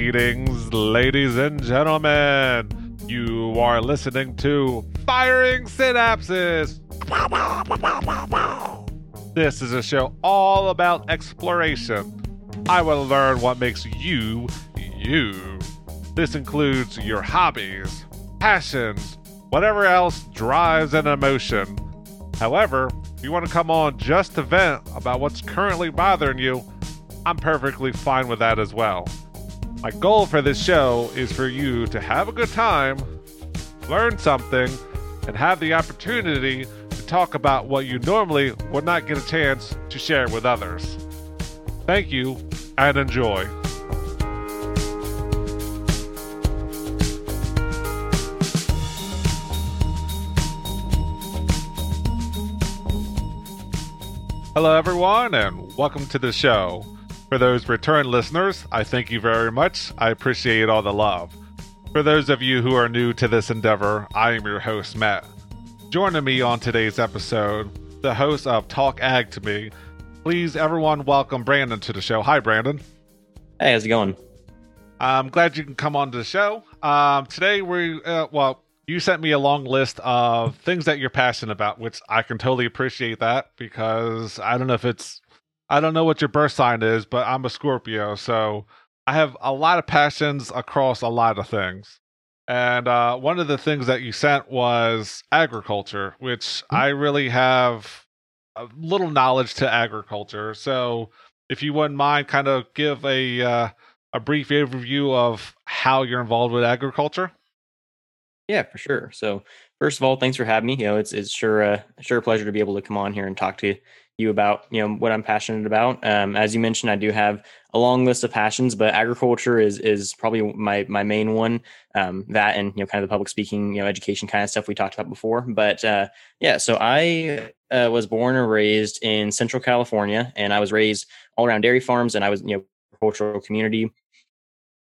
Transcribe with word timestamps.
Greetings, 0.00 0.72
ladies 0.72 1.36
and 1.36 1.62
gentlemen. 1.62 2.96
You 3.06 3.60
are 3.60 3.82
listening 3.82 4.34
to 4.36 4.82
Firing 5.04 5.64
Synapses. 5.64 6.80
This 9.34 9.60
is 9.60 9.74
a 9.74 9.82
show 9.82 10.16
all 10.24 10.70
about 10.70 11.10
exploration. 11.10 12.18
I 12.66 12.80
will 12.80 13.06
learn 13.06 13.42
what 13.42 13.58
makes 13.58 13.84
you, 13.84 14.48
you. 14.96 15.58
This 16.16 16.34
includes 16.34 16.96
your 17.00 17.20
hobbies, 17.20 18.06
passions, 18.40 19.18
whatever 19.50 19.84
else 19.84 20.24
drives 20.32 20.94
an 20.94 21.08
emotion. 21.08 21.76
However, 22.38 22.88
if 23.18 23.22
you 23.22 23.32
want 23.32 23.44
to 23.44 23.52
come 23.52 23.70
on 23.70 23.98
just 23.98 24.34
to 24.36 24.42
vent 24.42 24.80
about 24.96 25.20
what's 25.20 25.42
currently 25.42 25.90
bothering 25.90 26.38
you, 26.38 26.64
I'm 27.26 27.36
perfectly 27.36 27.92
fine 27.92 28.28
with 28.28 28.38
that 28.38 28.58
as 28.58 28.72
well. 28.72 29.06
My 29.82 29.90
goal 29.92 30.26
for 30.26 30.42
this 30.42 30.62
show 30.62 31.10
is 31.16 31.32
for 31.32 31.48
you 31.48 31.86
to 31.86 32.00
have 32.00 32.28
a 32.28 32.32
good 32.32 32.50
time, 32.50 32.98
learn 33.88 34.18
something, 34.18 34.70
and 35.26 35.34
have 35.34 35.58
the 35.58 35.72
opportunity 35.72 36.66
to 36.90 37.06
talk 37.06 37.34
about 37.34 37.64
what 37.64 37.86
you 37.86 37.98
normally 38.00 38.52
would 38.70 38.84
not 38.84 39.06
get 39.06 39.16
a 39.16 39.26
chance 39.26 39.74
to 39.88 39.98
share 39.98 40.28
with 40.28 40.44
others. 40.44 40.98
Thank 41.86 42.12
you 42.12 42.36
and 42.76 42.98
enjoy. 42.98 43.46
Hello, 54.54 54.76
everyone, 54.76 55.34
and 55.34 55.74
welcome 55.78 56.04
to 56.08 56.18
the 56.18 56.32
show. 56.32 56.84
For 57.30 57.38
those 57.38 57.68
return 57.68 58.10
listeners, 58.10 58.66
I 58.72 58.82
thank 58.82 59.08
you 59.08 59.20
very 59.20 59.52
much. 59.52 59.92
I 59.98 60.10
appreciate 60.10 60.68
all 60.68 60.82
the 60.82 60.92
love. 60.92 61.32
For 61.92 62.02
those 62.02 62.28
of 62.28 62.42
you 62.42 62.60
who 62.60 62.74
are 62.74 62.88
new 62.88 63.12
to 63.12 63.28
this 63.28 63.50
endeavor, 63.50 64.08
I 64.16 64.32
am 64.32 64.44
your 64.44 64.58
host, 64.58 64.96
Matt. 64.96 65.24
Joining 65.90 66.24
me 66.24 66.40
on 66.40 66.58
today's 66.58 66.98
episode, 66.98 67.70
the 68.02 68.12
host 68.12 68.48
of 68.48 68.66
Talk 68.66 68.98
Ag 69.00 69.30
to 69.30 69.40
Me. 69.42 69.70
Please, 70.24 70.56
everyone, 70.56 71.04
welcome 71.04 71.44
Brandon 71.44 71.78
to 71.78 71.92
the 71.92 72.00
show. 72.00 72.20
Hi, 72.20 72.40
Brandon. 72.40 72.80
Hey, 73.60 73.74
how's 73.74 73.84
it 73.84 73.90
going? 73.90 74.16
I'm 74.98 75.28
glad 75.28 75.56
you 75.56 75.62
can 75.62 75.76
come 75.76 75.94
on 75.94 76.10
to 76.10 76.18
the 76.18 76.24
show. 76.24 76.64
Um, 76.82 77.26
today, 77.26 77.62
we, 77.62 78.02
uh, 78.02 78.26
well, 78.32 78.64
you 78.88 78.98
sent 78.98 79.22
me 79.22 79.30
a 79.30 79.38
long 79.38 79.64
list 79.64 80.00
of 80.00 80.56
things 80.56 80.86
that 80.86 80.98
you're 80.98 81.10
passionate 81.10 81.52
about, 81.52 81.78
which 81.78 82.00
I 82.08 82.22
can 82.22 82.38
totally 82.38 82.66
appreciate 82.66 83.20
that 83.20 83.52
because 83.56 84.40
I 84.40 84.58
don't 84.58 84.66
know 84.66 84.74
if 84.74 84.84
it's 84.84 85.19
I 85.70 85.80
don't 85.80 85.94
know 85.94 86.04
what 86.04 86.20
your 86.20 86.28
birth 86.28 86.52
sign 86.52 86.82
is, 86.82 87.06
but 87.06 87.26
I'm 87.26 87.44
a 87.44 87.50
Scorpio, 87.50 88.16
so 88.16 88.66
I 89.06 89.14
have 89.14 89.36
a 89.40 89.52
lot 89.52 89.78
of 89.78 89.86
passions 89.86 90.50
across 90.54 91.00
a 91.00 91.08
lot 91.08 91.38
of 91.38 91.48
things. 91.48 92.00
And 92.48 92.88
uh, 92.88 93.16
one 93.16 93.38
of 93.38 93.46
the 93.46 93.56
things 93.56 93.86
that 93.86 94.02
you 94.02 94.10
sent 94.10 94.50
was 94.50 95.22
agriculture, 95.30 96.16
which 96.18 96.40
mm-hmm. 96.40 96.76
I 96.76 96.88
really 96.88 97.28
have 97.28 98.04
a 98.56 98.66
little 98.76 99.10
knowledge 99.10 99.54
to 99.54 99.72
agriculture. 99.72 100.54
So 100.54 101.10
if 101.48 101.62
you 101.62 101.72
wouldn't 101.72 101.96
mind, 101.96 102.26
kind 102.26 102.48
of 102.48 102.66
give 102.74 103.04
a 103.04 103.40
uh, 103.40 103.68
a 104.12 104.20
brief 104.20 104.48
overview 104.48 105.14
of 105.14 105.54
how 105.66 106.02
you're 106.02 106.20
involved 106.20 106.52
with 106.52 106.64
agriculture. 106.64 107.30
Yeah, 108.48 108.64
for 108.64 108.78
sure. 108.78 109.10
So 109.12 109.44
first 109.80 109.98
of 109.98 110.04
all, 110.04 110.16
thanks 110.16 110.36
for 110.36 110.44
having 110.44 110.68
me. 110.68 110.76
You 110.76 110.84
know, 110.84 110.96
it's 110.96 111.12
it's 111.12 111.30
sure 111.30 111.62
a 111.62 111.84
sure 112.00 112.18
a 112.18 112.22
pleasure 112.22 112.44
to 112.44 112.52
be 112.52 112.60
able 112.60 112.76
to 112.76 112.82
come 112.82 112.96
on 112.96 113.12
here 113.12 113.26
and 113.26 113.36
talk 113.36 113.58
to 113.58 113.74
you 114.18 114.30
about 114.30 114.66
you 114.70 114.80
know 114.80 114.94
what 114.94 115.12
I'm 115.12 115.22
passionate 115.22 115.66
about. 115.66 116.04
Um, 116.06 116.36
as 116.36 116.54
you 116.54 116.60
mentioned, 116.60 116.90
I 116.90 116.96
do 116.96 117.10
have 117.10 117.44
a 117.72 117.78
long 117.78 118.04
list 118.04 118.22
of 118.22 118.30
passions, 118.30 118.74
but 118.74 118.94
agriculture 118.94 119.58
is 119.58 119.78
is 119.78 120.14
probably 120.14 120.42
my 120.52 120.86
my 120.88 121.02
main 121.02 121.34
one. 121.34 121.62
Um, 121.94 122.26
that 122.28 122.56
and 122.56 122.72
you 122.76 122.82
know 122.82 122.86
kind 122.86 123.02
of 123.02 123.08
the 123.08 123.12
public 123.12 123.28
speaking, 123.28 123.74
you 123.74 123.82
know, 123.82 123.88
education 123.88 124.28
kind 124.28 124.44
of 124.44 124.50
stuff 124.50 124.68
we 124.68 124.74
talked 124.74 124.94
about 124.94 125.08
before. 125.08 125.40
But 125.40 125.84
uh, 125.84 126.08
yeah, 126.38 126.58
so 126.58 126.76
I 126.80 127.52
uh, 127.70 127.88
was 127.90 128.06
born 128.06 128.36
and 128.36 128.48
raised 128.48 129.02
in 129.02 129.32
Central 129.32 129.62
California, 129.62 130.32
and 130.36 130.52
I 130.52 130.60
was 130.60 130.72
raised 130.72 131.06
all 131.36 131.46
around 131.46 131.62
dairy 131.62 131.80
farms, 131.80 132.14
and 132.14 132.24
I 132.24 132.30
was 132.30 132.42
you 132.42 132.56
know 132.56 132.64
cultural 133.00 133.40
community 133.40 133.90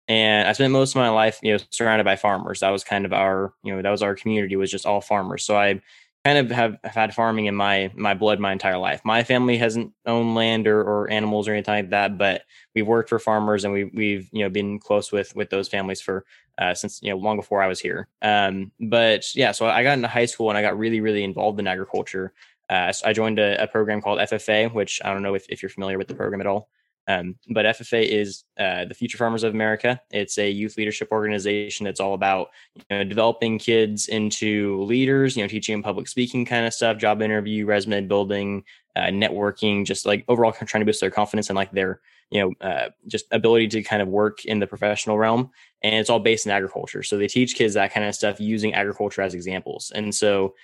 and 0.07 0.47
I 0.47 0.53
spent 0.53 0.71
most 0.71 0.91
of 0.91 0.99
my 0.99 1.09
life, 1.09 1.39
you 1.41 1.53
know, 1.53 1.63
surrounded 1.71 2.03
by 2.03 2.15
farmers. 2.15 2.59
That 2.59 2.69
was 2.69 2.83
kind 2.83 3.05
of 3.05 3.13
our, 3.13 3.53
you 3.63 3.75
know, 3.75 3.81
that 3.81 3.89
was 3.89 4.03
our 4.03 4.15
community 4.15 4.55
was 4.55 4.71
just 4.71 4.85
all 4.85 5.01
farmers. 5.01 5.43
So 5.43 5.57
I 5.57 5.81
kind 6.25 6.39
of 6.39 6.49
have, 6.51 6.77
have 6.83 6.93
had 6.93 7.13
farming 7.13 7.45
in 7.45 7.55
my 7.55 7.91
my 7.95 8.15
blood 8.15 8.39
my 8.39 8.51
entire 8.51 8.77
life. 8.77 9.01
My 9.05 9.23
family 9.23 9.57
hasn't 9.57 9.93
owned 10.05 10.35
land 10.35 10.67
or, 10.67 10.81
or 10.81 11.09
animals 11.09 11.47
or 11.47 11.53
anything 11.53 11.73
like 11.73 11.89
that, 11.91 12.17
but 12.17 12.41
we've 12.73 12.87
worked 12.87 13.09
for 13.09 13.19
farmers 13.19 13.63
and 13.63 13.73
we 13.73 13.85
we've 13.85 14.29
you 14.31 14.43
know 14.43 14.49
been 14.49 14.79
close 14.79 15.11
with 15.11 15.35
with 15.35 15.49
those 15.51 15.67
families 15.67 16.01
for 16.01 16.25
uh, 16.57 16.73
since 16.73 16.99
you 17.01 17.11
know 17.11 17.17
long 17.17 17.37
before 17.37 17.61
I 17.61 17.67
was 17.67 17.79
here. 17.79 18.07
Um, 18.21 18.71
but 18.79 19.35
yeah, 19.35 19.51
so 19.51 19.67
I 19.67 19.83
got 19.83 19.97
into 19.97 20.07
high 20.07 20.25
school 20.25 20.49
and 20.49 20.57
I 20.57 20.63
got 20.63 20.77
really 20.77 20.99
really 20.99 21.23
involved 21.23 21.59
in 21.59 21.67
agriculture. 21.67 22.33
Uh, 22.69 22.91
so 22.91 23.07
I 23.07 23.13
joined 23.13 23.37
a, 23.37 23.61
a, 23.61 23.67
program 23.67 24.01
called 24.01 24.17
FFA, 24.17 24.73
which 24.73 24.99
I 25.05 25.13
don't 25.13 25.21
know 25.21 25.35
if, 25.35 25.45
if 25.49 25.61
you're 25.61 25.69
familiar 25.69 25.99
with 25.99 26.07
the 26.07 26.15
program 26.15 26.41
at 26.41 26.47
all. 26.47 26.69
Um, 27.07 27.35
but 27.49 27.65
FFA 27.65 28.07
is 28.07 28.43
uh, 28.59 28.85
the 28.85 28.93
Future 28.93 29.17
Farmers 29.17 29.43
of 29.43 29.53
America. 29.53 30.01
It's 30.11 30.37
a 30.37 30.49
youth 30.49 30.77
leadership 30.77 31.09
organization 31.11 31.83
that's 31.83 31.99
all 31.99 32.13
about 32.13 32.49
you 32.75 32.83
know, 32.89 33.03
developing 33.03 33.59
kids 33.59 34.07
into 34.07 34.81
leaders, 34.83 35.37
you 35.37 35.43
know, 35.43 35.47
teaching 35.47 35.73
them 35.73 35.83
public 35.83 36.07
speaking 36.07 36.45
kind 36.45 36.65
of 36.65 36.73
stuff, 36.73 36.97
job 36.97 37.21
interview, 37.21 37.65
resume 37.65 38.07
building, 38.07 38.63
uh, 38.95 39.07
networking, 39.07 39.85
just 39.85 40.05
like 40.05 40.23
overall 40.27 40.51
trying 40.51 40.81
to 40.81 40.85
boost 40.85 41.01
their 41.01 41.11
confidence 41.11 41.49
and 41.49 41.55
like 41.55 41.71
their, 41.71 41.99
you 42.31 42.41
know, 42.41 42.67
uh, 42.67 42.89
just 43.07 43.25
ability 43.31 43.67
to 43.67 43.83
kind 43.83 44.01
of 44.01 44.07
work 44.07 44.45
in 44.45 44.59
the 44.59 44.67
professional 44.67 45.17
realm. 45.17 45.51
And 45.83 45.95
it's 45.95 46.09
all 46.09 46.19
based 46.19 46.45
in 46.45 46.51
agriculture. 46.51 47.03
So 47.03 47.17
they 47.17 47.27
teach 47.27 47.55
kids 47.55 47.75
that 47.75 47.93
kind 47.93 48.07
of 48.07 48.15
stuff 48.15 48.39
using 48.39 48.73
agriculture 48.73 49.21
as 49.21 49.33
examples. 49.33 49.91
And 49.93 50.15
so 50.15 50.55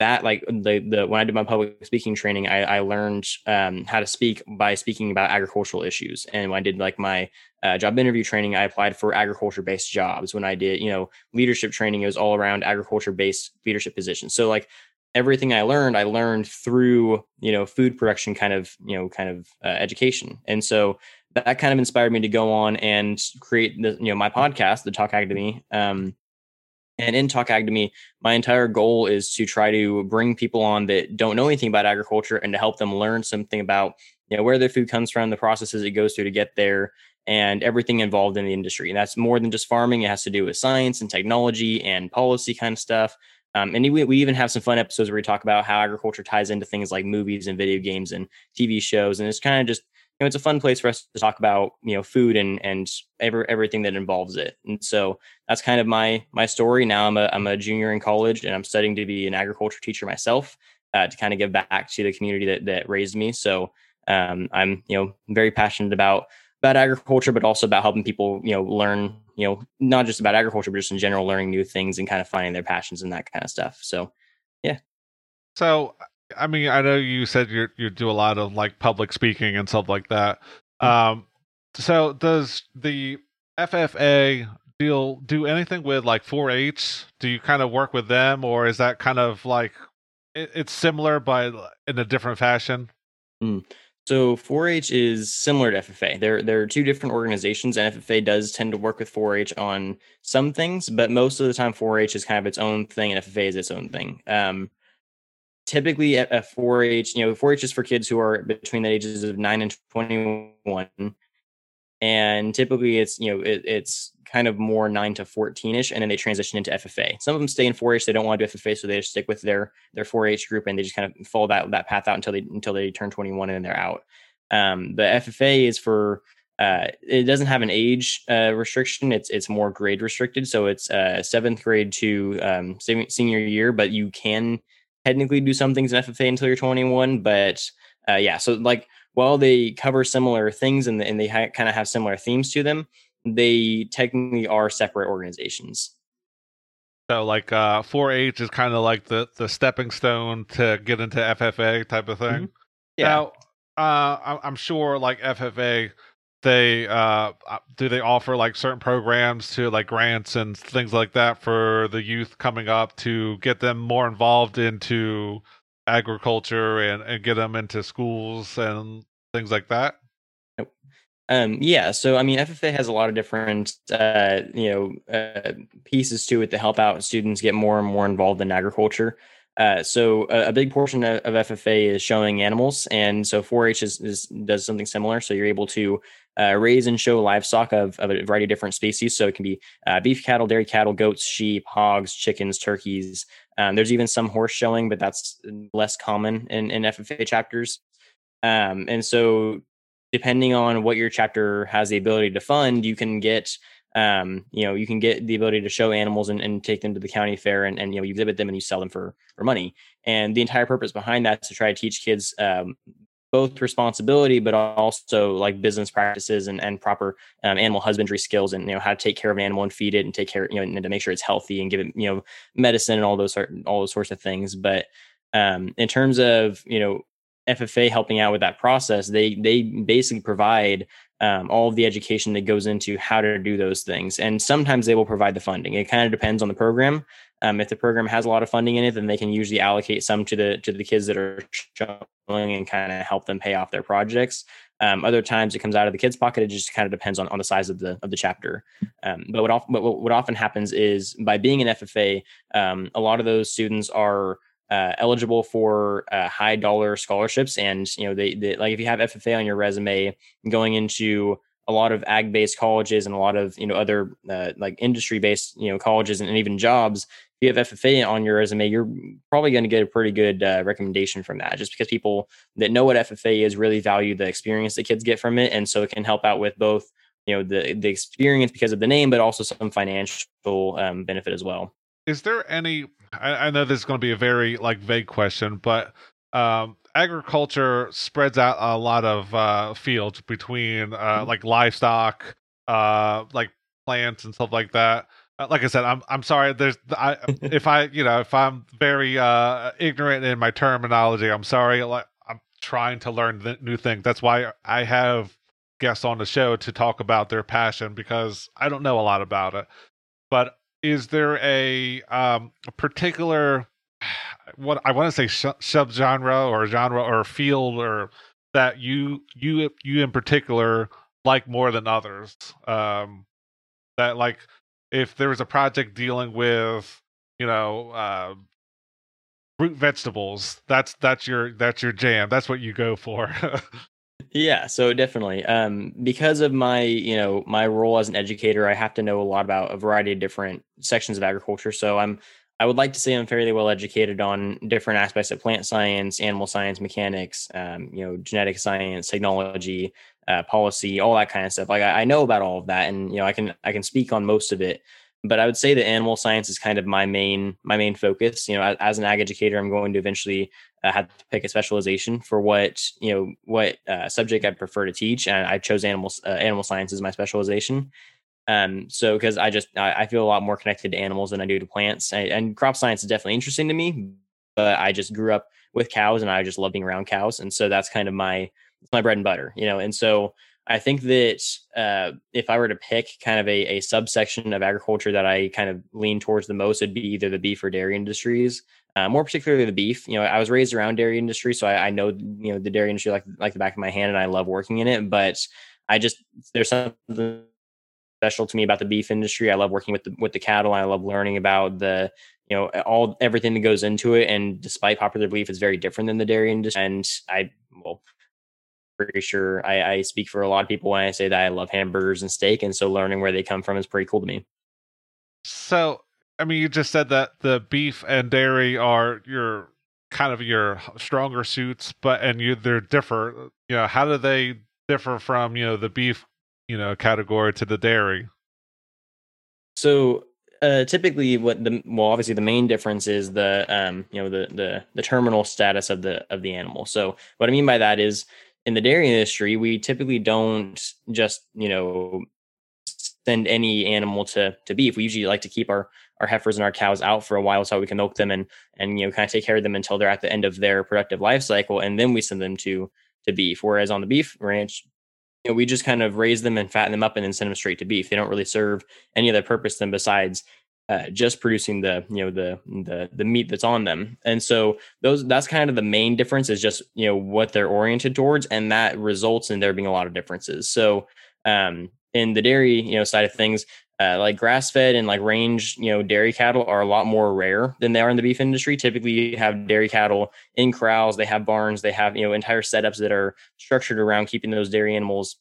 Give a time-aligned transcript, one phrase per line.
[0.00, 3.84] that like the the when I did my public speaking training, I, I learned um,
[3.84, 6.26] how to speak by speaking about agricultural issues.
[6.32, 7.28] And when I did like my
[7.62, 10.34] uh, job interview training, I applied for agriculture based jobs.
[10.34, 14.34] When I did you know leadership training, it was all around agriculture based leadership positions.
[14.34, 14.68] So like
[15.14, 19.28] everything I learned, I learned through you know food production kind of you know kind
[19.28, 20.38] of uh, education.
[20.46, 20.98] And so
[21.34, 24.84] that kind of inspired me to go on and create the you know my podcast,
[24.84, 25.62] the Talk Ag to Me.
[25.70, 26.14] Um,
[27.00, 30.62] and in Talk Ag to Me, my entire goal is to try to bring people
[30.62, 33.94] on that don't know anything about agriculture and to help them learn something about
[34.28, 36.92] you know where their food comes from, the processes it goes through to get there,
[37.26, 38.90] and everything involved in the industry.
[38.90, 42.12] And that's more than just farming; it has to do with science and technology and
[42.12, 43.16] policy kind of stuff.
[43.54, 46.22] Um, and we, we even have some fun episodes where we talk about how agriculture
[46.22, 49.66] ties into things like movies and video games and TV shows, and it's kind of
[49.66, 49.82] just
[50.20, 52.90] know, it's a fun place for us to talk about, you know, food and and
[53.20, 54.58] every, everything that involves it.
[54.66, 56.84] And so that's kind of my my story.
[56.84, 59.80] Now I'm a I'm a junior in college and I'm studying to be an agriculture
[59.82, 60.56] teacher myself
[60.92, 63.32] uh, to kind of give back to the community that that raised me.
[63.32, 63.72] So
[64.08, 66.26] um, I'm you know very passionate about
[66.62, 70.34] about agriculture, but also about helping people you know learn you know not just about
[70.34, 73.12] agriculture, but just in general learning new things and kind of finding their passions and
[73.12, 73.78] that kind of stuff.
[73.80, 74.12] So
[74.62, 74.78] yeah.
[75.56, 75.94] So
[76.36, 79.56] I mean, I know you said you you do a lot of like public speaking
[79.56, 80.40] and stuff like that.
[80.82, 80.86] Mm-hmm.
[80.86, 81.26] Um,
[81.74, 83.18] so does the
[83.58, 84.48] FFA
[84.78, 87.04] deal do anything with like 4-H?
[87.18, 89.72] Do you kind of work with them, or is that kind of like
[90.34, 91.52] it, it's similar but
[91.86, 92.90] in a different fashion?
[93.42, 93.64] Mm.
[94.06, 96.18] So 4-H is similar to FFA.
[96.18, 99.98] There, there are two different organizations, and FFA does tend to work with 4-H on
[100.22, 103.24] some things, but most of the time 4-H is kind of its own thing, and
[103.24, 104.22] FFA is its own thing.
[104.26, 104.70] Um,
[105.66, 109.38] typically at, 4-H, you know, 4-H is for kids who are between the ages of
[109.38, 111.14] 9 and 21.
[112.00, 116.08] and typically it's you know it, it's kind of more 9 to 14ish and then
[116.08, 118.52] they transition into ffa some of them stay in 4-h they don't want to do
[118.58, 121.26] ffa so they just stick with their their 4-h group and they just kind of
[121.26, 124.04] follow that that path out until they until they turn 21 and then they're out
[124.50, 126.22] um, the ffa is for
[126.58, 129.12] uh, it doesn't have an age uh, restriction.
[129.12, 133.72] It's it's more grade restricted, so it's uh, seventh grade to um, senior year.
[133.72, 134.60] But you can
[135.04, 137.22] technically do some things in FFA until you're 21.
[137.22, 137.68] But
[138.08, 141.74] uh, yeah, so like while they cover similar things and, and they ha- kind of
[141.74, 142.86] have similar themes to them,
[143.24, 145.94] they technically are separate organizations.
[147.10, 151.18] So like uh 4-H is kind of like the the stepping stone to get into
[151.18, 152.28] FFA type of thing.
[152.28, 152.44] Mm-hmm.
[152.96, 153.08] Yeah.
[153.08, 153.32] Now,
[153.76, 155.90] uh, I'm sure like FFA
[156.42, 161.12] they uh, uh do they offer like certain programs to like grants and things like
[161.12, 165.40] that for the youth coming up to get them more involved into
[165.86, 170.00] agriculture and, and get them into schools and things like that
[171.30, 175.52] um, yeah, so I mean, FFA has a lot of different, uh, you know, uh,
[175.84, 179.16] pieces to it to help out students get more and more involved in agriculture.
[179.56, 183.82] Uh, so a, a, big portion of, of, FFA is showing animals, and so 4-H
[183.82, 185.20] is, is, does something similar.
[185.20, 186.00] So you're able to
[186.38, 189.16] uh, raise and show livestock of, of, a variety of different species.
[189.16, 193.26] So it can be uh, beef cattle, dairy cattle, goats, sheep, hogs, chickens, turkeys.
[193.58, 195.40] Um, there's even some horse showing, but that's
[195.74, 197.80] less common in, in FFA chapters.
[198.42, 199.60] Um, and so,
[200.12, 203.56] depending on what your chapter has the ability to fund, you can get
[203.94, 206.94] um, you know, you can get the ability to show animals and, and take them
[206.94, 208.88] to the county fair and, and, you know, you exhibit them and you sell them
[208.88, 209.74] for, for money.
[210.04, 212.76] And the entire purpose behind that is to try to teach kids um,
[213.32, 218.66] both responsibility, but also like business practices and, and proper um, animal husbandry skills and,
[218.68, 220.48] you know, how to take care of an animal and feed it and take care,
[220.50, 223.04] you know, and to make sure it's healthy and give it, you know, medicine and
[223.04, 224.54] all those, all those sorts of things.
[224.54, 224.86] But
[225.32, 227.02] um, in terms of, you know,
[227.48, 230.86] FFA helping out with that process, they, they basically provide
[231.20, 234.18] um, all of the education that goes into how to do those things.
[234.18, 235.74] And sometimes they will provide the funding.
[235.74, 237.04] It kind of depends on the program.
[237.42, 239.60] Um, if the program has a lot of funding in it, then they can usually
[239.60, 243.38] allocate some to the to the kids that are struggling and kind of help them
[243.38, 244.44] pay off their projects.
[244.80, 246.42] Um, other times it comes out of the kids' pocket.
[246.42, 248.64] It just kind of depends on, on the size of the of the chapter.
[249.02, 252.22] Um, but what, what, what often happens is by being an FFA,
[252.54, 254.38] um, a lot of those students are
[254.70, 257.58] uh, eligible for uh, high dollar scholarships.
[257.58, 260.16] And, you know, they, they, like if you have FFA on your resume
[260.48, 261.38] going into
[261.68, 264.76] a lot of ag based colleges and a lot of, you know, other uh, like
[264.78, 267.06] industry based, you know, colleges and, and, even jobs,
[267.40, 268.88] if you have FFA on your resume, you're
[269.28, 272.70] probably going to get a pretty good uh, recommendation from that just because people that
[272.70, 275.52] know what FFA is really value the experience that kids get from it.
[275.52, 276.90] And so it can help out with both,
[277.26, 281.32] you know, the, the experience because of the name, but also some financial um, benefit
[281.32, 281.74] as well.
[282.06, 285.06] Is there any I, I know this is going to be a very like vague
[285.06, 285.92] question, but
[286.32, 291.28] um, agriculture spreads out a lot of uh, fields between uh, mm-hmm.
[291.28, 292.36] like livestock,
[292.68, 293.50] uh, like
[293.86, 295.08] plants and stuff like that.
[295.38, 296.52] Uh, like I said, I'm I'm sorry.
[296.52, 301.44] There's I if I you know if I'm very uh, ignorant in my terminology, I'm
[301.44, 301.82] sorry.
[301.82, 304.02] Like I'm trying to learn new things.
[304.04, 305.36] That's why I have
[305.80, 309.22] guests on the show to talk about their passion because I don't know a lot
[309.22, 309.66] about it.
[310.30, 313.68] But is there a um a particular
[314.56, 318.10] what I want to say sh- subgenre or genre or field or
[318.54, 320.88] that you you you in particular
[321.24, 322.36] like more than others?
[322.66, 323.26] Um
[323.96, 324.38] that like
[324.92, 327.02] if there was a project dealing with
[327.38, 328.34] you know uh
[329.58, 332.28] root vegetables that's that's your that's your jam.
[332.28, 333.32] That's what you go for
[334.32, 335.44] Yeah, so definitely.
[335.44, 339.20] Um, because of my, you know, my role as an educator, I have to know
[339.20, 341.72] a lot about a variety of different sections of agriculture.
[341.72, 342.20] So I'm
[342.60, 346.20] I would like to say I'm fairly well educated on different aspects of plant science,
[346.20, 349.94] animal science, mechanics, um, you know, genetic science, technology,
[350.28, 351.70] uh, policy, all that kind of stuff.
[351.70, 353.82] Like I, I know about all of that, and you know, I can I can
[353.82, 354.82] speak on most of it
[355.22, 358.48] but I would say that animal science is kind of my main my main focus.
[358.48, 360.50] You know, as, as an ag educator, I'm going to eventually
[360.82, 364.86] uh, have to pick a specialization for what you know what uh, subject I prefer
[364.86, 367.90] to teach, and I chose animals uh, animal science as my specialization.
[368.48, 371.40] Um, so because I just I, I, feel a lot more connected to animals than
[371.40, 374.12] I do to plants, I, and crop science is definitely interesting to me.
[374.56, 377.52] But I just grew up with cows, and I just love being around cows, and
[377.52, 378.50] so that's kind of my
[378.92, 379.78] my bread and butter, you know.
[379.78, 380.34] And so
[380.70, 381.42] I think that
[381.76, 385.48] uh, if I were to pick kind of a, a subsection of agriculture that I
[385.48, 388.62] kind of lean towards the most, it'd be either the beef or dairy industries.
[388.94, 390.06] Uh, more particularly the beef.
[390.06, 392.70] You know, I was raised around dairy industry, so I, I, know you know the
[392.70, 395.10] dairy industry like like the back of my hand, and I love working in it.
[395.10, 395.38] But
[395.88, 396.22] I just
[396.54, 397.42] there's something
[398.18, 399.50] special to me about the beef industry.
[399.50, 400.72] I love working with the with the cattle.
[400.72, 402.12] I love learning about the
[402.48, 404.28] you know all everything that goes into it.
[404.28, 406.84] And despite popular belief, it's very different than the dairy industry.
[406.84, 407.50] And I
[407.84, 408.02] well
[409.04, 411.48] pretty sure I, I speak for a lot of people when I say that I
[411.48, 414.26] love hamburgers and steak, and so learning where they come from is pretty cool to
[414.26, 414.44] me.
[415.44, 416.02] So,
[416.38, 419.70] I mean, you just said that the beef and dairy are your
[420.10, 423.50] kind of your stronger suits, but and you they're differ.
[423.68, 426.26] You know, how do they differ from you know the beef
[426.68, 428.28] you know category to the dairy?
[429.76, 430.24] So
[430.62, 434.46] uh, typically, what the well, obviously the main difference is the um, you know the
[434.54, 436.84] the the terminal status of the of the animal.
[436.84, 438.26] So what I mean by that is
[438.66, 442.24] in the dairy industry, we typically don't just you know
[443.24, 444.96] send any animal to to beef.
[444.96, 445.88] We usually like to keep our
[446.20, 448.46] our heifers and our cows out for a while so we can milk them and
[448.78, 450.56] and you know kind of take care of them until they're at the end of
[450.56, 452.90] their productive life cycle, and then we send them to
[453.26, 453.62] to beef.
[453.62, 454.84] Whereas on the beef ranch,
[455.44, 457.48] you know, we just kind of raise them and fatten them up and then send
[457.50, 458.10] them straight to beef.
[458.10, 458.84] They don't really serve
[459.16, 460.44] any other purpose than besides
[460.90, 464.18] uh, just producing the you know the the the meat that's on them.
[464.24, 467.68] And so those that's kind of the main difference is just you know what they're
[467.68, 470.68] oriented towards, and that results in there being a lot of differences.
[470.68, 471.06] So
[471.44, 473.64] um, in the dairy you know side of things.
[474.02, 477.34] Uh, like grass fed and like range, you know, dairy cattle are a lot more
[477.34, 478.74] rare than they are in the beef industry.
[478.74, 482.62] Typically, you have dairy cattle in corrals, they have barns, they have, you know, entire
[482.62, 485.36] setups that are structured around keeping those dairy animals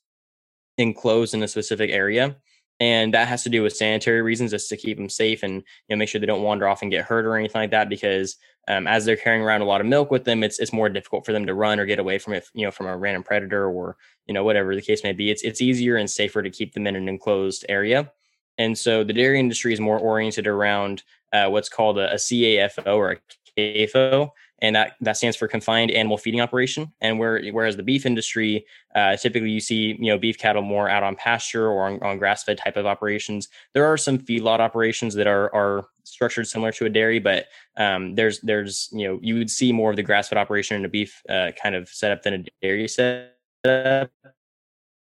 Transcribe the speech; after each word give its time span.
enclosed 0.78 1.34
in 1.34 1.42
a 1.42 1.48
specific 1.48 1.90
area 1.90 2.36
and 2.80 3.14
that 3.14 3.28
has 3.28 3.44
to 3.44 3.50
do 3.50 3.62
with 3.62 3.76
sanitary 3.76 4.22
reasons 4.22 4.52
just 4.52 4.70
to 4.70 4.78
keep 4.78 4.98
them 4.98 5.10
safe 5.10 5.44
and 5.44 5.56
you 5.56 5.64
know 5.90 5.96
make 5.96 6.10
sure 6.10 6.20
they 6.20 6.28
don't 6.28 6.44
wander 6.44 6.68
off 6.68 6.82
and 6.82 6.92
get 6.92 7.06
hurt 7.06 7.26
or 7.26 7.36
anything 7.36 7.62
like 7.62 7.72
that 7.72 7.90
because 7.90 8.38
um, 8.68 8.88
as 8.88 9.04
they're 9.04 9.16
carrying 9.16 9.42
around 9.42 9.62
a 9.62 9.66
lot 9.66 9.82
of 9.82 9.88
milk 9.88 10.12
with 10.12 10.24
them 10.24 10.44
it's 10.44 10.60
it's 10.60 10.74
more 10.74 10.90
difficult 10.90 11.26
for 11.26 11.34
them 11.34 11.46
to 11.46 11.54
run 11.54 11.80
or 11.80 11.86
get 11.86 12.00
away 12.00 12.18
from 12.18 12.34
it 12.34 12.46
you 12.54 12.66
know 12.66 12.72
from 12.72 12.88
a 12.88 12.98
random 12.98 13.24
predator 13.24 13.70
or 13.70 13.98
you 14.30 14.34
know 14.34 14.44
whatever 14.44 14.76
the 14.76 14.82
case 14.82 15.04
may 15.04 15.12
be. 15.12 15.32
It's 15.32 15.42
it's 15.42 15.60
easier 15.60 15.98
and 15.98 16.10
safer 16.10 16.44
to 16.44 16.52
keep 16.52 16.74
them 16.74 16.86
in 16.86 16.96
an 16.96 17.10
enclosed 17.10 17.66
area. 17.68 18.12
And 18.60 18.78
so 18.78 19.04
the 19.04 19.12
dairy 19.12 19.40
industry 19.40 19.74
is 19.74 19.80
more 19.80 19.98
oriented 19.98 20.46
around 20.46 21.02
uh, 21.34 21.48
what's 21.48 21.68
called 21.68 21.98
a, 21.98 22.12
a 22.12 22.16
CAFO 22.16 22.96
or 22.96 23.12
a 23.12 23.18
CAFO, 23.58 24.30
and 24.62 24.76
that 24.76 24.96
that 25.02 25.18
stands 25.18 25.38
for 25.38 25.48
confined 25.48 25.92
animal 25.92 26.18
feeding 26.18 26.42
operation. 26.42 26.92
And 27.02 27.20
where 27.20 27.42
whereas 27.52 27.78
the 27.78 27.84
beef 27.84 28.06
industry, 28.06 28.66
uh, 28.96 29.16
typically 29.16 29.52
you 29.52 29.60
see 29.60 29.96
you 30.00 30.12
know 30.12 30.18
beef 30.18 30.38
cattle 30.38 30.62
more 30.62 30.90
out 30.90 31.04
on 31.04 31.16
pasture 31.16 31.68
or 31.68 31.88
on, 31.88 32.02
on 32.04 32.18
grass 32.18 32.44
fed 32.44 32.58
type 32.58 32.78
of 32.78 32.86
operations. 32.86 33.48
There 33.74 33.86
are 33.86 33.98
some 33.98 34.18
feedlot 34.18 34.60
operations 34.60 35.14
that 35.16 35.28
are 35.28 35.54
are 35.54 35.88
structured 36.04 36.48
similar 36.48 36.72
to 36.74 36.86
a 36.86 36.90
dairy, 36.90 37.20
but 37.20 37.48
um, 37.78 38.16
there's 38.16 38.40
there's 38.42 38.90
you 38.92 39.08
know 39.08 39.20
you 39.22 39.36
would 39.36 39.50
see 39.50 39.72
more 39.72 39.90
of 39.90 39.96
the 39.96 40.04
grass 40.04 40.30
fed 40.30 40.38
operation 40.38 40.78
in 40.78 40.86
a 40.86 40.90
beef 40.90 41.22
uh, 41.30 41.52
kind 41.62 41.76
of 41.76 41.90
setup 41.90 42.24
than 42.24 42.34
a 42.34 42.44
dairy 42.62 42.88
setup. 42.88 44.12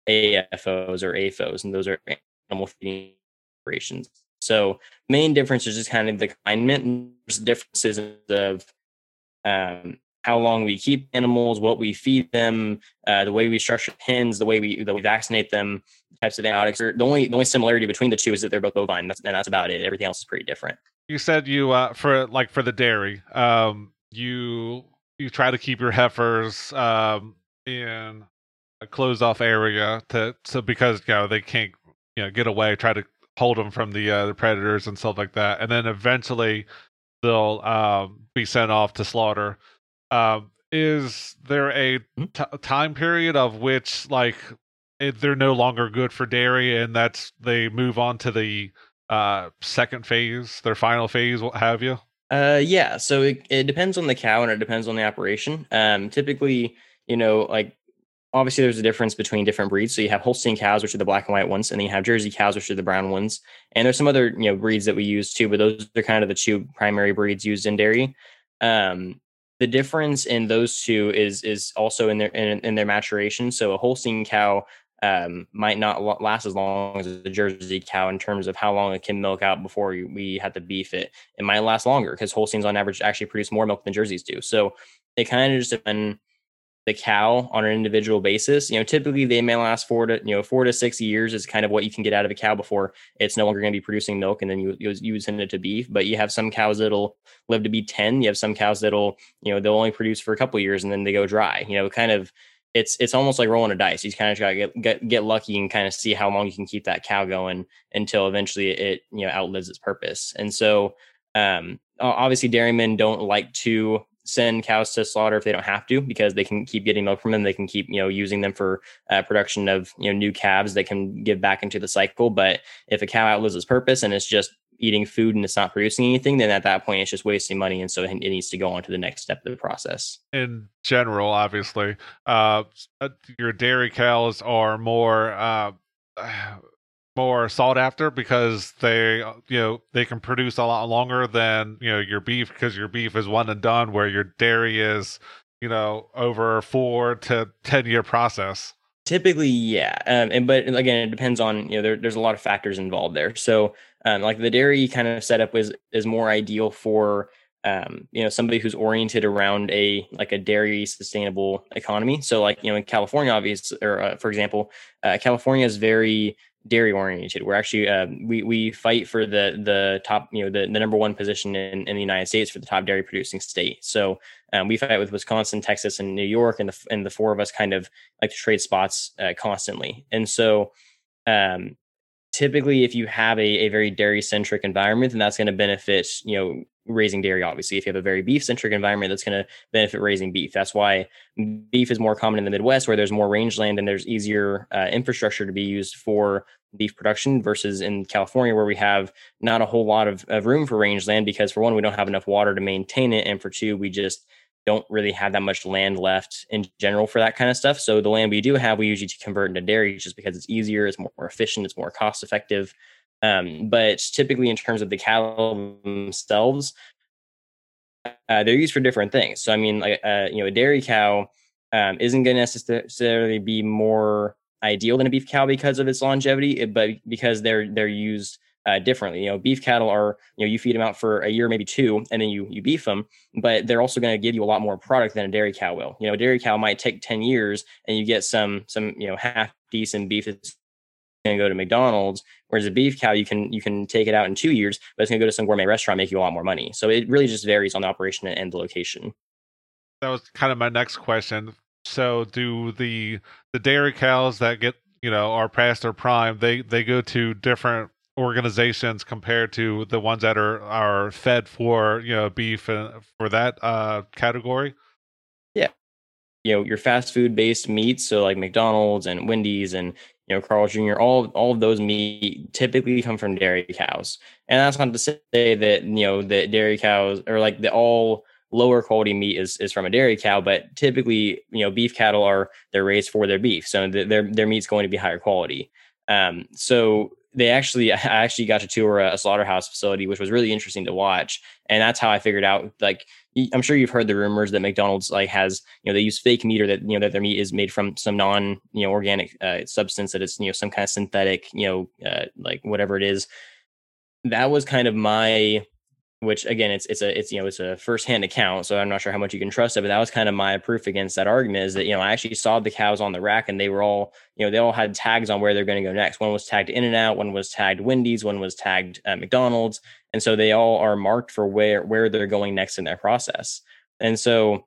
AFOs 0.08 1.04
or 1.04 1.14
AFOs, 1.14 1.64
and 1.64 1.74
those 1.74 1.88
are 1.88 2.00
animal 2.50 2.68
feeding 2.68 3.12
operations. 3.62 4.10
So 4.40 4.80
main 5.10 5.34
difference 5.34 5.68
is 5.68 5.76
just 5.76 5.90
kind 5.90 6.10
of 6.10 6.20
the 6.20 6.30
confinement. 6.30 7.12
There's 7.28 7.40
differences 7.40 7.98
of 8.30 8.66
um, 9.48 10.00
how 10.24 10.38
long 10.38 10.66
we 10.66 10.78
keep 10.78 11.08
animals, 11.14 11.60
what 11.60 11.80
we 11.80 11.94
feed 11.94 12.30
them, 12.32 12.80
uh, 13.08 13.24
the 13.24 13.32
way 13.32 13.48
we 13.48 13.58
structure 13.58 13.94
pens, 14.06 14.40
the 14.40 14.46
way 14.46 14.60
we 14.60 14.84
the 14.84 14.94
way 14.94 14.98
we 14.98 15.02
vaccinate 15.02 15.50
them, 15.52 15.82
types 16.22 16.38
of 16.38 16.46
antibiotics. 16.46 16.80
The 16.80 17.04
only 17.04 17.28
the 17.28 17.34
only 17.34 17.46
similarity 17.46 17.86
between 17.86 18.10
the 18.10 18.18
two 18.18 18.34
is 18.34 18.42
that 18.42 18.50
they're 18.50 18.62
both 18.62 18.74
bovine. 18.74 19.08
That's, 19.08 19.22
and 19.22 19.34
that's 19.34 19.48
about 19.48 19.72
it. 19.72 19.82
Everything 19.82 20.06
else 20.06 20.20
is 20.20 20.26
pretty 20.26 20.44
different. 20.44 20.78
You 21.08 21.18
said 21.18 21.48
you 21.48 21.72
uh, 21.72 21.94
for 21.94 22.28
like 22.28 22.50
for 22.50 22.62
the 22.62 22.74
dairy, 22.74 23.22
um, 23.34 23.94
you 24.12 24.84
you 25.18 25.30
try 25.30 25.50
to 25.50 25.58
keep 25.58 25.80
your 25.80 25.92
heifers 25.92 26.74
um, 26.74 27.36
in 27.66 28.26
a 28.82 28.88
closed 28.88 29.22
off 29.22 29.40
area 29.40 30.02
to 30.10 30.36
so 30.44 30.62
because 30.62 31.02
you 31.08 31.14
know 31.14 31.28
they 31.28 31.42
can't 31.42 31.72
you 32.18 32.24
know 32.24 32.30
get 32.30 32.48
away. 32.48 32.76
Try 32.76 32.94
to 32.94 33.06
hold 33.38 33.58
them 33.58 33.72
from 33.72 33.92
the 33.92 34.12
uh, 34.12 34.26
the 34.26 34.34
predators 34.34 34.88
and 34.88 34.98
stuff 34.98 35.18
like 35.18 35.34
that, 35.34 35.62
and 35.62 35.72
then 35.72 35.86
eventually 35.86 36.66
they'll 37.22 37.62
um, 37.64 38.22
be 38.36 38.46
sent 38.46 38.72
off 38.72 38.94
to 38.94 39.06
slaughter. 39.06 39.58
Um, 40.12 40.52
is 40.72 41.36
there 41.44 41.72
a 41.72 42.00
Hmm? 42.18 42.26
time 42.62 42.94
period 42.94 43.36
of 43.36 43.58
which 43.58 44.10
like 44.10 44.36
it, 45.00 45.20
they're 45.22 45.36
no 45.36 45.54
longer 45.54 45.90
good 45.90 46.12
for 46.14 46.26
dairy, 46.26 46.78
and 46.78 46.96
that's 46.96 47.32
they 47.40 47.70
move 47.70 48.00
on 48.00 48.18
to 48.20 48.32
the 48.32 48.72
uh, 49.10 49.50
second 49.62 50.06
phase, 50.06 50.62
their 50.62 50.76
final 50.76 51.08
phase, 51.08 51.42
what 51.42 51.56
have 51.56 51.82
you? 51.84 52.00
Uh, 52.30 52.60
yeah. 52.64 52.98
So 52.98 53.22
it, 53.22 53.46
it 53.50 53.64
depends 53.68 53.98
on 53.98 54.08
the 54.08 54.16
cow 54.16 54.44
and 54.44 54.52
it 54.52 54.60
depends 54.60 54.88
on 54.88 54.96
the 54.96 55.04
operation. 55.04 55.66
Um, 55.72 56.10
typically, 56.10 56.76
you 57.08 57.16
know, 57.16 57.42
like 57.44 57.77
obviously 58.38 58.64
there's 58.64 58.80
a 58.80 58.84
difference 58.84 59.16
between 59.16 59.46
different 59.46 59.70
breeds. 59.70 59.96
So 59.96 60.02
you 60.02 60.10
have 60.10 60.22
Holstein 60.22 60.56
cows, 60.56 60.82
which 60.82 60.96
are 60.96 60.98
the 61.00 61.06
black 61.06 61.28
and 61.28 61.34
white 61.34 61.50
ones, 61.50 61.72
and 61.72 61.80
then 61.80 61.86
you 61.86 61.92
have 61.92 62.04
Jersey 62.04 62.32
cows, 62.32 62.56
which 62.56 62.70
are 62.72 62.76
the 62.76 62.84
brown 62.84 63.10
ones. 63.10 63.42
And 63.74 63.86
there's 63.86 63.98
some 63.98 64.08
other 64.08 64.28
you 64.30 64.52
know 64.52 64.56
breeds 64.56 64.86
that 64.86 64.96
we 64.96 65.04
use 65.04 65.34
too, 65.34 65.50
but 65.50 65.60
those 65.60 65.90
are 65.96 66.04
kind 66.04 66.24
of 66.24 66.30
the 66.30 66.36
two 66.36 66.68
primary 66.76 67.12
breeds 67.12 67.46
used 67.46 67.66
in 67.66 67.76
dairy. 67.76 68.16
Um, 68.62 69.20
the 69.60 69.68
difference 69.68 70.26
in 70.26 70.48
those 70.48 70.82
two 70.82 71.12
is 71.16 71.44
is 71.44 71.74
also 71.76 72.10
in 72.10 72.18
their 72.18 72.30
in, 72.30 72.60
in 72.60 72.76
their 72.76 72.86
maturation. 72.86 73.52
So 73.52 73.74
a 73.74 73.78
Holstein 73.78 74.26
cow 74.26 74.66
um, 75.04 75.48
might 75.52 75.78
not 75.78 76.22
last 76.22 76.46
as 76.46 76.56
long 76.56 77.00
as 77.00 77.08
a 77.08 77.30
Jersey 77.30 77.80
cow 77.80 78.10
in 78.10 78.18
terms 78.18 78.48
of 78.48 78.56
how 78.56 78.74
long 78.74 78.94
it 78.94 79.04
can 79.04 79.22
milk 79.22 79.42
out 79.44 79.62
before 79.62 79.90
we, 79.90 80.40
had 80.42 80.56
to 80.56 80.62
beef 80.62 80.94
it. 80.94 81.12
It 81.38 81.44
might 81.46 81.60
last 81.60 81.86
longer 81.86 82.12
because 82.12 82.32
Holsteins 82.32 82.66
on 82.66 82.76
average 82.76 83.02
actually 83.02 83.28
produce 83.28 83.52
more 83.52 83.66
milk 83.68 83.84
than 83.84 83.94
Jerseys 83.94 84.24
do. 84.24 84.42
So 84.42 84.74
it 85.16 85.26
kind 85.26 85.54
of 85.54 85.60
just 85.60 85.72
depends 85.72 86.18
the 86.88 86.94
cow 86.94 87.50
on 87.52 87.66
an 87.66 87.74
individual 87.74 88.22
basis. 88.22 88.72
You 88.72 88.80
know, 88.80 88.84
typically 88.84 89.26
they 89.26 89.42
may 89.42 89.58
last 89.58 89.90
four 89.90 90.06
to 90.06 90.22
you 90.24 90.34
know 90.34 90.42
four 90.42 90.64
to 90.64 90.72
six 90.72 91.02
years 91.02 91.34
is 91.34 91.46
kind 91.46 91.66
of 91.66 91.70
what 91.70 91.84
you 91.84 91.92
can 91.92 92.02
get 92.02 92.14
out 92.14 92.24
of 92.24 92.32
a 92.32 92.34
cow 92.34 92.56
before 92.56 92.94
it's 93.20 93.36
no 93.36 93.44
longer 93.44 93.60
going 93.60 93.74
to 93.74 93.78
be 93.78 93.84
producing 93.84 94.20
milk, 94.20 94.42
and 94.42 94.50
then 94.50 94.58
you 94.58 94.76
you, 94.80 95.20
send 95.20 95.42
it 95.42 95.50
to 95.50 95.60
beef. 95.60 95.88
But 95.92 96.06
you 96.06 96.16
have 96.16 96.32
some 96.32 96.50
cows 96.50 96.78
that'll 96.78 97.18
live 97.50 97.64
to 97.64 97.70
be 97.70 97.84
ten. 97.84 98.22
You 98.22 98.30
have 98.30 98.38
some 98.38 98.56
cows 98.56 98.80
that'll 98.80 99.18
you 99.42 99.54
know 99.54 99.60
they'll 99.60 99.74
only 99.74 99.92
produce 99.92 100.22
for 100.22 100.34
a 100.34 100.38
couple 100.38 100.62
years 100.62 100.84
and 100.84 100.92
then 100.92 101.04
they 101.04 101.12
go 101.12 101.28
dry. 101.28 101.66
You 101.68 101.76
know, 101.76 101.90
kind 101.90 102.12
of 102.12 102.32
it's 102.74 102.96
it's 103.02 103.14
almost 103.14 103.38
like 103.38 103.50
rolling 103.50 103.72
a 103.72 103.76
dice. 103.76 104.06
You 104.06 104.14
kind 104.14 104.32
of 104.32 104.40
got 104.40 104.50
to 104.52 104.56
get, 104.56 104.82
get 104.82 105.08
get 105.10 105.24
lucky 105.26 105.58
and 105.58 105.70
kind 105.70 105.88
of 105.88 105.94
see 105.94 106.14
how 106.14 106.30
long 106.30 106.46
you 106.46 106.54
can 106.54 106.66
keep 106.66 106.86
that 106.86 107.04
cow 107.04 107.26
going 107.26 107.66
until 107.94 108.30
eventually 108.30 108.70
it 108.70 109.02
you 109.12 109.26
know 109.26 109.32
outlives 109.34 109.68
its 109.68 109.78
purpose. 109.78 110.34
And 110.38 110.54
so 110.54 110.96
um, 111.36 111.82
obviously 112.00 112.48
dairymen 112.48 112.96
don't 112.96 113.24
like 113.24 113.52
to 113.54 114.06
send 114.28 114.64
cows 114.64 114.94
to 114.94 115.06
slaughter 115.06 115.38
if 115.38 115.44
they 115.44 115.52
don't 115.52 115.64
have 115.64 115.86
to 115.88 116.02
because 116.02 116.34
they 116.34 116.44
can 116.44 116.66
keep 116.66 116.86
getting 116.86 117.06
milk 117.06 117.22
from 117.22 117.32
them. 117.32 117.44
They 117.44 117.54
can 117.54 117.68
keep 117.68 117.88
you 117.90 118.02
know 118.02 118.08
using 118.08 118.42
them 118.42 118.54
for 118.54 118.82
uh, 119.10 119.22
production 119.24 119.68
of 119.68 119.94
you 119.98 120.12
know 120.12 120.18
new 120.18 120.32
calves 120.32 120.74
that 120.74 120.86
can 120.86 121.24
give 121.24 121.42
back 121.42 121.64
into 121.64 121.80
the 121.80 121.88
cycle. 121.88 122.30
But 122.30 122.62
if 122.88 123.02
a 123.02 123.08
cow 123.08 123.28
outlives 123.28 123.56
its 123.56 123.66
purpose 123.66 124.04
and 124.04 124.14
it's 124.14 124.26
just 124.26 124.52
eating 124.80 125.06
food 125.06 125.36
and 125.36 125.44
it's 125.44 125.56
not 125.56 125.74
producing 125.74 126.06
anything 126.06 126.38
then 126.38 126.52
at 126.52 126.62
that 126.62 126.86
point 126.86 127.02
it's 127.02 127.12
just 127.12 127.26
wasting 127.26 127.58
money. 127.58 127.82
And 127.82 127.90
so 127.90 128.04
it 128.04 128.14
needs 128.14 128.50
to 128.50 128.58
go 128.58 128.70
on 128.72 128.84
to 128.84 128.92
the 128.92 128.98
next 128.98 129.24
step 129.24 129.42
of 129.46 129.52
the 129.52 129.58
process. 129.58 130.20
In 130.34 130.68
general, 130.84 131.30
obviously, 131.30 131.96
uh, 132.26 132.64
uh, 133.02 133.10
your 133.40 133.54
dairy 133.54 133.90
cows 133.90 134.42
are 134.42 134.78
more 134.78 135.32
uh, 135.32 135.72
more 137.18 137.50
sought 137.50 137.78
after 137.78 138.10
because 138.10 138.72
they 138.80 139.18
you 139.48 139.60
know 139.60 139.82
they 139.92 140.06
can 140.06 140.20
produce 140.20 140.58
a 140.58 140.64
lot 140.64 140.86
longer 140.86 141.28
than 141.28 141.78
you 141.82 141.92
know 141.92 142.00
your 142.00 142.22
beef 142.22 142.48
because 142.50 142.78
your 142.78 142.88
beef 142.88 143.16
is 143.16 143.28
one 143.28 143.50
and 143.50 143.60
done 143.60 143.92
where 143.92 144.08
your 144.08 144.24
dairy 144.24 144.80
is 144.80 145.20
you 145.60 145.68
know 145.68 146.08
over 146.16 146.62
four 146.62 147.16
to 147.16 147.50
ten 147.64 147.86
year 147.86 148.04
process. 148.04 148.74
Typically, 149.06 149.48
yeah, 149.48 149.98
um, 150.06 150.32
and 150.32 150.48
but 150.48 150.68
again, 150.68 151.08
it 151.08 151.12
depends 151.12 151.40
on 151.40 151.70
you 151.70 151.78
know 151.78 151.82
there, 151.82 151.96
there's 151.96 152.16
a 152.16 152.20
lot 152.20 152.36
of 152.36 152.42
factors 152.42 152.78
involved 152.78 153.16
there. 153.16 153.36
So, 153.36 153.74
um, 154.06 154.22
like 154.22 154.38
the 154.38 154.50
dairy 154.50 154.88
kind 154.88 155.08
of 155.08 155.24
setup 155.24 155.56
is 155.56 155.74
is 155.92 156.06
more 156.06 156.30
ideal 156.30 156.72
for 156.72 157.30
um, 157.64 158.08
you 158.12 158.22
know 158.22 158.30
somebody 158.30 158.60
who's 158.60 158.76
oriented 158.76 159.26
around 159.26 159.72
a 159.72 160.08
like 160.12 160.32
a 160.32 160.38
dairy 160.38 160.86
sustainable 160.86 161.66
economy. 161.76 162.22
So, 162.22 162.42
like 162.42 162.60
you 162.64 162.70
know 162.70 162.78
in 162.78 162.84
California, 162.84 163.32
obviously, 163.32 163.78
or 163.82 164.02
uh, 164.02 164.18
for 164.18 164.30
example, 164.30 164.72
uh, 165.04 165.18
California 165.22 165.66
is 165.66 165.78
very 165.78 166.36
dairy 166.68 166.92
oriented. 166.92 167.44
We're 167.44 167.54
actually 167.54 167.88
uh, 167.88 168.08
we 168.24 168.44
we 168.44 168.72
fight 168.72 169.08
for 169.08 169.26
the 169.26 169.60
the 169.64 170.02
top 170.06 170.30
you 170.32 170.44
know 170.44 170.50
the, 170.50 170.72
the 170.72 170.80
number 170.80 170.98
one 170.98 171.14
position 171.14 171.56
in, 171.56 171.88
in 171.88 171.96
the 171.96 172.02
United 172.02 172.28
States 172.28 172.52
for 172.52 172.60
the 172.60 172.66
top 172.66 172.86
dairy 172.86 173.04
producing 173.04 173.40
state. 173.40 173.84
So 173.84 174.20
um, 174.54 174.68
we 174.68 174.78
fight 174.78 175.00
with 175.00 175.12
Wisconsin, 175.12 175.62
Texas, 175.62 176.00
and 176.00 176.16
New 176.16 176.24
York, 176.24 176.60
and 176.60 176.70
the 176.70 176.86
and 176.92 177.06
the 177.06 177.10
four 177.10 177.32
of 177.32 177.40
us 177.40 177.52
kind 177.52 177.74
of 177.74 177.90
like 178.22 178.32
to 178.32 178.38
trade 178.38 178.62
spots 178.62 179.12
uh, 179.20 179.34
constantly. 179.38 180.06
And 180.12 180.28
so 180.28 180.72
um, 181.26 181.78
typically, 182.38 182.84
if 182.84 182.94
you 182.94 183.08
have 183.08 183.40
a, 183.40 183.66
a 183.66 183.70
very 183.70 183.90
dairy 183.90 184.22
centric 184.22 184.64
environment, 184.64 185.12
then 185.12 185.18
that's 185.18 185.38
going 185.38 185.48
to 185.48 185.52
benefit 185.52 186.08
you 186.24 186.38
know 186.38 186.64
raising 186.86 187.22
dairy 187.22 187.42
obviously. 187.42 187.78
If 187.78 187.86
you 187.86 187.90
have 187.90 187.98
a 187.98 188.02
very 188.02 188.22
beef 188.22 188.44
centric 188.44 188.74
environment 188.74 189.10
that's 189.10 189.24
going 189.24 189.44
to 189.44 189.50
benefit 189.74 190.02
raising 190.02 190.32
beef. 190.32 190.54
That's 190.54 190.74
why 190.74 191.08
beef 191.72 191.90
is 191.90 192.00
more 192.00 192.16
common 192.16 192.38
in 192.38 192.46
the 192.46 192.52
midwest 192.52 192.88
where 192.88 192.96
there's 192.96 193.12
more 193.12 193.28
rangeland 193.28 193.80
and 193.80 193.88
there's 193.88 194.06
easier 194.06 194.68
uh, 194.72 194.88
infrastructure 194.92 195.48
to 195.48 195.52
be 195.52 195.64
used 195.64 195.96
for 195.96 196.46
beef 196.78 196.96
production 196.96 197.42
versus 197.42 197.82
in 197.82 198.06
California 198.06 198.54
where 198.54 198.66
we 198.66 198.76
have 198.76 199.12
not 199.42 199.62
a 199.62 199.66
whole 199.66 199.86
lot 199.86 200.08
of, 200.08 200.24
of 200.28 200.46
room 200.46 200.68
for 200.68 200.78
rangeland 200.78 201.26
because 201.26 201.52
for 201.52 201.62
one 201.62 201.74
we 201.74 201.82
don't 201.82 201.98
have 201.98 202.08
enough 202.08 202.28
water 202.28 202.54
to 202.54 202.62
maintain 202.62 203.14
it 203.14 203.26
and 203.26 203.42
for 203.42 203.50
two 203.50 203.76
we 203.76 203.90
just 203.90 204.28
don't 204.68 204.86
really 204.90 205.14
have 205.14 205.32
that 205.32 205.42
much 205.42 205.66
land 205.66 205.98
left 205.98 206.46
in 206.50 206.68
general 206.78 207.08
for 207.08 207.20
that 207.20 207.38
kind 207.38 207.50
of 207.50 207.56
stuff. 207.56 207.80
So 207.80 208.02
the 208.02 208.10
land 208.10 208.30
we 208.30 208.42
do 208.42 208.56
have, 208.56 208.78
we 208.78 208.86
usually 208.86 209.10
convert 209.24 209.50
into 209.50 209.62
dairy 209.62 209.98
just 209.98 210.18
because 210.18 210.36
it's 210.36 210.50
easier, 210.50 210.86
it's 210.86 211.00
more 211.00 211.10
efficient, 211.20 211.66
it's 211.66 211.78
more 211.78 211.90
cost 211.90 212.22
effective. 212.22 212.74
Um, 213.22 213.70
but 213.70 214.00
typically, 214.00 214.50
in 214.50 214.58
terms 214.58 214.82
of 214.82 214.90
the 214.90 214.98
cattle 214.98 215.80
themselves, 215.86 216.74
uh, 218.06 218.44
they're 218.44 218.56
used 218.56 218.74
for 218.74 218.82
different 218.82 219.14
things. 219.14 219.42
So 219.42 219.54
I 219.54 219.56
mean, 219.56 219.80
like 219.80 220.02
uh, 220.04 220.28
you 220.30 220.40
know, 220.40 220.48
a 220.48 220.52
dairy 220.52 220.82
cow 220.82 221.30
um, 221.72 221.98
isn't 222.02 222.24
going 222.24 222.36
to 222.36 222.42
necessarily 222.42 223.40
be 223.40 223.64
more 223.64 224.36
ideal 224.62 224.98
than 224.98 225.08
a 225.08 225.10
beef 225.10 225.28
cow 225.28 225.46
because 225.46 225.80
of 225.80 225.88
its 225.88 226.02
longevity, 226.02 226.66
but 226.66 226.90
because 227.08 227.42
they're 227.42 227.74
they're 227.74 227.88
used 227.88 228.38
uh, 228.68 228.80
differently. 228.80 229.24
You 229.24 229.32
know, 229.32 229.38
beef 229.38 229.64
cattle 229.64 229.90
are 229.90 230.18
you 230.38 230.46
know 230.46 230.52
you 230.52 230.60
feed 230.60 230.76
them 230.76 230.82
out 230.82 230.98
for 231.00 231.22
a 231.22 231.30
year, 231.30 231.50
maybe 231.50 231.66
two, 231.66 232.04
and 232.12 232.22
then 232.22 232.30
you 232.30 232.48
you 232.50 232.62
beef 232.62 232.86
them, 232.86 233.06
but 233.42 233.66
they're 233.66 233.82
also 233.82 234.00
going 234.00 234.14
to 234.14 234.18
give 234.18 234.36
you 234.36 234.44
a 234.44 234.46
lot 234.46 234.62
more 234.62 234.78
product 234.78 235.16
than 235.16 235.26
a 235.26 235.30
dairy 235.30 235.54
cow 235.54 235.74
will. 235.74 235.98
You 236.00 236.08
know, 236.08 236.14
a 236.14 236.18
dairy 236.18 236.40
cow 236.40 236.58
might 236.58 236.78
take 236.78 237.02
ten 237.02 237.22
years, 237.22 237.66
and 237.88 237.98
you 237.98 238.06
get 238.06 238.24
some 238.24 238.64
some 238.68 238.94
you 238.98 239.08
know 239.08 239.16
half 239.16 239.54
decent 239.72 240.10
beef 240.10 240.26
that's 240.26 240.56
going 241.26 241.38
to 241.38 241.44
go 241.44 241.50
to 241.50 241.56
McDonald's, 241.56 242.24
whereas 242.50 242.66
a 242.66 242.72
beef 242.72 243.00
cow 243.00 243.12
you 243.12 243.26
can 243.26 243.52
you 243.52 243.62
can 243.62 243.88
take 243.88 244.08
it 244.08 244.14
out 244.14 244.28
in 244.28 244.36
two 244.36 244.52
years, 244.52 244.80
but 244.96 245.04
it's 245.04 245.10
going 245.10 245.20
to 245.20 245.26
go 245.26 245.28
to 245.28 245.34
some 245.34 245.46
gourmet 245.46 245.66
restaurant, 245.66 245.98
make 245.98 246.12
you 246.12 246.20
a 246.20 246.22
lot 246.22 246.34
more 246.34 246.44
money. 246.44 246.72
So 246.74 246.90
it 246.90 247.10
really 247.10 247.28
just 247.28 247.46
varies 247.46 247.74
on 247.74 247.82
the 247.82 247.88
operation 247.88 248.28
and 248.28 248.52
the 248.52 248.58
location. 248.58 249.14
That 250.02 250.10
was 250.10 250.30
kind 250.36 250.52
of 250.52 250.60
my 250.60 250.70
next 250.70 250.98
question 250.98 251.56
so 251.88 252.26
do 252.26 252.72
the 252.74 253.20
the 253.54 253.60
dairy 253.60 253.94
cows 253.94 254.40
that 254.40 254.60
get 254.60 254.76
you 255.02 255.10
know 255.10 255.32
are 255.32 255.50
past 255.50 255.82
their 255.82 255.94
prime? 255.94 256.40
They 256.40 256.62
they 256.62 256.84
go 256.84 257.02
to 257.02 257.34
different 257.34 257.92
organizations 258.18 259.04
compared 259.04 259.54
to 259.54 259.86
the 259.86 260.00
ones 260.00 260.22
that 260.22 260.38
are 260.38 260.62
are 260.62 261.12
fed 261.12 261.48
for 261.48 262.02
you 262.02 262.16
know 262.16 262.30
beef 262.30 262.70
and 262.70 262.94
for 263.18 263.30
that 263.30 263.58
uh 263.62 264.04
category. 264.16 264.74
Yeah, 265.54 265.70
you 266.44 266.54
know 266.54 266.64
your 266.64 266.78
fast 266.78 267.14
food 267.14 267.36
based 267.36 267.70
meats, 267.70 268.08
so 268.08 268.24
like 268.24 268.38
McDonald's 268.38 269.06
and 269.06 269.28
Wendy's 269.28 269.74
and 269.74 269.94
you 270.28 270.36
know 270.36 270.42
Carl's 270.42 270.74
Jr. 270.74 270.96
All 270.96 271.28
all 271.28 271.52
of 271.54 271.60
those 271.60 271.80
meat 271.80 272.52
typically 272.54 273.02
come 273.02 273.18
from 273.18 273.36
dairy 273.36 273.66
cows, 273.74 274.18
and 274.48 274.60
that's 274.60 274.80
not 274.80 274.94
to 274.94 275.00
say 275.00 275.20
that 275.34 275.84
you 275.84 276.06
know 276.06 276.22
that 276.22 276.52
dairy 276.52 276.78
cows 276.78 277.22
or 277.28 277.40
like 277.40 277.62
the 277.62 277.72
all 277.72 278.26
lower 278.52 278.82
quality 278.82 279.14
meat 279.14 279.38
is 279.38 279.58
is 279.58 279.72
from 279.74 279.86
a 279.86 279.90
dairy 279.90 280.18
cow, 280.18 280.42
but 280.42 280.76
typically, 280.76 281.42
you 281.52 281.64
know, 281.64 281.72
beef 281.72 281.96
cattle 281.96 282.24
are 282.24 282.50
they're 282.72 282.84
raised 282.84 283.10
for 283.10 283.28
their 283.28 283.40
beef, 283.40 283.68
so 283.68 283.88
the, 283.88 284.04
their 284.04 284.24
their 284.24 284.48
meat's 284.48 284.68
going 284.68 284.84
to 284.84 284.90
be 284.90 284.98
higher 284.98 285.20
quality. 285.20 285.72
Um, 286.08 286.46
so 286.54 287.12
they 287.34 287.50
actually, 287.50 287.92
I 287.94 287.98
actually 287.98 288.46
got 288.46 288.62
to 288.62 288.68
tour 288.68 289.00
a, 289.00 289.18
slaughterhouse 289.18 289.68
facility, 289.68 290.08
which 290.08 290.20
was 290.20 290.32
really 290.32 290.52
interesting 290.52 290.86
to 290.86 290.94
watch, 290.94 291.42
and 291.70 291.82
that's 291.82 292.00
how 292.00 292.10
I 292.10 292.20
figured 292.20 292.44
out. 292.44 292.72
Like, 292.82 293.06
I'm 293.54 293.62
sure 293.62 293.76
you've 293.76 293.92
heard 293.92 294.08
the 294.08 294.16
rumors 294.16 294.52
that 294.52 294.62
McDonald's 294.62 295.12
like 295.12 295.30
has, 295.30 295.62
you 295.84 295.92
know, 295.92 295.94
they 295.94 296.02
use 296.02 296.20
fake 296.20 296.44
meat 296.44 296.62
or 296.62 296.68
that 296.68 296.82
you 296.82 296.98
know 296.98 297.06
that 297.06 297.12
their 297.12 297.22
meat 297.22 297.40
is 297.40 297.54
made 297.54 297.72
from 297.72 297.96
some 297.98 298.18
non, 298.18 298.60
you 298.72 298.86
know, 298.86 298.92
organic 298.92 299.38
uh, 299.42 299.66
substance 299.66 300.12
that 300.12 300.22
it's 300.22 300.40
you 300.40 300.48
know 300.48 300.54
some 300.54 300.72
kind 300.72 300.84
of 300.84 300.90
synthetic, 300.90 301.48
you 301.54 301.68
know, 301.68 302.10
uh, 302.10 302.26
like 302.38 302.62
whatever 302.64 302.98
it 302.98 303.04
is. 303.04 303.28
That 304.24 304.50
was 304.50 304.66
kind 304.66 304.88
of 304.88 304.96
my 304.96 305.66
which 306.20 306.46
again 306.46 306.72
it's 306.72 306.88
it's 306.88 307.04
a 307.04 307.18
it's 307.18 307.32
you 307.32 307.40
know 307.40 307.46
it's 307.46 307.60
a 307.60 307.78
first-hand 307.78 308.24
account 308.24 308.66
so 308.66 308.80
i'm 308.80 308.90
not 308.90 309.00
sure 309.00 309.12
how 309.12 309.20
much 309.20 309.34
you 309.34 309.40
can 309.40 309.52
trust 309.52 309.78
it 309.78 309.82
but 309.82 309.88
that 309.88 310.00
was 310.00 310.10
kind 310.10 310.28
of 310.28 310.34
my 310.34 310.58
proof 310.58 310.88
against 310.88 311.16
that 311.16 311.28
argument 311.28 311.64
is 311.64 311.76
that 311.76 311.86
you 311.86 311.92
know 311.94 312.02
i 312.02 312.12
actually 312.12 312.34
saw 312.34 312.60
the 312.60 312.72
cows 312.72 313.02
on 313.02 313.12
the 313.12 313.22
rack 313.22 313.50
and 313.50 313.60
they 313.60 313.70
were 313.70 313.84
all 313.84 314.14
you 314.36 314.44
know 314.44 314.50
they 314.50 314.58
all 314.58 314.72
had 314.72 314.96
tags 314.96 315.30
on 315.30 315.42
where 315.42 315.54
they're 315.54 315.64
going 315.64 315.82
to 315.82 315.88
go 315.88 315.94
next 315.94 316.20
one 316.20 316.32
was 316.32 316.46
tagged 316.46 316.70
In-N-Out 316.70 317.18
one 317.18 317.34
was 317.34 317.50
tagged 317.50 317.82
wendy's 317.82 318.24
one 318.26 318.40
was 318.40 318.56
tagged 318.56 319.00
at 319.06 319.20
mcdonald's 319.20 319.80
and 320.12 320.24
so 320.24 320.36
they 320.36 320.54
all 320.54 320.80
are 320.80 320.96
marked 320.96 321.30
for 321.30 321.46
where 321.46 321.84
where 321.84 322.10
they're 322.10 322.26
going 322.26 322.56
next 322.56 322.80
in 322.80 322.84
their 322.84 322.98
process 322.98 323.62
and 324.00 324.20
so 324.20 324.66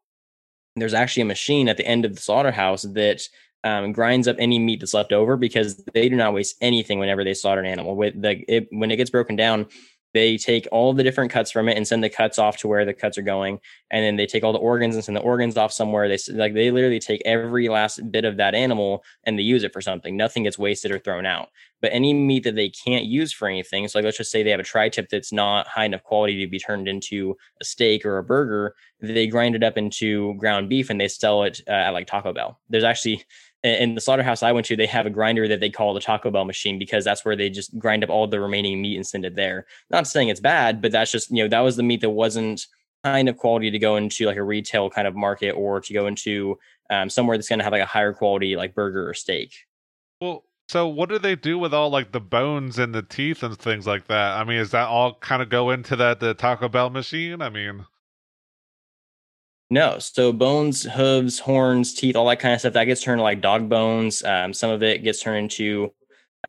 there's 0.76 0.94
actually 0.94 1.22
a 1.22 1.26
machine 1.26 1.68
at 1.68 1.76
the 1.76 1.86
end 1.86 2.04
of 2.04 2.14
the 2.14 2.20
slaughterhouse 2.20 2.82
that 2.82 3.22
um, 3.64 3.92
grinds 3.92 4.26
up 4.26 4.36
any 4.38 4.58
meat 4.58 4.80
that's 4.80 4.94
left 4.94 5.12
over 5.12 5.36
because 5.36 5.76
they 5.92 6.08
do 6.08 6.16
not 6.16 6.32
waste 6.32 6.56
anything 6.60 6.98
whenever 6.98 7.24
they 7.24 7.34
slaughter 7.34 7.60
an 7.60 7.66
animal. 7.66 7.94
With 7.94 8.20
the 8.20 8.42
it, 8.48 8.68
when 8.70 8.90
it 8.90 8.96
gets 8.96 9.10
broken 9.10 9.36
down, 9.36 9.66
they 10.12 10.36
take 10.36 10.66
all 10.72 10.92
the 10.92 11.02
different 11.02 11.30
cuts 11.30 11.50
from 11.50 11.68
it 11.68 11.76
and 11.76 11.86
send 11.86 12.02
the 12.02 12.08
cuts 12.08 12.38
off 12.38 12.56
to 12.58 12.68
where 12.68 12.84
the 12.84 12.94
cuts 12.94 13.16
are 13.18 13.22
going 13.22 13.60
and 13.90 14.04
then 14.04 14.16
they 14.16 14.26
take 14.26 14.42
all 14.42 14.52
the 14.52 14.58
organs 14.58 14.94
and 14.94 15.04
send 15.04 15.16
the 15.16 15.22
organs 15.22 15.56
off 15.56 15.72
somewhere. 15.72 16.08
They 16.08 16.18
like 16.32 16.54
they 16.54 16.70
literally 16.70 16.98
take 16.98 17.22
every 17.24 17.68
last 17.68 18.10
bit 18.10 18.24
of 18.24 18.36
that 18.38 18.54
animal 18.54 19.04
and 19.24 19.38
they 19.38 19.42
use 19.42 19.64
it 19.64 19.72
for 19.72 19.80
something. 19.80 20.16
Nothing 20.16 20.44
gets 20.44 20.58
wasted 20.58 20.90
or 20.90 20.98
thrown 20.98 21.26
out. 21.26 21.48
But 21.80 21.92
any 21.92 22.12
meat 22.12 22.44
that 22.44 22.56
they 22.56 22.68
can't 22.68 23.04
use 23.04 23.32
for 23.32 23.48
anything 23.48 23.88
so 23.88 23.98
like 23.98 24.04
let's 24.04 24.18
just 24.18 24.30
say 24.30 24.42
they 24.42 24.50
have 24.50 24.60
a 24.60 24.64
tri-tip 24.64 25.08
that's 25.08 25.32
not 25.32 25.66
high 25.66 25.86
enough 25.86 26.02
quality 26.02 26.44
to 26.44 26.50
be 26.50 26.58
turned 26.58 26.88
into 26.88 27.36
a 27.60 27.64
steak 27.64 28.04
or 28.04 28.18
a 28.18 28.22
burger 28.22 28.74
they 29.02 29.26
grind 29.26 29.54
it 29.54 29.62
up 29.62 29.78
into 29.78 30.34
ground 30.34 30.68
beef 30.68 30.90
and 30.90 31.00
they 31.00 31.08
sell 31.08 31.42
it 31.42 31.60
uh, 31.68 31.72
at 31.72 31.90
like 31.90 32.06
taco 32.06 32.32
bell. 32.32 32.60
There's 32.68 32.84
actually 32.84 33.24
in 33.62 33.94
the 33.94 34.00
slaughterhouse 34.00 34.42
I 34.42 34.52
went 34.52 34.66
to, 34.66 34.76
they 34.76 34.86
have 34.86 35.06
a 35.06 35.10
grinder 35.10 35.46
that 35.48 35.60
they 35.60 35.70
call 35.70 35.92
the 35.92 36.00
Taco 36.00 36.30
Bell 36.30 36.44
machine 36.44 36.78
because 36.78 37.04
that's 37.04 37.24
where 37.24 37.36
they 37.36 37.50
just 37.50 37.78
grind 37.78 38.02
up 38.02 38.10
all 38.10 38.26
the 38.26 38.40
remaining 38.40 38.80
meat 38.80 38.96
and 38.96 39.06
send 39.06 39.24
it 39.24 39.34
there. 39.34 39.66
Not 39.90 40.06
saying 40.06 40.28
it's 40.28 40.40
bad, 40.40 40.80
but 40.80 40.92
that's 40.92 41.10
just, 41.10 41.30
you 41.30 41.42
know, 41.42 41.48
that 41.48 41.60
was 41.60 41.76
the 41.76 41.82
meat 41.82 42.00
that 42.00 42.10
wasn't 42.10 42.66
kind 43.04 43.28
of 43.28 43.36
quality 43.36 43.70
to 43.70 43.78
go 43.78 43.96
into 43.96 44.26
like 44.26 44.36
a 44.36 44.42
retail 44.42 44.90
kind 44.90 45.06
of 45.06 45.14
market 45.14 45.52
or 45.52 45.80
to 45.80 45.92
go 45.92 46.06
into 46.06 46.58
um, 46.90 47.10
somewhere 47.10 47.36
that's 47.36 47.48
going 47.48 47.58
to 47.58 47.64
have 47.64 47.72
like 47.72 47.82
a 47.82 47.86
higher 47.86 48.12
quality 48.12 48.56
like 48.56 48.74
burger 48.74 49.08
or 49.08 49.14
steak. 49.14 49.52
Well, 50.20 50.44
so 50.68 50.86
what 50.86 51.08
do 51.08 51.18
they 51.18 51.34
do 51.34 51.58
with 51.58 51.74
all 51.74 51.90
like 51.90 52.12
the 52.12 52.20
bones 52.20 52.78
and 52.78 52.94
the 52.94 53.02
teeth 53.02 53.42
and 53.42 53.58
things 53.58 53.86
like 53.86 54.06
that? 54.06 54.36
I 54.36 54.44
mean, 54.44 54.58
is 54.58 54.70
that 54.70 54.86
all 54.86 55.14
kind 55.14 55.42
of 55.42 55.48
go 55.48 55.70
into 55.70 55.96
that 55.96 56.20
the 56.20 56.32
Taco 56.32 56.68
Bell 56.68 56.90
machine? 56.90 57.42
I 57.42 57.50
mean, 57.50 57.86
no. 59.70 59.98
So 59.98 60.32
bones, 60.32 60.82
hooves, 60.82 61.38
horns, 61.38 61.94
teeth, 61.94 62.16
all 62.16 62.26
that 62.28 62.40
kind 62.40 62.54
of 62.54 62.60
stuff 62.60 62.72
that 62.74 62.84
gets 62.84 63.02
turned 63.02 63.20
to 63.20 63.22
like 63.22 63.40
dog 63.40 63.68
bones. 63.68 64.22
Um, 64.24 64.52
some 64.52 64.70
of 64.70 64.82
it 64.82 65.04
gets 65.04 65.22
turned 65.22 65.38
into 65.38 65.92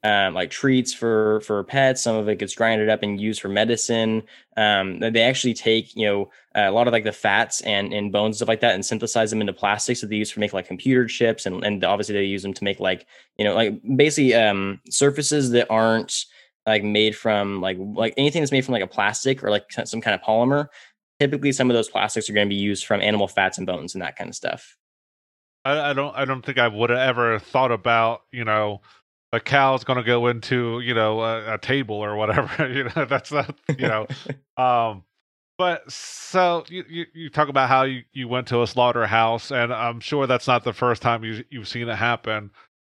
um, 0.03 0.33
like 0.33 0.49
treats 0.49 0.93
for 0.93 1.41
for 1.41 1.63
pets. 1.63 2.01
Some 2.01 2.15
of 2.15 2.27
it 2.27 2.39
gets 2.39 2.55
grinded 2.55 2.89
up 2.89 3.03
and 3.03 3.21
used 3.21 3.41
for 3.41 3.49
medicine. 3.49 4.23
Um, 4.57 4.99
they 4.99 5.21
actually 5.21 5.53
take 5.53 5.95
you 5.95 6.07
know 6.07 6.29
a 6.55 6.71
lot 6.71 6.87
of 6.87 6.93
like 6.93 7.03
the 7.03 7.11
fats 7.11 7.61
and 7.61 7.93
and 7.93 8.11
bones 8.11 8.37
stuff 8.37 8.47
like 8.47 8.61
that 8.61 8.73
and 8.73 8.85
synthesize 8.85 9.29
them 9.29 9.41
into 9.41 9.53
plastics 9.53 10.01
that 10.01 10.07
they 10.07 10.15
use 10.15 10.31
for 10.31 10.39
make 10.39 10.53
like 10.53 10.67
computer 10.67 11.05
chips 11.05 11.45
and 11.45 11.63
and 11.63 11.83
obviously 11.83 12.15
they 12.15 12.23
use 12.23 12.41
them 12.41 12.53
to 12.53 12.63
make 12.63 12.79
like 12.79 13.05
you 13.37 13.45
know 13.45 13.53
like 13.53 13.79
basically 13.95 14.33
um, 14.33 14.79
surfaces 14.89 15.51
that 15.51 15.67
aren't 15.69 16.25
like 16.65 16.83
made 16.83 17.15
from 17.15 17.61
like 17.61 17.77
like 17.79 18.13
anything 18.17 18.41
that's 18.41 18.51
made 18.51 18.65
from 18.65 18.73
like 18.73 18.83
a 18.83 18.87
plastic 18.87 19.43
or 19.43 19.49
like 19.49 19.65
some 19.85 20.01
kind 20.01 20.15
of 20.15 20.21
polymer 20.21 20.67
typically 21.21 21.51
some 21.51 21.69
of 21.69 21.75
those 21.75 21.87
plastics 21.87 22.27
are 22.29 22.33
going 22.33 22.47
to 22.47 22.49
be 22.49 22.59
used 22.59 22.83
from 22.83 22.99
animal 22.99 23.27
fats 23.27 23.59
and 23.59 23.67
bones 23.67 23.93
and 23.93 24.01
that 24.01 24.15
kind 24.15 24.27
of 24.27 24.35
stuff. 24.35 24.75
I, 25.63 25.91
I 25.91 25.93
don't 25.93 26.15
I 26.15 26.25
don't 26.25 26.43
think 26.43 26.57
I 26.57 26.67
would 26.67 26.89
have 26.89 26.97
ever 26.97 27.37
thought 27.37 27.71
about 27.71 28.23
you 28.31 28.43
know 28.43 28.81
a 29.31 29.39
cow's 29.39 29.83
going 29.83 29.97
to 29.97 30.03
go 30.03 30.25
into 30.27 30.79
you 30.79 30.95
know 30.95 31.21
a, 31.21 31.53
a 31.53 31.57
table 31.59 31.95
or 31.95 32.15
whatever 32.15 32.67
you 32.73 32.85
know 32.85 33.05
that's 33.05 33.31
not 33.31 33.55
you 33.77 33.87
know. 33.87 34.07
Um 34.57 35.03
but 35.57 35.89
so 35.91 36.65
you, 36.69 36.83
you, 36.89 37.05
you 37.13 37.29
talk 37.29 37.47
about 37.47 37.69
how 37.69 37.83
you, 37.83 38.03
you 38.13 38.27
went 38.27 38.47
to 38.47 38.63
a 38.63 38.67
slaughterhouse 38.67 39.51
and 39.51 39.71
i'm 39.71 39.99
sure 39.99 40.25
that's 40.25 40.47
not 40.47 40.63
the 40.63 40.73
first 40.73 41.01
time 41.03 41.23
you, 41.23 41.43
you've 41.49 41.67
seen 41.67 41.87
it 41.87 41.95
happen. 41.95 42.51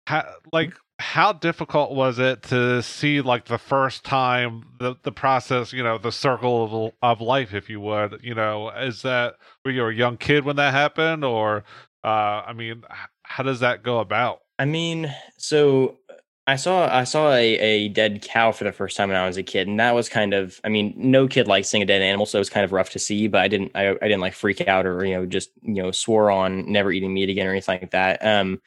How, 0.08 0.28
like 0.52 0.74
how 0.97 1.34
difficult 1.34 1.91
was 1.91 2.19
it 2.19 2.41
to 2.43 2.81
see 2.81 3.21
like 3.21 3.45
the 3.45 3.58
first 3.58 4.03
time 4.05 4.63
the 4.79 4.95
the 5.03 5.12
process 5.12 5.73
you 5.73 5.84
know 5.84 5.97
the 5.97 6.12
circle 6.12 6.88
of, 6.88 6.93
of 7.01 7.21
life 7.21 7.53
if 7.53 7.69
you 7.69 7.79
would? 7.81 8.19
You 8.23 8.36
know 8.36 8.69
is 8.69 9.01
that 9.01 9.36
were 9.63 9.71
you 9.71 9.86
a 9.86 9.93
young 9.93 10.17
kid 10.17 10.45
when 10.45 10.55
that 10.55 10.73
happened? 10.73 11.25
Or 11.25 11.63
uh 12.03 12.43
i 12.47 12.53
mean 12.53 12.84
how 13.23 13.43
does 13.43 13.60
that 13.60 13.84
go 13.84 13.99
about? 13.99 14.41
I 14.58 14.65
mean 14.65 15.13
so 15.38 15.97
i 16.47 16.55
saw 16.55 16.88
i 16.95 17.03
saw 17.03 17.31
a, 17.34 17.58
a 17.58 17.88
dead 17.89 18.21
cow 18.21 18.51
for 18.51 18.63
the 18.65 18.71
first 18.71 18.95
time 18.95 19.10
when 19.10 19.17
i 19.17 19.25
was 19.25 19.36
a 19.36 19.43
kid 19.43 19.67
and 19.67 19.79
that 19.79 19.95
was 19.95 20.08
kind 20.08 20.34
of 20.34 20.62
i 20.63 20.69
mean 20.69 20.93
no 20.95 21.27
kid 21.27 21.47
likes 21.47 21.67
seeing 21.67 21.81
a 21.81 21.86
dead 21.88 22.03
animal 22.03 22.27
so 22.27 22.38
it 22.38 22.39
was 22.39 22.51
kind 22.51 22.63
of 22.63 22.71
rough 22.71 22.91
to 22.91 22.99
see 22.99 23.27
but 23.27 23.41
i 23.41 23.47
didn't 23.47 23.71
i, 23.73 23.89
I 23.89 23.93
didn't 24.08 24.19
like 24.21 24.34
freak 24.36 24.67
out 24.67 24.86
or 24.86 25.03
you 25.03 25.15
know 25.15 25.25
just 25.25 25.49
you 25.63 25.81
know 25.81 25.89
swore 25.91 26.29
on 26.29 26.71
never 26.71 26.91
eating 26.91 27.13
meat 27.13 27.29
again 27.29 27.47
or 27.47 27.51
anything 27.51 27.79
like 27.81 27.91
that. 27.91 28.23
Um 28.23 28.62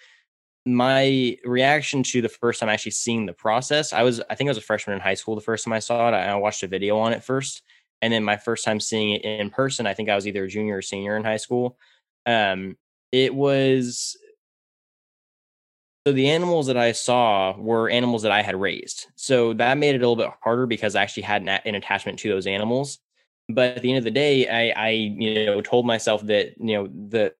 my 0.74 1.37
reaction 1.44 2.02
to 2.04 2.22
the 2.22 2.28
first 2.28 2.61
time 2.61 2.68
actually 2.68 2.92
seeing 2.92 3.26
the 3.26 3.33
process, 3.33 3.92
I 3.92 4.02
was 4.02 4.20
I 4.31 4.35
think 4.35 4.48
I 4.48 4.52
was 4.52 4.59
a 4.59 4.62
freshman 4.62 4.94
in 4.94 5.00
high 5.00 5.14
school 5.14 5.35
the 5.35 5.40
first 5.40 5.64
time 5.64 5.72
I 5.72 5.78
saw 5.78 6.09
it. 6.09 6.12
I, 6.12 6.26
I 6.26 6.35
watched 6.37 6.62
a 6.62 6.68
video 6.68 6.98
on 6.98 7.12
it 7.12 7.24
first, 7.24 7.62
and 8.02 8.12
then 8.12 8.24
my 8.24 8.37
first 8.37 8.64
time 8.64 8.81
seeing 8.81 9.12
it 9.12 9.24
in 9.24 9.50
person, 9.50 9.87
I 9.87 9.94
think 9.94 10.09
I 10.09 10.14
was 10.14 10.26
either 10.26 10.44
a 10.44 10.48
junior 10.48 10.76
or 10.76 10.83
senior 10.83 11.16
in 11.16 11.24
high 11.24 11.37
school. 11.37 11.78
Um, 12.26 12.76
it 13.12 13.35
was 13.35 14.16
so 16.07 16.12
the 16.12 16.31
animals 16.31 16.68
that 16.68 16.76
I 16.76 16.92
saw 16.92 17.54
were 17.59 17.90
animals 17.90 18.22
that 18.22 18.33
I 18.33 18.42
had 18.42 18.59
raised. 18.59 19.09
So 19.16 19.52
that 19.54 19.76
made 19.76 19.94
it 19.94 19.98
a 19.98 20.09
little 20.09 20.16
bit 20.16 20.33
harder 20.42 20.66
because 20.66 20.96
I 20.96 21.02
actually 21.02 21.24
had 21.24 21.42
an, 21.42 21.48
an 21.48 21.74
attachment 21.74 22.18
to 22.20 22.31
those 22.31 22.46
animals 22.46 22.98
but 23.48 23.76
at 23.76 23.82
the 23.82 23.90
end 23.90 23.98
of 23.98 24.04
the 24.04 24.11
day 24.11 24.46
i 24.48 24.88
i 24.88 24.90
you 24.90 25.46
know 25.46 25.61
told 25.61 25.87
myself 25.87 26.24
that 26.26 26.52
you 26.58 26.74
know 26.76 26.88
the 27.08 27.32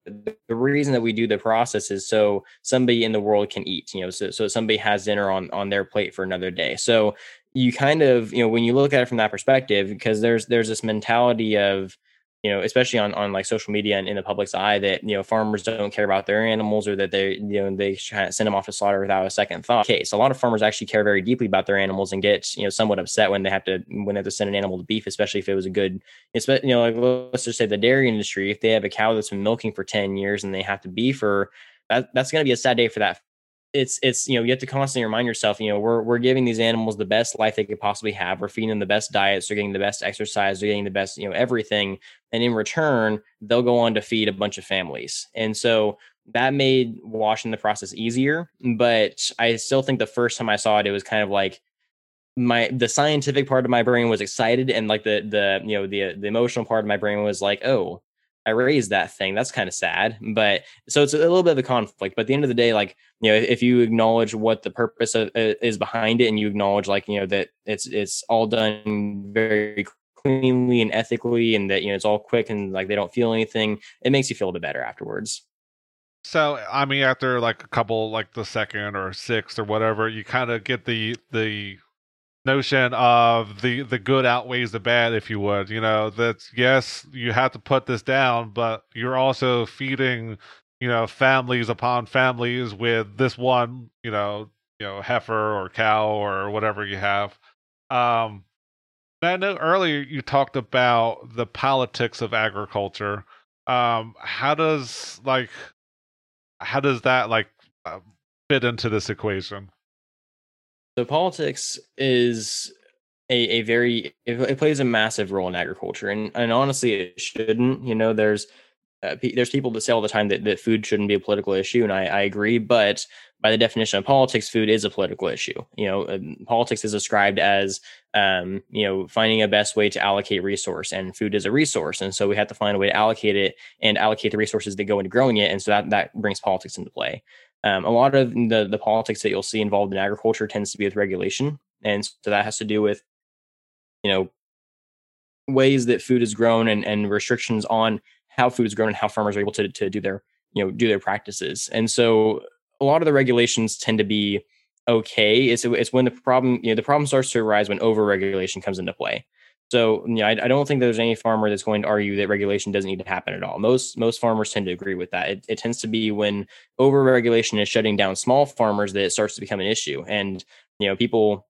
the 0.49 0.55
reason 0.55 0.93
that 0.93 1.01
we 1.01 1.13
do 1.13 1.27
the 1.27 1.39
process 1.39 1.91
is 1.91 2.09
so 2.09 2.45
somebody 2.63 3.05
in 3.05 3.13
the 3.13 3.21
world 3.21 3.51
can 3.51 3.67
eat 3.69 3.93
you 3.95 4.01
know 4.01 4.11
so, 4.11 4.31
so 4.31 4.49
somebody 4.49 4.77
has 4.77 5.05
dinner 5.05 5.31
on 5.31 5.51
on 5.51 5.69
their 5.69 5.85
plate 5.85 6.15
for 6.15 6.23
another 6.23 6.51
day. 6.51 6.77
So 6.77 7.15
you 7.55 7.73
kind 7.73 8.03
of 8.03 8.33
you 8.33 8.43
know 8.43 8.49
when 8.49 8.65
you 8.65 8.75
look 8.75 8.93
at 8.93 9.03
it 9.03 9.09
from 9.09 9.17
that 9.19 9.31
perspective 9.31 9.89
because 9.89 10.21
there's 10.21 10.47
there's 10.47 10.69
this 10.69 10.83
mentality 10.83 11.57
of 11.57 11.97
you 12.45 12.51
know, 12.53 12.61
especially 12.61 13.01
on, 13.01 13.13
on 13.15 13.33
like 13.33 13.45
social 13.45 13.73
media 13.73 13.99
and 13.99 14.09
in 14.09 14.15
the 14.15 14.23
public's 14.23 14.55
eye 14.55 14.79
that, 14.79 15.03
you 15.03 15.17
know, 15.17 15.25
farmers 15.25 15.65
don't 15.65 15.93
care 15.93 16.05
about 16.05 16.27
their 16.27 16.47
animals 16.47 16.87
or 16.87 16.95
that 16.95 17.11
they, 17.11 17.33
you 17.35 17.61
know, 17.61 17.75
they 17.75 17.97
send 17.97 18.33
them 18.33 18.55
off 18.55 18.67
to 18.67 18.73
slaughter 18.73 19.01
without 19.01 19.27
a 19.27 19.31
second 19.31 19.67
thought. 19.67 19.87
Okay. 19.87 20.05
So 20.05 20.17
a 20.17 20.21
lot 20.21 20.31
of 20.31 20.39
farmers 20.39 20.63
actually 20.63 20.87
care 20.87 21.03
very 21.03 21.21
deeply 21.21 21.47
about 21.47 21.67
their 21.67 21.77
animals 21.77 22.13
and 22.13 22.23
get, 22.23 22.57
you 22.57 22.63
know, 22.63 22.71
somewhat 22.71 23.01
upset 23.01 23.33
when 23.33 23.43
they 23.43 23.51
have 23.51 23.65
to, 23.65 23.83
when 23.89 24.15
they 24.15 24.19
have 24.19 24.25
to 24.25 24.31
send 24.31 24.49
an 24.49 24.55
animal 24.55 24.79
to 24.79 24.85
beef, 24.85 25.09
especially 25.09 25.41
if 25.41 25.49
it 25.49 25.57
was 25.57 25.67
a 25.67 25.71
good, 25.71 26.01
you 26.33 26.61
know, 26.63 26.81
like 26.81 26.95
let's 27.33 27.45
just 27.45 27.59
say 27.59 27.67
the 27.67 27.77
dairy 27.77 28.09
industry, 28.09 28.53
if 28.53 28.61
they 28.61 28.71
have 28.71 28.85
a 28.85 28.89
cow 28.89 29.15
that's 29.15 29.31
been 29.31 29.43
milking 29.43 29.73
for 29.73 29.83
10 29.83 30.17
years 30.17 30.45
and 30.45 30.55
they 30.55 30.63
have 30.63 30.81
to 30.83 30.89
beef 30.89 31.21
her, 31.21 31.51
that, 31.91 32.11
that's 32.15 32.31
going 32.31 32.41
to 32.41 32.49
be 32.49 32.53
a 32.53 32.57
sad 32.57 32.77
day 32.77 32.87
for 32.87 33.01
that 33.01 33.21
it's 33.75 33.99
it's 34.03 34.27
you 34.27 34.39
know 34.39 34.43
you 34.43 34.51
have 34.51 34.59
to 34.59 34.67
constantly 34.67 35.05
remind 35.05 35.27
yourself 35.27 35.61
you 35.61 35.69
know 35.69 35.79
we're 35.79 36.03
we're 36.03 36.19
giving 36.19 36.45
these 36.45 36.59
animals 36.59 36.97
the 36.97 37.05
best 37.05 37.39
life 37.39 37.57
they 37.57 37.65
could 37.65 37.79
possibly 37.79 38.13
have 38.13 38.41
we're 38.41 38.49
feeding 38.49 38.71
them 38.71 38.79
the 38.79 38.87
best 38.87 39.13
diets 39.13 39.47
they're 39.47 39.57
getting 39.57 39.73
the 39.73 39.79
best 39.79 40.03
exercise 40.03 40.61
they're 40.61 40.69
getting 40.69 40.85
the 40.85 40.91
best 40.91 41.19
you 41.19 41.29
know 41.29 41.35
everything 41.35 41.99
and 42.33 42.43
in 42.43 42.55
return 42.55 43.21
they'll 43.43 43.63
go 43.63 43.79
on 43.79 43.95
to 43.95 44.01
feed 44.01 44.29
a 44.29 44.33
bunch 44.33 44.59
of 44.59 44.65
families 44.65 45.29
and 45.35 45.57
so 45.57 45.99
that 46.33 46.53
made 46.53 46.99
washing 47.03 47.51
the 47.51 47.57
process 47.57 47.95
easier 47.95 48.51
but 48.77 49.31
i 49.39 49.57
still 49.57 49.83
think 49.83 49.99
the 49.99 50.07
first 50.07 50.39
time 50.39 50.49
i 50.49 50.57
saw 50.57 50.79
it 50.79 50.87
it 50.87 50.91
was 50.91 51.03
kind 51.03 51.23
of 51.23 51.31
like 51.31 51.61
my 52.37 52.71
the 52.73 52.89
scientific 52.89 53.49
part 53.49 53.65
of 53.65 53.71
my 53.71 53.83
brain 53.83 54.09
was 54.09 54.21
excited 54.21 54.71
and 54.71 54.89
like 54.89 55.03
the 55.03 55.27
the 55.29 55.61
you 55.65 55.77
know 55.77 55.87
the 55.87 56.15
the 56.19 56.29
emotional 56.29 56.65
part 56.65 56.85
of 56.85 56.89
my 56.89 56.97
brain 56.97 57.23
was 57.23 57.43
like 57.43 57.65
oh 57.65 58.03
I 58.49 58.53
raised 58.53 58.89
that 58.91 59.13
thing. 59.13 59.35
That's 59.35 59.53
kind 59.53 59.69
of 59.69 59.75
sad. 59.75 60.17
But 60.23 60.63
so 60.89 61.03
it's 61.03 61.13
a 61.13 61.19
little 61.19 61.43
bit 61.43 61.53
of 61.53 61.59
a 61.59 61.63
conflict. 61.63 62.17
But 62.17 62.23
at 62.23 62.27
the 62.29 62.35
end 62.35 62.45
of 62.45 62.49
the 62.49 62.55
day, 62.55 62.73
like, 62.73 62.97
you 63.21 63.31
know, 63.31 63.37
if 63.37 63.63
you 63.63 63.81
acknowledge 63.81 64.35
what 64.35 64.63
the 64.63 64.71
purpose 64.71 65.15
of, 65.15 65.29
uh, 65.37 65.53
is 65.61 65.77
behind 65.77 66.23
it 66.23 66.29
and 66.29 66.41
you 66.41 66.49
acknowledge 66.49 66.89
like, 66.89 67.07
you 67.09 67.21
know, 67.21 67.27
that 67.27 67.51
it's 67.67 67.87
it's 67.87 68.23
all 68.31 68.47
done 68.47 69.33
very 69.35 69.85
cleanly 70.23 70.81
and 70.81 70.93
ethically 70.93 71.55
and 71.55 71.71
that, 71.71 71.83
you 71.83 71.89
know, 71.89 71.95
it's 71.95 72.05
all 72.05 72.19
quick 72.19 72.51
and 72.51 72.73
like 72.73 72.89
they 72.89 72.95
don't 72.95 73.13
feel 73.13 73.33
anything, 73.33 73.79
it 74.03 74.11
makes 74.11 74.31
you 74.31 74.37
feel 74.37 74.49
a 74.49 74.53
bit 74.53 74.63
better 74.63 74.83
afterwards. 74.83 75.45
So 76.25 76.63
I 76.71 76.85
mean, 76.85 77.03
after 77.03 77.41
like 77.41 77.65
a 77.65 77.69
couple, 77.69 78.11
like 78.11 78.35
the 78.35 78.45
second 78.45 78.97
or 78.97 79.13
sixth 79.13 79.59
or 79.59 79.65
whatever, 79.65 80.09
you 80.09 80.25
kind 80.25 80.51
of 80.51 80.65
get 80.65 80.85
the 80.85 81.17
the 81.31 81.79
notion 82.45 82.95
of 82.95 83.61
the 83.61 83.83
the 83.83 83.99
good 83.99 84.25
outweighs 84.25 84.73
the 84.73 84.81
bad 84.81 85.13
if 85.13 85.29
you 85.29 85.39
would 85.39 85.69
you 85.69 85.81
know 85.81 86.09
that 86.09 86.37
yes 86.57 87.07
you 87.13 87.31
have 87.31 87.53
to 87.53 87.59
put 87.59 87.85
this 87.85 88.01
down 88.01 88.51
but 88.51 88.85
you're 88.95 89.17
also 89.17 89.67
feeding 89.67 90.39
you 90.81 90.89
know 90.89 91.07
families 91.07 91.69
upon 91.69 92.07
families 92.07 92.73
with 92.73 93.19
this 93.19 93.37
one 93.37 93.91
you 94.03 94.11
know 94.11 94.49
you 94.81 94.87
know 94.87 95.03
heifer 95.03 95.53
or 95.61 95.69
cow 95.69 96.09
or 96.09 96.51
whatever 96.51 96.87
you 96.87 96.97
have 96.97 97.39
um 97.91 98.43
i 99.23 99.37
know 99.37 99.57
earlier 99.57 100.01
you 100.01 100.23
talked 100.23 100.57
about 100.57 101.35
the 101.35 101.47
politics 101.47 102.21
of 102.21 102.35
agriculture 102.35 103.25
um 103.67 104.15
how 104.19 104.55
does 104.55 105.21
like 105.25 105.51
how 106.61 106.81
does 106.81 107.03
that 107.03 107.29
like 107.31 107.49
uh, 107.85 108.01
fit 108.49 108.65
into 108.65 108.89
this 108.89 109.11
equation 109.11 109.71
so 110.97 111.05
politics 111.05 111.79
is 111.97 112.73
a, 113.31 113.35
a 113.35 113.63
very 113.63 114.15
it, 114.27 114.59
plays 114.59 114.81
a 114.81 114.85
massive 114.85 115.33
role 115.33 115.49
in 115.49 115.55
agriculture, 115.55 116.09
and 116.09 116.31
and 116.35 116.53
honestly, 116.53 116.95
it 116.95 117.21
shouldn't. 117.21 117.85
You 117.85 117.95
know, 117.95 118.13
there's 118.13 118.47
uh, 119.03 119.17
there's 119.35 119.51
people 119.51 119.71
that 119.73 119.83
say 119.83 119.93
all 119.93 120.01
the 120.01 120.09
time 120.09 120.29
that, 120.29 120.45
that 120.45 120.61
food 120.61 120.85
shouldn't 120.85 121.09
be 121.09 121.15
a 121.15 121.21
political 121.21 121.53
issue, 121.53 121.83
and 121.83 121.93
I, 121.93 122.07
I 122.07 122.21
agree. 122.23 122.59
But 122.59 123.07
by 123.41 123.51
the 123.51 123.59
definition 123.59 123.99
of 123.99 124.05
politics, 124.05 124.49
food 124.49 124.69
is 124.69 124.85
a 124.85 124.91
political 124.91 125.29
issue. 125.29 125.65
You 125.77 125.87
know, 125.87 126.09
um, 126.09 126.37
politics 126.47 126.85
is 126.85 126.93
described 126.93 127.39
as 127.39 127.81
um, 128.15 128.63
you 128.71 128.85
know 128.85 129.07
finding 129.07 129.43
a 129.43 129.49
best 129.49 129.77
way 129.77 129.89
to 129.91 130.03
allocate 130.03 130.43
resource, 130.43 130.93
and 130.93 131.17
food 131.17 131.35
is 131.35 131.47
a 131.47 131.53
resource, 131.53 132.01
and 132.01 132.15
so 132.15 132.29
we 132.29 132.37
have 132.37 132.49
to 132.49 132.55
find 132.55 132.75
a 132.75 132.79
way 132.79 132.89
to 132.89 132.97
allocate 132.97 133.37
it 133.37 133.55
and 133.81 133.97
allocate 133.97 134.33
the 134.33 134.39
resources 134.39 134.77
that 134.77 134.85
go 134.85 134.99
into 134.99 135.09
growing 135.09 135.37
it, 135.37 135.51
and 135.51 135.63
so 135.63 135.71
that 135.71 135.91
that 135.91 136.15
brings 136.15 136.41
politics 136.41 136.77
into 136.79 136.91
play. 136.91 137.23
Um, 137.65 137.85
a 137.85 137.91
lot 137.91 138.15
of 138.15 138.33
the 138.33 138.67
the 138.69 138.79
politics 138.79 139.23
that 139.23 139.31
you'll 139.31 139.43
see 139.43 139.61
involved 139.61 139.93
in 139.93 139.99
agriculture 139.99 140.47
tends 140.47 140.73
to 140.73 140.79
be 140.79 140.85
with 140.85 140.97
regulation, 140.97 141.59
and 141.85 142.05
so 142.05 142.31
that 142.31 142.45
has 142.45 142.59
to 142.59 142.65
do 142.65 142.83
with, 142.83 143.03
you 144.03 144.11
know, 144.11 144.31
ways 145.47 145.87
that 145.87 146.03
food 146.03 146.23
is 146.23 146.35
grown 146.35 146.67
and 146.67 146.85
and 146.85 147.09
restrictions 147.11 147.65
on 147.67 148.01
how 148.29 148.51
food 148.51 148.67
is 148.67 148.75
grown 148.75 148.89
and 148.89 148.97
how 148.97 149.09
farmers 149.09 149.37
are 149.37 149.41
able 149.41 149.53
to 149.53 149.69
to 149.69 149.91
do 149.91 150.01
their 150.01 150.23
you 150.55 150.65
know 150.65 150.71
do 150.73 150.89
their 150.89 150.99
practices. 150.99 151.69
And 151.73 151.91
so 151.91 152.43
a 152.81 152.85
lot 152.85 153.03
of 153.03 153.07
the 153.07 153.13
regulations 153.13 153.79
tend 153.79 153.99
to 153.99 154.05
be 154.05 154.45
okay. 154.87 155.47
It's 155.47 155.65
it's 155.65 155.93
when 155.93 156.05
the 156.05 156.11
problem 156.11 156.61
you 156.63 156.71
know 156.71 156.75
the 156.75 156.83
problem 156.83 157.07
starts 157.07 157.31
to 157.33 157.41
arise 157.41 157.69
when 157.69 157.79
overregulation 157.79 158.63
comes 158.63 158.79
into 158.79 158.93
play. 158.93 159.27
So 159.71 160.07
yeah, 160.07 160.29
I, 160.29 160.31
I, 160.31 160.49
don't 160.49 160.67
think 160.67 160.81
there's 160.81 160.99
any 160.99 161.15
farmer 161.15 161.51
that's 161.51 161.63
going 161.63 161.83
to 161.83 161.89
argue 161.89 162.17
that 162.17 162.29
regulation 162.29 162.73
doesn't 162.73 162.89
need 162.89 163.01
to 163.01 163.09
happen 163.09 163.35
at 163.35 163.43
all. 163.43 163.59
Most 163.59 163.99
most 163.99 164.19
farmers 164.19 164.51
tend 164.51 164.65
to 164.67 164.73
agree 164.73 164.95
with 164.95 165.11
that. 165.11 165.29
It, 165.29 165.45
it 165.47 165.59
tends 165.59 165.79
to 165.81 165.87
be 165.87 166.11
when 166.11 166.47
overregulation 166.81 167.61
is 167.61 167.69
shutting 167.69 167.97
down 167.97 168.17
small 168.17 168.47
farmers 168.47 168.95
that 168.95 169.05
it 169.05 169.13
starts 169.13 169.35
to 169.35 169.43
become 169.43 169.61
an 169.61 169.67
issue. 169.67 170.05
And 170.09 170.43
you 170.79 170.89
know, 170.89 170.97
people 170.97 171.47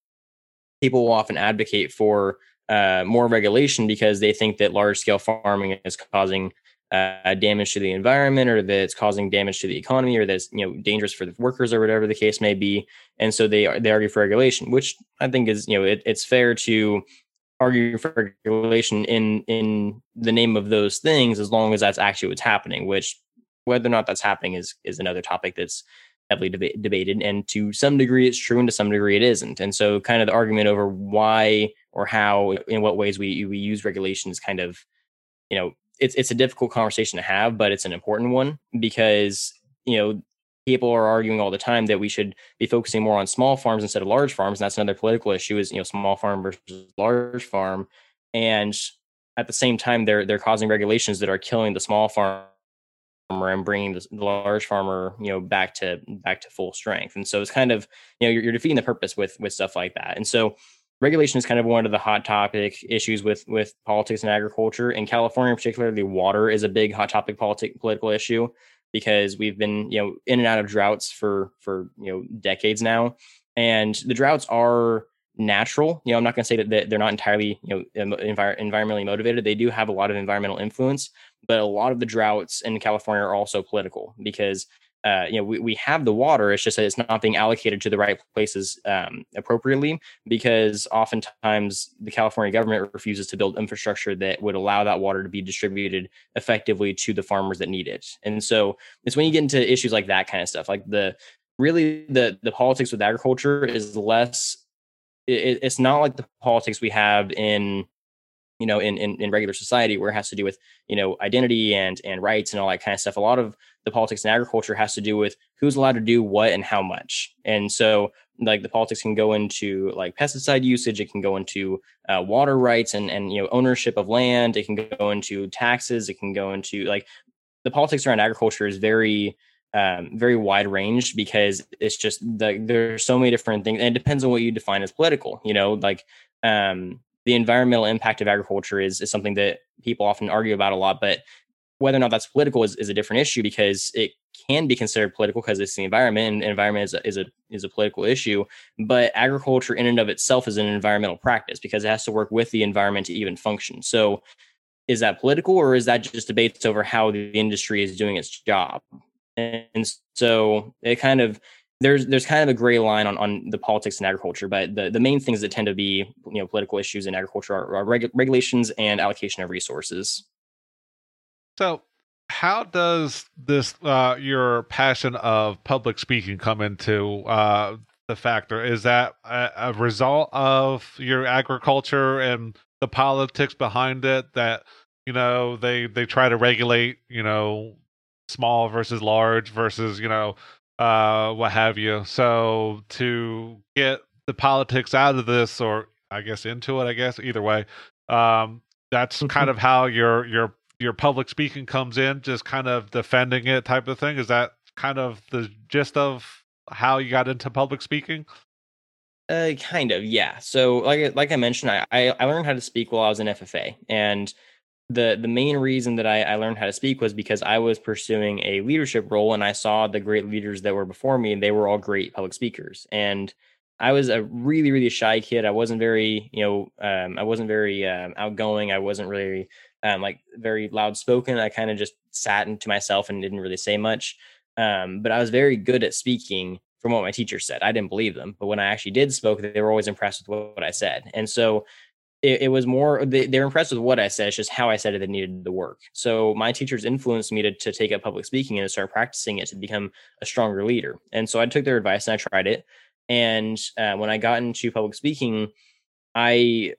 people 0.81 1.05
will 1.05 1.12
often 1.12 1.37
advocate 1.37 1.93
for 1.93 2.38
uh, 2.69 3.05
more 3.07 3.29
regulation 3.29 3.87
because 3.87 4.21
they 4.21 4.33
think 4.33 4.59
that 4.59 4.73
large 4.73 4.99
scale 4.99 5.19
farming 5.19 5.79
is 5.85 5.97
causing 5.97 6.53
uh, 6.90 7.35
damage 7.35 7.74
to 7.74 7.81
the 7.81 7.92
environment 7.92 8.48
or 8.48 8.62
that 8.62 8.81
it's 8.81 8.94
causing 8.94 9.29
damage 9.29 9.61
to 9.61 9.66
the 9.66 9.77
economy 9.77 10.16
or 10.16 10.24
that's 10.24 10.48
you 10.53 10.66
know 10.66 10.74
dangerous 10.81 11.12
for 11.12 11.27
the 11.27 11.35
workers 11.38 11.72
or 11.72 11.81
whatever 11.81 12.07
the 12.07 12.14
case 12.14 12.40
may 12.40 12.55
be. 12.55 12.87
And 13.18 13.35
so 13.35 13.46
they 13.46 13.79
they 13.79 13.90
argue 13.90 14.09
for 14.09 14.20
regulation 14.20 14.70
which 14.70 14.96
i 15.20 15.29
think 15.29 15.48
is 15.48 15.68
you 15.68 15.79
know 15.79 15.85
it, 15.85 16.03
it's 16.07 16.24
fair 16.24 16.55
to 16.55 17.03
argue 17.61 17.98
for 17.98 18.35
regulation 18.44 19.05
in 19.05 19.42
in 19.42 20.01
the 20.14 20.33
name 20.33 20.57
of 20.57 20.70
those 20.70 20.98
things 20.98 21.40
as 21.40 21.51
long 21.51 21.74
as 21.74 21.81
that's 21.81 21.98
actually 21.98 22.29
what's 22.29 22.40
happening 22.40 22.87
which 22.87 23.20
whether 23.64 23.87
or 23.87 23.90
not 23.90 24.07
that's 24.07 24.20
happening 24.20 24.55
is 24.55 24.74
is 24.85 24.98
another 24.98 25.20
topic 25.20 25.55
that's 25.55 25.85
heavily 26.31 26.51
deba- 26.51 26.81
debated. 26.83 27.22
And 27.22 27.46
to 27.48 27.72
some 27.72 27.98
degree 27.98 28.27
it's 28.27 28.38
true 28.38 28.59
and 28.59 28.68
to 28.68 28.74
some 28.74 28.90
degree 28.90 29.16
it 29.16 29.22
isn't. 29.22 29.61
And 29.61 29.74
so 29.74 30.01
kind 30.01 30.20
of 30.20 30.27
the 30.27 30.33
argument 30.33 30.68
over 30.68 30.88
why 30.88 31.70
or 31.92 32.07
how 32.07 32.53
in 32.68 32.83
what 32.83 32.96
ways 32.96 33.18
we 33.18 33.44
we 33.44 33.59
use 33.59 33.85
regulation 33.85 34.31
is 34.31 34.40
kind 34.40 34.61
of 34.61 34.79
you 35.51 35.59
know 35.59 35.72
it's 36.01 36.15
it's 36.15 36.31
a 36.31 36.35
difficult 36.35 36.71
conversation 36.71 37.17
to 37.17 37.23
have 37.23 37.59
but 37.59 37.73
it's 37.73 37.85
an 37.85 37.93
important 37.93 38.31
one 38.31 38.59
because 38.79 39.53
you 39.85 39.97
know 39.97 40.23
people 40.69 40.91
are 40.91 41.07
arguing 41.07 41.41
all 41.41 41.51
the 41.51 41.57
time 41.57 41.87
that 41.87 41.99
we 41.99 42.11
should 42.11 42.35
be 42.59 42.67
focusing 42.67 43.03
more 43.03 43.19
on 43.19 43.27
small 43.27 43.57
farms 43.57 43.83
instead 43.83 44.03
of 44.03 44.09
large 44.09 44.35
farms. 44.35 44.61
And 44.61 44.67
that's 44.67 44.77
another 44.77 44.93
political 44.93 45.33
issue 45.33 45.57
is, 45.57 45.73
you 45.73 45.79
know, 45.79 45.83
small 45.83 46.15
farm 46.15 46.43
versus 46.43 46.93
large 46.99 47.43
farm. 47.45 47.89
And 48.35 48.79
at 49.39 49.47
the 49.47 49.55
same 49.55 49.79
time, 49.79 50.05
they're, 50.05 50.27
they're 50.27 50.39
causing 50.39 50.69
regulations 50.69 51.21
that 51.21 51.31
are 51.31 51.39
killing 51.39 51.73
the 51.73 51.81
small 51.81 52.11
farmer 52.11 52.45
and 53.31 53.65
bringing 53.65 53.95
the, 53.95 54.07
large 54.13 54.67
farmer, 54.67 55.15
you 55.19 55.29
know, 55.29 55.41
back 55.41 55.73
to, 55.77 56.03
back 56.07 56.43
to 56.43 56.51
full 56.51 56.75
strength. 56.75 57.17
And 57.17 57.27
so 57.27 57.41
it's 57.41 57.51
kind 57.51 57.73
of, 57.73 57.89
you 58.21 58.29
know, 58.29 58.33
you're, 58.33 58.43
you're 58.43 58.53
defeating 58.53 58.77
the 58.77 58.83
purpose 58.83 59.17
with, 59.17 59.39
with 59.41 59.55
stuff 59.55 59.75
like 59.75 59.95
that. 59.95 60.19
And 60.19 60.27
so 60.27 60.57
regulation 61.01 61.39
is 61.39 61.47
kind 61.47 61.61
of 61.61 61.67
one 61.67 61.87
of 61.87 61.93
the 61.93 61.99
hot 61.99 62.25
topic 62.25 62.85
issues 62.89 63.23
with 63.23 63.45
with 63.49 63.75
politics 63.87 64.23
and 64.23 64.31
agriculture. 64.31 64.91
In 64.91 65.07
california 65.07 65.55
particularly 65.55 66.03
water 66.03 66.51
is 66.51 66.63
a 66.63 66.69
big 66.69 66.93
hot 66.93 67.09
topic 67.09 67.39
politic 67.39 67.79
political 67.81 68.11
issue 68.11 68.49
because 68.93 69.39
we've 69.39 69.59
been 69.59 69.91
you 69.91 70.01
know 70.01 70.17
in 70.27 70.41
and 70.41 70.47
out 70.47 70.59
of 70.59 70.67
droughts 70.67 71.11
for 71.11 71.53
for 71.61 71.91
you 71.99 72.13
know 72.13 72.25
decades 72.41 72.83
now. 72.83 73.17
And 73.57 73.95
the 74.07 74.15
droughts 74.15 74.47
are 74.47 75.07
natural. 75.37 76.03
You 76.05 76.13
know 76.13 76.19
i'm 76.19 76.25
not 76.25 76.35
going 76.35 76.45
to 76.45 76.49
say 76.49 76.57
that 76.63 76.91
they're 76.91 76.99
not 76.99 77.13
entirely 77.13 77.61
you 77.63 77.85
know 77.97 78.17
envir- 78.17 78.61
environmentally 78.61 79.07
motivated. 79.07 79.45
They 79.45 79.55
do 79.55 79.71
have 79.71 79.89
a 79.89 79.93
lot 79.93 80.11
of 80.11 80.17
environmental 80.17 80.59
influence 80.59 81.11
but 81.47 81.61
a 81.61 81.65
lot 81.65 81.91
of 81.93 81.99
the 81.99 82.07
droughts 82.07 82.61
in 82.61 82.79
california 82.79 83.25
are 83.25 83.35
also 83.35 83.63
political 83.63 84.15
because 84.23 84.67
uh, 85.05 85.25
you 85.29 85.37
know, 85.37 85.45
we, 85.45 85.59
we 85.59 85.75
have 85.77 86.05
the 86.05 86.13
water. 86.13 86.53
It's 86.53 86.63
just 86.63 86.77
that 86.77 86.85
it's 86.85 86.99
not 86.99 87.23
being 87.23 87.37
allocated 87.37 87.81
to 87.83 87.91
the 87.91 87.99
right 87.99 88.21
places 88.35 88.81
um, 88.85 89.25
appropriately 89.37 90.01
because 90.27 90.87
oftentimes 90.91 91.95
the 92.01 92.11
California 92.11 92.53
government 92.53 92.91
refuses 92.93 93.27
to 93.29 93.37
build 93.37 93.59
infrastructure 93.59 94.15
that 94.17 94.43
would 94.43 94.55
allow 94.55 94.85
that 94.85 95.01
water 95.01 95.23
to 95.23 95.29
be 95.29 95.41
distributed 95.41 96.09
effectively 96.35 96.93
to 96.95 97.15
the 97.15 97.23
farmers 97.23 97.59
that 97.59 97.69
need 97.69 97.87
it. 97.87 98.07
And 98.25 98.43
so 98.43 98.77
it's 99.05 99.17
when 99.17 99.27
you 99.27 99.33
get 99.33 99.43
into 99.43 99.73
issues 99.73 99.93
like 99.93 100.09
that 100.09 100.29
kind 100.29 100.43
of 100.43 100.49
stuff, 100.49 100.69
like 100.69 100.85
the 100.87 101.17
really 101.59 102.07
the 102.09 102.39
the 102.43 102.53
politics 102.53 102.93
with 102.93 103.03
agriculture 103.03 103.65
is 103.65 103.97
less 103.97 104.57
it, 105.27 105.59
it's 105.63 105.79
not 105.79 105.99
like 105.99 106.17
the 106.17 106.27
politics 106.43 106.81
we 106.81 106.91
have 106.91 107.31
in 107.33 107.85
you 108.59 108.66
know 108.66 108.79
in, 108.79 108.99
in 108.99 109.21
in 109.21 109.31
regular 109.31 109.55
society 109.55 109.97
where 109.97 110.11
it 110.11 110.14
has 110.14 110.29
to 110.29 110.37
do 110.37 110.44
with 110.44 110.59
you 110.88 110.97
know 110.97 111.16
identity 111.21 111.75
and 111.75 112.01
and 112.05 112.23
rights 112.23 112.53
and 112.53 112.61
all 112.61 112.68
that 112.68 112.83
kind 112.83 112.94
of 112.94 113.01
stuff. 113.01 113.16
A 113.16 113.21
lot 113.21 113.38
of 113.38 113.57
the 113.85 113.90
politics 113.90 114.25
in 114.25 114.31
agriculture 114.31 114.75
has 114.75 114.94
to 114.94 115.01
do 115.01 115.16
with 115.16 115.37
who's 115.61 115.77
allowed 115.77 115.92
to 115.92 116.01
do 116.01 116.23
what 116.23 116.53
and 116.53 116.64
how 116.64 116.83
much. 116.83 117.35
And 117.44 117.71
so 117.71 118.12
like 118.40 118.62
the 118.62 118.68
politics 118.68 119.03
can 119.03 119.14
go 119.14 119.33
into 119.33 119.90
like 119.97 120.16
pesticide 120.16 120.62
usage. 120.62 121.01
It 121.01 121.11
can 121.11 121.21
go 121.21 121.37
into 121.37 121.81
uh, 122.09 122.23
water 122.27 122.59
rights 122.59 122.94
and 122.94 123.11
and 123.11 123.33
you 123.33 123.42
know 123.42 123.49
ownership 123.51 123.97
of 123.97 124.09
land. 124.09 124.57
It 124.57 124.66
can 124.66 124.75
go 124.75 125.11
into 125.11 125.49
taxes. 125.49 126.09
It 126.09 126.18
can 126.18 126.33
go 126.33 126.53
into 126.53 126.85
like 126.85 127.07
the 127.64 127.71
politics 127.71 128.07
around 128.07 128.21
agriculture 128.21 128.66
is 128.66 128.79
very 128.79 129.37
um, 129.75 130.12
very 130.14 130.37
wide 130.37 130.66
range 130.66 131.14
because 131.14 131.62
it's 131.79 131.97
just 131.97 132.21
the, 132.21 132.59
there's 132.59 133.05
so 133.05 133.18
many 133.18 133.31
different 133.31 133.64
things. 133.64 133.81
And 133.81 133.94
it 133.94 133.99
depends 133.99 134.25
on 134.25 134.31
what 134.31 134.40
you 134.40 134.51
define 134.51 134.83
as 134.83 134.92
political 134.92 135.40
you 135.44 135.55
know 135.55 135.75
like 135.75 136.05
um, 136.42 137.01
the 137.29 137.35
environmental 137.35 137.85
impact 137.85 138.23
of 138.23 138.27
agriculture 138.27 138.81
is, 138.81 139.03
is 139.03 139.11
something 139.11 139.35
that 139.35 139.59
people 139.83 140.07
often 140.07 140.31
argue 140.31 140.55
about 140.55 140.73
a 140.73 140.77
lot 140.77 140.99
but 140.99 141.19
whether 141.77 141.97
or 141.97 142.01
not 142.01 142.11
that's 142.11 142.27
political 142.27 142.64
is, 142.64 142.75
is 142.77 142.88
a 142.88 142.95
different 142.95 143.21
issue 143.21 143.43
because 143.43 143.91
it 143.93 144.12
can 144.49 144.67
be 144.67 144.75
considered 144.75 145.14
political 145.14 145.43
because 145.43 145.61
it's 145.61 145.77
the 145.77 145.85
environment 145.85 146.37
and 146.37 146.45
environment 146.45 146.85
is 146.85 146.95
a, 146.95 147.07
is 147.07 147.19
a 147.19 147.27
is 147.51 147.64
a 147.64 147.69
political 147.69 148.03
issue 148.05 148.47
but 148.79 149.12
agriculture 149.14 149.75
in 149.75 149.85
and 149.85 150.01
of 150.01 150.09
itself 150.09 150.49
is 150.49 150.57
an 150.57 150.64
environmental 150.64 151.19
practice 151.19 151.61
because 151.61 151.85
it 151.85 151.88
has 151.88 152.03
to 152.03 152.11
work 152.11 152.31
with 152.31 152.51
the 152.51 152.62
environment 152.62 153.05
to 153.07 153.12
even 153.12 153.37
function. 153.37 153.83
So 153.83 154.23
is 154.88 155.01
that 155.01 155.21
political 155.21 155.55
or 155.55 155.75
is 155.75 155.85
that 155.85 155.99
just 155.99 156.29
debates 156.29 156.64
over 156.64 156.83
how 156.83 157.11
the 157.11 157.31
industry 157.33 157.83
is 157.83 157.95
doing 157.97 158.17
its 158.17 158.41
job? 158.41 158.81
And 159.37 159.87
so 160.14 160.75
it 160.83 160.97
kind 160.97 161.21
of 161.21 161.38
there's 161.81 162.07
there's 162.07 162.27
kind 162.27 162.43
of 162.43 162.49
a 162.49 162.55
gray 162.55 162.79
line 162.79 163.07
on, 163.07 163.17
on 163.19 163.51
the 163.51 163.59
politics 163.59 164.01
in 164.01 164.07
agriculture, 164.07 164.49
but 164.49 164.75
the, 164.75 164.91
the 164.91 165.01
main 165.01 165.21
things 165.21 165.41
that 165.41 165.51
tend 165.51 165.67
to 165.67 165.75
be 165.75 166.05
you 166.27 166.41
know 166.41 166.47
political 166.47 166.79
issues 166.79 167.07
in 167.07 167.14
agriculture 167.14 167.55
are, 167.55 167.77
are 167.77 167.85
regu- 167.85 168.11
regulations 168.14 168.71
and 168.79 169.01
allocation 169.01 169.43
of 169.43 169.51
resources. 169.51 170.25
So, 171.57 171.83
how 172.31 172.64
does 172.64 173.27
this 173.37 173.75
uh, 173.83 174.17
your 174.19 174.64
passion 174.64 175.14
of 175.17 175.62
public 175.62 175.99
speaking 175.99 176.38
come 176.38 176.61
into 176.61 177.21
uh, 177.23 177.77
the 178.09 178.17
factor? 178.17 178.64
Is 178.64 178.83
that 178.83 179.14
a, 179.25 179.51
a 179.57 179.73
result 179.73 180.31
of 180.33 180.95
your 180.99 181.27
agriculture 181.27 182.21
and 182.21 182.57
the 182.81 182.88
politics 182.88 183.55
behind 183.55 184.05
it? 184.05 184.33
That 184.35 184.64
you 185.07 185.12
know 185.12 185.57
they 185.57 185.87
they 185.87 186.07
try 186.07 186.29
to 186.29 186.37
regulate 186.37 186.99
you 187.09 187.23
know 187.23 187.77
small 188.29 188.69
versus 188.69 189.01
large 189.01 189.51
versus 189.51 189.99
you 190.01 190.09
know 190.09 190.35
uh 190.79 191.33
what 191.35 191.53
have 191.53 191.79
you. 191.79 192.05
So 192.05 192.83
to 192.91 193.57
get 193.77 194.01
the 194.27 194.35
politics 194.35 194.95
out 194.95 195.14
of 195.14 195.25
this 195.25 195.59
or 195.59 195.88
i 196.11 196.21
guess 196.21 196.45
into 196.45 196.81
it 196.81 196.85
i 196.85 196.93
guess 196.93 197.19
either 197.19 197.41
way 197.41 197.64
um 198.11 198.61
that's 198.91 199.19
mm-hmm. 199.19 199.27
kind 199.27 199.51
of 199.51 199.59
how 199.59 199.87
your 199.87 200.27
your 200.27 200.55
your 200.81 200.93
public 200.93 201.29
speaking 201.29 201.67
comes 201.67 201.99
in 201.99 202.21
just 202.23 202.45
kind 202.45 202.69
of 202.69 202.91
defending 202.91 203.47
it 203.47 203.64
type 203.64 203.88
of 203.88 203.99
thing. 203.99 204.17
Is 204.17 204.29
that 204.29 204.53
kind 204.77 204.99
of 204.99 205.21
the 205.31 205.51
gist 205.69 205.97
of 205.97 206.45
how 206.71 206.99
you 206.99 207.11
got 207.11 207.29
into 207.29 207.51
public 207.51 207.83
speaking? 207.83 208.27
Uh 209.29 209.53
kind 209.61 209.91
of 209.91 210.05
yeah. 210.05 210.38
So 210.38 210.79
like 210.79 211.14
like 211.14 211.33
i 211.33 211.37
mentioned 211.37 211.71
i 211.71 211.85
i 212.19 212.25
learned 212.25 212.47
how 212.47 212.55
to 212.55 212.61
speak 212.61 212.93
while 212.93 213.05
i 213.05 213.09
was 213.09 213.21
in 213.21 213.27
ffa 213.27 213.75
and 213.88 214.33
the 214.90 215.18
the 215.20 215.29
main 215.29 215.57
reason 215.57 215.96
that 215.96 216.07
I, 216.07 216.22
I, 216.22 216.37
learned 216.37 216.57
how 216.57 216.66
to 216.66 216.72
speak 216.72 217.01
was 217.01 217.12
because 217.12 217.42
I 217.42 217.59
was 217.59 217.79
pursuing 217.79 218.40
a 218.40 218.62
leadership 218.62 219.11
role 219.11 219.35
and 219.35 219.44
I 219.44 219.53
saw 219.53 219.87
the 219.87 220.01
great 220.01 220.27
leaders 220.29 220.62
that 220.62 220.74
were 220.74 220.87
before 220.87 221.18
me 221.18 221.33
and 221.33 221.42
they 221.42 221.51
were 221.51 221.68
all 221.68 221.79
great 221.79 222.14
public 222.14 222.33
speakers. 222.33 222.87
And 222.90 223.33
I 223.79 223.92
was 223.92 224.09
a 224.09 224.22
really 224.22 224.70
really 224.70 224.88
shy 224.88 225.20
kid. 225.20 225.44
I 225.44 225.51
wasn't 225.51 225.79
very 225.79 226.31
you 226.33 226.42
know 226.42 226.72
um, 226.81 227.18
I 227.18 227.22
wasn't 227.22 227.48
very 227.48 227.87
um, 227.87 228.14
outgoing. 228.16 228.72
I 228.72 228.79
wasn't 228.79 229.11
really 229.11 229.48
um, 229.83 230.01
like 230.01 230.20
very 230.35 230.70
loud 230.70 230.96
spoken. 230.96 231.38
I 231.38 231.51
kind 231.51 231.70
of 231.70 231.77
just 231.77 231.92
sat 232.11 232.48
into 232.48 232.68
myself 232.68 233.11
and 233.11 233.20
didn't 233.20 233.40
really 233.40 233.59
say 233.59 233.77
much. 233.77 234.16
Um, 234.57 235.03
but 235.03 235.12
I 235.12 235.18
was 235.18 235.31
very 235.31 235.57
good 235.57 235.85
at 235.85 235.94
speaking 235.94 236.61
from 236.81 236.92
what 236.92 237.03
my 237.03 237.11
teacher 237.11 237.38
said. 237.38 237.62
I 237.62 237.72
didn't 237.72 237.90
believe 237.90 238.14
them 238.14 238.37
but 238.40 238.46
when 238.46 238.59
I 238.59 238.66
actually 238.66 238.92
did 238.92 239.12
spoke 239.12 239.42
they 239.42 239.61
were 239.61 239.70
always 239.70 239.88
impressed 239.88 240.22
with 240.22 240.29
what, 240.29 240.57
what 240.57 240.64
I 240.64 240.70
said. 240.70 241.11
And 241.12 241.29
so 241.29 241.66
it, 242.23 242.43
it 242.43 242.49
was 242.49 242.67
more 242.67 243.05
they, 243.05 243.27
they, 243.27 243.39
were 243.39 243.47
impressed 243.47 243.73
with 243.73 243.81
what 243.81 244.01
I 244.01 244.09
said. 244.09 244.29
It's 244.29 244.37
just 244.37 244.51
how 244.51 244.69
I 244.69 244.77
said 244.77 244.95
it 244.95 244.99
that 245.01 245.11
needed 245.11 245.45
the 245.45 245.53
work. 245.53 245.81
So 245.93 246.35
my 246.35 246.53
teachers 246.53 246.85
influenced 246.85 247.33
me 247.33 247.43
to, 247.43 247.55
to 247.55 247.73
take 247.73 247.93
up 247.93 248.03
public 248.03 248.25
speaking 248.25 248.59
and 248.59 248.65
to 248.65 248.69
start 248.69 248.93
practicing 248.93 249.39
it 249.39 249.49
to 249.49 249.57
become 249.57 249.93
a 250.21 250.27
stronger 250.27 250.65
leader. 250.65 250.99
And 251.13 251.29
so 251.29 251.41
I 251.41 251.47
took 251.47 251.65
their 251.65 251.77
advice 251.77 252.09
and 252.09 252.15
I 252.15 252.17
tried 252.17 252.47
it. 252.47 252.67
And 253.09 253.59
uh, 253.79 253.95
when 253.95 254.11
I 254.11 254.19
got 254.19 254.39
into 254.39 254.73
public 254.73 254.95
speaking, 254.95 255.49
I, 256.15 256.75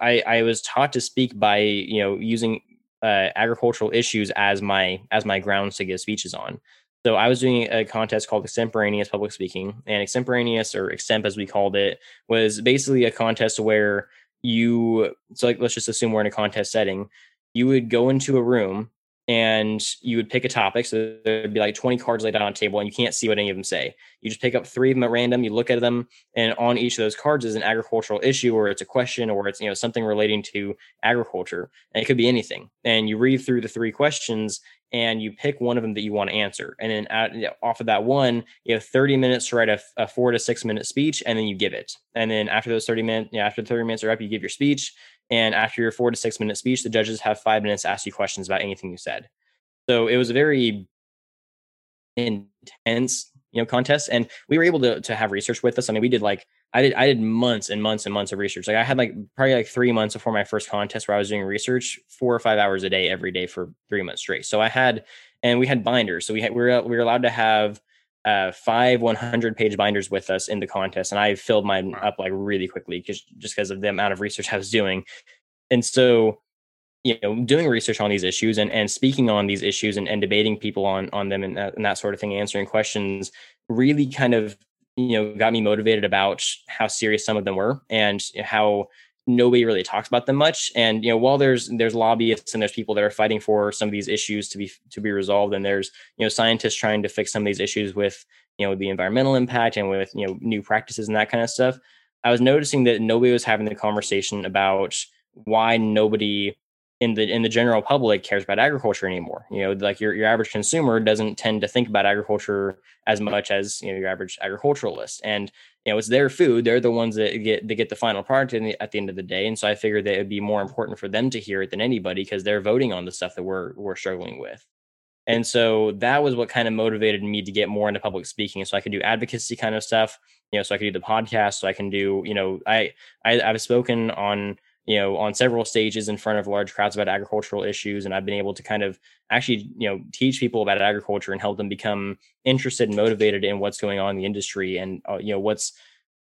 I 0.00 0.22
I 0.26 0.42
was 0.42 0.60
taught 0.62 0.92
to 0.94 1.00
speak 1.00 1.38
by 1.38 1.58
you 1.58 2.02
know 2.02 2.16
using 2.16 2.60
uh, 3.02 3.28
agricultural 3.36 3.90
issues 3.94 4.30
as 4.34 4.60
my 4.60 5.00
as 5.10 5.24
my 5.24 5.38
grounds 5.38 5.76
to 5.76 5.84
give 5.84 6.00
speeches 6.00 6.34
on. 6.34 6.60
So 7.06 7.16
I 7.16 7.28
was 7.28 7.40
doing 7.40 7.70
a 7.70 7.84
contest 7.84 8.28
called 8.28 8.44
Extemporaneous 8.44 9.10
Public 9.10 9.30
Speaking, 9.30 9.82
and 9.86 10.02
Extemporaneous 10.02 10.74
or 10.74 10.88
Extemp 10.88 11.26
as 11.26 11.36
we 11.36 11.46
called 11.46 11.76
it 11.76 11.98
was 12.28 12.62
basically 12.62 13.04
a 13.04 13.10
contest 13.10 13.60
where 13.60 14.08
you 14.44 15.14
so 15.32 15.46
like 15.46 15.58
let's 15.58 15.72
just 15.74 15.88
assume 15.88 16.12
we're 16.12 16.20
in 16.20 16.26
a 16.26 16.30
contest 16.30 16.70
setting 16.70 17.08
you 17.54 17.66
would 17.66 17.88
go 17.88 18.10
into 18.10 18.36
a 18.36 18.42
room 18.42 18.90
and 19.26 19.82
you 20.02 20.18
would 20.18 20.28
pick 20.28 20.44
a 20.44 20.48
topic 20.48 20.84
so 20.84 21.16
there'd 21.24 21.54
be 21.54 21.60
like 21.60 21.74
20 21.74 21.96
cards 21.98 22.24
laid 22.24 22.36
out 22.36 22.42
on 22.42 22.52
a 22.52 22.54
table 22.54 22.78
and 22.78 22.86
you 22.86 22.94
can't 22.94 23.14
see 23.14 23.28
what 23.28 23.38
any 23.38 23.48
of 23.48 23.56
them 23.56 23.64
say 23.64 23.94
you 24.20 24.28
just 24.28 24.42
pick 24.42 24.54
up 24.54 24.66
three 24.66 24.90
of 24.90 24.96
them 24.96 25.04
at 25.04 25.10
random 25.10 25.42
you 25.42 25.52
look 25.52 25.70
at 25.70 25.80
them 25.80 26.06
and 26.36 26.52
on 26.54 26.76
each 26.76 26.98
of 26.98 27.04
those 27.04 27.16
cards 27.16 27.44
is 27.44 27.54
an 27.54 27.62
agricultural 27.62 28.20
issue 28.22 28.54
or 28.54 28.68
it's 28.68 28.82
a 28.82 28.86
question 28.86 29.30
or 29.30 29.48
it's 29.48 29.60
you 29.60 29.68
know 29.68 29.74
something 29.74 30.04
relating 30.04 30.42
to 30.42 30.74
agriculture 31.02 31.70
and 31.94 32.02
it 32.02 32.06
could 32.06 32.18
be 32.18 32.28
anything 32.28 32.68
and 32.84 33.08
you 33.08 33.16
read 33.16 33.38
through 33.38 33.60
the 33.60 33.68
three 33.68 33.92
questions 33.92 34.60
and 34.94 35.20
you 35.20 35.32
pick 35.32 35.60
one 35.60 35.76
of 35.76 35.82
them 35.82 35.92
that 35.94 36.02
you 36.02 36.12
want 36.12 36.30
to 36.30 36.36
answer. 36.36 36.76
And 36.78 36.88
then 36.92 37.48
off 37.64 37.80
of 37.80 37.86
that 37.86 38.04
one, 38.04 38.44
you 38.62 38.74
have 38.74 38.84
30 38.84 39.16
minutes 39.16 39.48
to 39.48 39.56
write 39.56 39.68
a, 39.68 39.80
a, 39.96 40.06
four 40.06 40.30
to 40.30 40.38
six 40.38 40.64
minute 40.64 40.86
speech, 40.86 41.20
and 41.26 41.36
then 41.36 41.48
you 41.48 41.56
give 41.56 41.72
it. 41.72 41.96
And 42.14 42.30
then 42.30 42.48
after 42.48 42.70
those 42.70 42.86
30 42.86 43.02
minutes, 43.02 43.30
yeah, 43.32 43.44
after 43.44 43.60
30 43.60 43.82
minutes 43.82 44.04
are 44.04 44.10
up, 44.10 44.20
you 44.20 44.28
give 44.28 44.40
your 44.40 44.48
speech. 44.48 44.94
And 45.30 45.54
after 45.54 45.82
your 45.82 45.90
four 45.90 46.10
to 46.10 46.16
six 46.16 46.38
minute 46.38 46.56
speech, 46.56 46.82
the 46.82 46.90
judges 46.90 47.20
have 47.20 47.40
five 47.40 47.62
minutes 47.62 47.82
to 47.82 47.88
ask 47.88 48.06
you 48.06 48.12
questions 48.12 48.48
about 48.48 48.62
anything 48.62 48.90
you 48.90 48.98
said. 48.98 49.28
So 49.88 50.06
it 50.06 50.16
was 50.16 50.30
a 50.30 50.34
very 50.34 50.86
intense, 52.16 53.30
you 53.52 53.62
know, 53.62 53.66
contest. 53.66 54.08
And 54.12 54.28
we 54.48 54.58
were 54.58 54.64
able 54.64 54.80
to 54.80 55.00
to 55.00 55.14
have 55.14 55.32
research 55.32 55.62
with 55.62 55.78
us. 55.78 55.88
I 55.88 55.92
mean, 55.92 56.02
we 56.02 56.08
did 56.08 56.22
like 56.22 56.46
I 56.72 56.82
did 56.82 56.94
I 56.94 57.06
did 57.06 57.20
months 57.20 57.70
and 57.70 57.82
months 57.82 58.06
and 58.06 58.12
months 58.12 58.32
of 58.32 58.38
research. 58.38 58.66
Like 58.66 58.76
I 58.76 58.84
had 58.84 58.98
like 58.98 59.14
probably 59.36 59.54
like 59.54 59.66
three 59.66 59.92
months 59.92 60.14
before 60.14 60.32
my 60.32 60.44
first 60.44 60.68
contest 60.68 61.08
where 61.08 61.14
I 61.14 61.18
was 61.18 61.28
doing 61.28 61.42
research 61.42 61.98
four 62.08 62.34
or 62.34 62.40
five 62.40 62.58
hours 62.58 62.82
a 62.82 62.90
day 62.90 63.08
every 63.08 63.30
day 63.30 63.46
for 63.46 63.72
three 63.88 64.02
months 64.02 64.22
straight. 64.22 64.44
So 64.44 64.60
I 64.60 64.68
had 64.68 65.04
and 65.42 65.58
we 65.58 65.66
had 65.66 65.84
binders. 65.84 66.26
So 66.26 66.34
we 66.34 66.42
had 66.42 66.52
we 66.52 66.62
were 66.62 66.82
we 66.82 66.96
were 66.96 67.02
allowed 67.02 67.22
to 67.22 67.30
have 67.30 67.80
uh, 68.24 68.52
five 68.52 69.00
100 69.00 69.56
page 69.56 69.76
binders 69.76 70.10
with 70.10 70.30
us 70.30 70.48
in 70.48 70.60
the 70.60 70.66
contest, 70.66 71.12
and 71.12 71.18
I 71.18 71.34
filled 71.34 71.66
mine 71.66 71.94
up 72.00 72.16
like 72.18 72.32
really 72.34 72.68
quickly 72.68 72.98
because 72.98 73.20
just 73.38 73.54
because 73.54 73.70
of 73.70 73.80
the 73.80 73.88
amount 73.88 74.12
of 74.12 74.20
research 74.20 74.52
I 74.52 74.56
was 74.56 74.70
doing. 74.70 75.04
And 75.70 75.84
so 75.84 76.40
you 77.04 77.18
know 77.22 77.44
doing 77.44 77.68
research 77.68 78.00
on 78.00 78.10
these 78.10 78.24
issues 78.24 78.58
and, 78.58 78.72
and 78.72 78.90
speaking 78.90 79.30
on 79.30 79.46
these 79.46 79.62
issues 79.62 79.96
and, 79.96 80.08
and 80.08 80.20
debating 80.20 80.58
people 80.58 80.86
on 80.86 81.08
on 81.12 81.28
them 81.28 81.44
and 81.44 81.56
that, 81.56 81.76
and 81.76 81.84
that 81.84 81.98
sort 81.98 82.14
of 82.14 82.20
thing 82.20 82.34
answering 82.34 82.66
questions 82.66 83.30
really 83.68 84.06
kind 84.06 84.34
of 84.34 84.56
you 84.96 85.12
know 85.12 85.34
got 85.34 85.52
me 85.52 85.60
motivated 85.60 86.04
about 86.04 86.44
how 86.66 86.86
serious 86.86 87.24
some 87.24 87.36
of 87.36 87.44
them 87.44 87.56
were 87.56 87.80
and 87.90 88.24
how 88.42 88.88
nobody 89.26 89.64
really 89.64 89.82
talks 89.82 90.08
about 90.08 90.26
them 90.26 90.36
much 90.36 90.70
and 90.76 91.02
you 91.02 91.10
know 91.10 91.16
while 91.16 91.38
there's 91.38 91.68
there's 91.78 91.94
lobbyists 91.94 92.52
and 92.52 92.60
there's 92.60 92.72
people 92.72 92.94
that 92.94 93.04
are 93.04 93.10
fighting 93.10 93.40
for 93.40 93.72
some 93.72 93.88
of 93.88 93.92
these 93.92 94.08
issues 94.08 94.48
to 94.48 94.58
be 94.58 94.70
to 94.90 95.00
be 95.00 95.10
resolved 95.10 95.54
and 95.54 95.64
there's 95.64 95.90
you 96.16 96.24
know 96.24 96.28
scientists 96.28 96.74
trying 96.74 97.02
to 97.02 97.08
fix 97.08 97.32
some 97.32 97.42
of 97.42 97.46
these 97.46 97.60
issues 97.60 97.94
with 97.94 98.24
you 98.58 98.66
know 98.66 98.74
the 98.74 98.88
environmental 98.88 99.34
impact 99.34 99.76
and 99.76 99.88
with 99.88 100.10
you 100.14 100.26
know 100.26 100.36
new 100.40 100.62
practices 100.62 101.08
and 101.08 101.16
that 101.16 101.30
kind 101.30 101.42
of 101.42 101.48
stuff 101.48 101.78
i 102.22 102.30
was 102.30 102.40
noticing 102.40 102.84
that 102.84 103.00
nobody 103.00 103.32
was 103.32 103.44
having 103.44 103.66
the 103.66 103.74
conversation 103.74 104.44
about 104.44 104.94
why 105.32 105.76
nobody 105.76 106.54
in 107.00 107.14
the 107.14 107.30
in 107.30 107.42
the 107.42 107.48
general 107.48 107.82
public 107.82 108.22
cares 108.22 108.44
about 108.44 108.58
agriculture 108.58 109.06
anymore. 109.06 109.46
You 109.50 109.62
know, 109.62 109.72
like 109.72 110.00
your 110.00 110.14
your 110.14 110.26
average 110.26 110.50
consumer 110.50 111.00
doesn't 111.00 111.36
tend 111.36 111.60
to 111.60 111.68
think 111.68 111.88
about 111.88 112.06
agriculture 112.06 112.78
as 113.06 113.20
much 113.20 113.50
as 113.50 113.80
you 113.82 113.92
know 113.92 113.98
your 113.98 114.08
average 114.08 114.38
agriculturalist. 114.40 115.20
And 115.24 115.50
you 115.84 115.92
know, 115.92 115.98
it's 115.98 116.08
their 116.08 116.30
food; 116.30 116.64
they're 116.64 116.80
the 116.80 116.90
ones 116.90 117.16
that 117.16 117.36
get 117.38 117.66
they 117.68 117.74
get 117.74 117.88
the 117.88 117.96
final 117.96 118.22
product 118.22 118.52
the, 118.52 118.82
at 118.82 118.90
the 118.90 118.98
end 118.98 119.10
of 119.10 119.16
the 119.16 119.22
day. 119.22 119.46
And 119.46 119.58
so 119.58 119.68
I 119.68 119.74
figured 119.74 120.04
that 120.06 120.14
it'd 120.14 120.28
be 120.28 120.40
more 120.40 120.62
important 120.62 120.98
for 120.98 121.08
them 121.08 121.30
to 121.30 121.40
hear 121.40 121.62
it 121.62 121.70
than 121.70 121.80
anybody 121.80 122.22
because 122.24 122.44
they're 122.44 122.60
voting 122.60 122.92
on 122.92 123.04
the 123.04 123.12
stuff 123.12 123.34
that 123.34 123.42
we're 123.42 123.74
we're 123.76 123.96
struggling 123.96 124.38
with. 124.38 124.64
And 125.26 125.46
so 125.46 125.92
that 125.92 126.22
was 126.22 126.34
what 126.36 126.48
kind 126.48 126.68
of 126.68 126.74
motivated 126.74 127.22
me 127.22 127.42
to 127.42 127.52
get 127.52 127.68
more 127.68 127.88
into 127.88 128.00
public 128.00 128.26
speaking. 128.26 128.64
So 128.64 128.76
I 128.76 128.80
could 128.80 128.92
do 128.92 129.00
advocacy 129.00 129.56
kind 129.56 129.74
of 129.74 129.82
stuff, 129.82 130.18
you 130.52 130.58
know, 130.58 130.62
so 130.62 130.74
I 130.74 130.78
could 130.78 130.92
do 130.92 130.98
the 130.98 131.04
podcast. 131.04 131.54
So 131.54 131.68
I 131.68 131.72
can 131.72 131.88
do, 131.88 132.22
you 132.26 132.34
know, 132.34 132.60
I, 132.66 132.92
I 133.24 133.40
I've 133.40 133.60
spoken 133.60 134.10
on 134.10 134.58
you 134.86 134.96
know, 134.96 135.16
on 135.16 135.34
several 135.34 135.64
stages 135.64 136.08
in 136.08 136.16
front 136.16 136.38
of 136.38 136.46
large 136.46 136.74
crowds 136.74 136.94
about 136.94 137.08
agricultural 137.08 137.64
issues. 137.64 138.04
And 138.04 138.14
I've 138.14 138.26
been 138.26 138.34
able 138.34 138.54
to 138.54 138.62
kind 138.62 138.82
of 138.82 138.98
actually, 139.30 139.70
you 139.78 139.88
know, 139.88 140.00
teach 140.12 140.40
people 140.40 140.62
about 140.62 140.82
agriculture 140.82 141.32
and 141.32 141.40
help 141.40 141.56
them 141.56 141.68
become 141.68 142.18
interested 142.44 142.88
and 142.88 142.96
motivated 142.96 143.44
in 143.44 143.58
what's 143.58 143.80
going 143.80 143.98
on 143.98 144.10
in 144.10 144.16
the 144.16 144.26
industry 144.26 144.76
and, 144.78 145.00
uh, 145.08 145.18
you 145.18 145.32
know, 145.32 145.40
what's, 145.40 145.72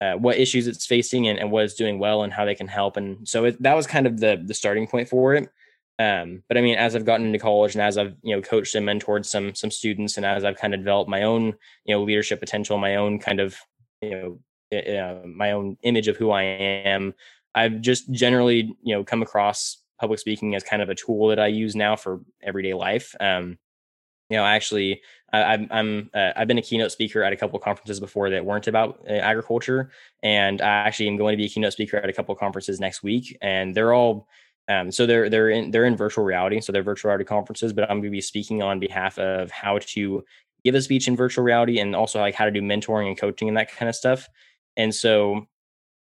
uh, 0.01 0.15
what 0.15 0.39
issues 0.39 0.67
it's 0.67 0.87
facing 0.87 1.29
and, 1.29 1.39
and 1.39 1.51
what 1.51 1.65
it's 1.65 1.75
doing 1.75 1.99
well 1.99 2.23
and 2.23 2.33
how 2.33 2.45
they 2.45 2.55
can 2.55 2.69
help. 2.69 2.97
And 2.97 3.29
so 3.29 3.45
it, 3.45 3.63
that 3.63 3.77
was 3.77 3.87
kind 3.87 4.07
of 4.07 4.19
the 4.19 4.43
the 4.45 4.55
starting 4.55 4.87
point 4.87 5.09
for 5.09 5.35
it. 5.35 5.51
Um, 5.99 6.43
but 6.49 6.57
I 6.57 6.63
mean, 6.63 6.77
as 6.77 6.97
I've 6.97 7.05
gotten 7.05 7.27
into 7.27 7.39
college 7.39 7.75
and 7.75 7.83
as 7.83 7.99
I've 7.99 8.17
you 8.23 8.35
know 8.35 8.41
coached 8.41 8.75
and 8.75 8.89
mentored 8.89 9.27
some 9.27 9.55
some 9.55 9.71
students, 9.71 10.17
and 10.17 10.25
as 10.25 10.45
I've 10.45 10.57
kind 10.57 10.73
of 10.73 10.81
developed 10.81 11.11
my 11.11 11.25
own 11.25 11.55
you 11.85 11.95
know 11.95 12.03
leadership 12.03 12.41
potential, 12.41 12.79
my 12.79 12.97
own 12.97 13.19
kind 13.19 13.41
of 13.41 13.59
you 14.01 14.11
know 14.11 14.79
uh, 14.79 15.27
my 15.27 15.53
own 15.53 15.77
image 15.83 16.09
of 16.09 16.17
who 16.17 16.31
I 16.31 16.43
am, 16.43 17.13
I've 17.55 17.81
just 17.81 18.11
generally 18.13 18.77
you 18.83 18.95
know 18.95 19.05
come 19.05 19.23
across 19.23 19.79
public 20.01 20.19
speaking 20.19 20.55
as 20.55 20.65
kind 20.65 20.83
of 20.83 20.89
a 20.89 20.95
tool 20.95 21.29
that 21.29 21.39
I 21.39 21.49
use 21.49 21.77
now 21.77 21.97
for 21.97 22.21
everyday 22.43 22.75
life. 22.75 23.15
Um, 23.21 23.59
you 24.31 24.37
know, 24.37 24.45
actually, 24.45 25.03
I, 25.33 25.55
am 25.55 25.69
I'm 25.71 26.11
uh, 26.15 26.33
I've 26.37 26.47
been 26.47 26.59
a 26.59 26.63
keynote 26.63 26.93
speaker 26.93 27.23
at 27.23 27.33
a 27.33 27.37
couple 27.37 27.59
conferences 27.59 27.99
before 27.99 28.31
that 28.31 28.45
weren't 28.45 28.69
about 28.69 29.01
uh, 29.09 29.15
agriculture, 29.15 29.91
and 30.23 30.63
I 30.63 30.69
actually 30.69 31.09
am 31.09 31.17
going 31.17 31.33
to 31.33 31.37
be 31.37 31.47
a 31.47 31.49
keynote 31.49 31.73
speaker 31.73 31.97
at 31.97 32.09
a 32.09 32.13
couple 32.13 32.35
conferences 32.37 32.79
next 32.79 33.03
week, 33.03 33.37
and 33.43 33.75
they're 33.75 33.93
all 33.93 34.29
um, 34.69 34.93
so 34.93 35.05
they're 35.05 35.29
they're 35.29 35.51
in 35.51 35.73
they're 35.73 35.85
in 35.85 35.97
virtual 35.97 36.25
reality, 36.25 36.61
so 36.61 36.71
they're 36.71 36.85
virtual 36.85 37.09
reality 37.09 37.25
conferences. 37.25 37.73
But 37.73 37.91
I'm 37.91 37.99
going 37.99 38.05
to 38.05 38.11
be 38.11 38.21
speaking 38.21 38.63
on 38.63 38.79
behalf 38.79 39.19
of 39.19 39.51
how 39.51 39.79
to 39.79 40.25
give 40.65 40.77
a 40.77 40.81
speech 40.81 41.09
in 41.09 41.17
virtual 41.17 41.45
reality, 41.45 41.81
and 41.81 41.97
also 41.97 42.21
like 42.21 42.37
how 42.37 42.45
to 42.45 42.53
do 42.53 42.63
mentoring 42.63 43.09
and 43.09 43.19
coaching 43.19 43.49
and 43.49 43.57
that 43.57 43.73
kind 43.73 43.89
of 43.89 43.97
stuff. 43.97 44.29
And 44.77 44.95
so, 44.95 45.47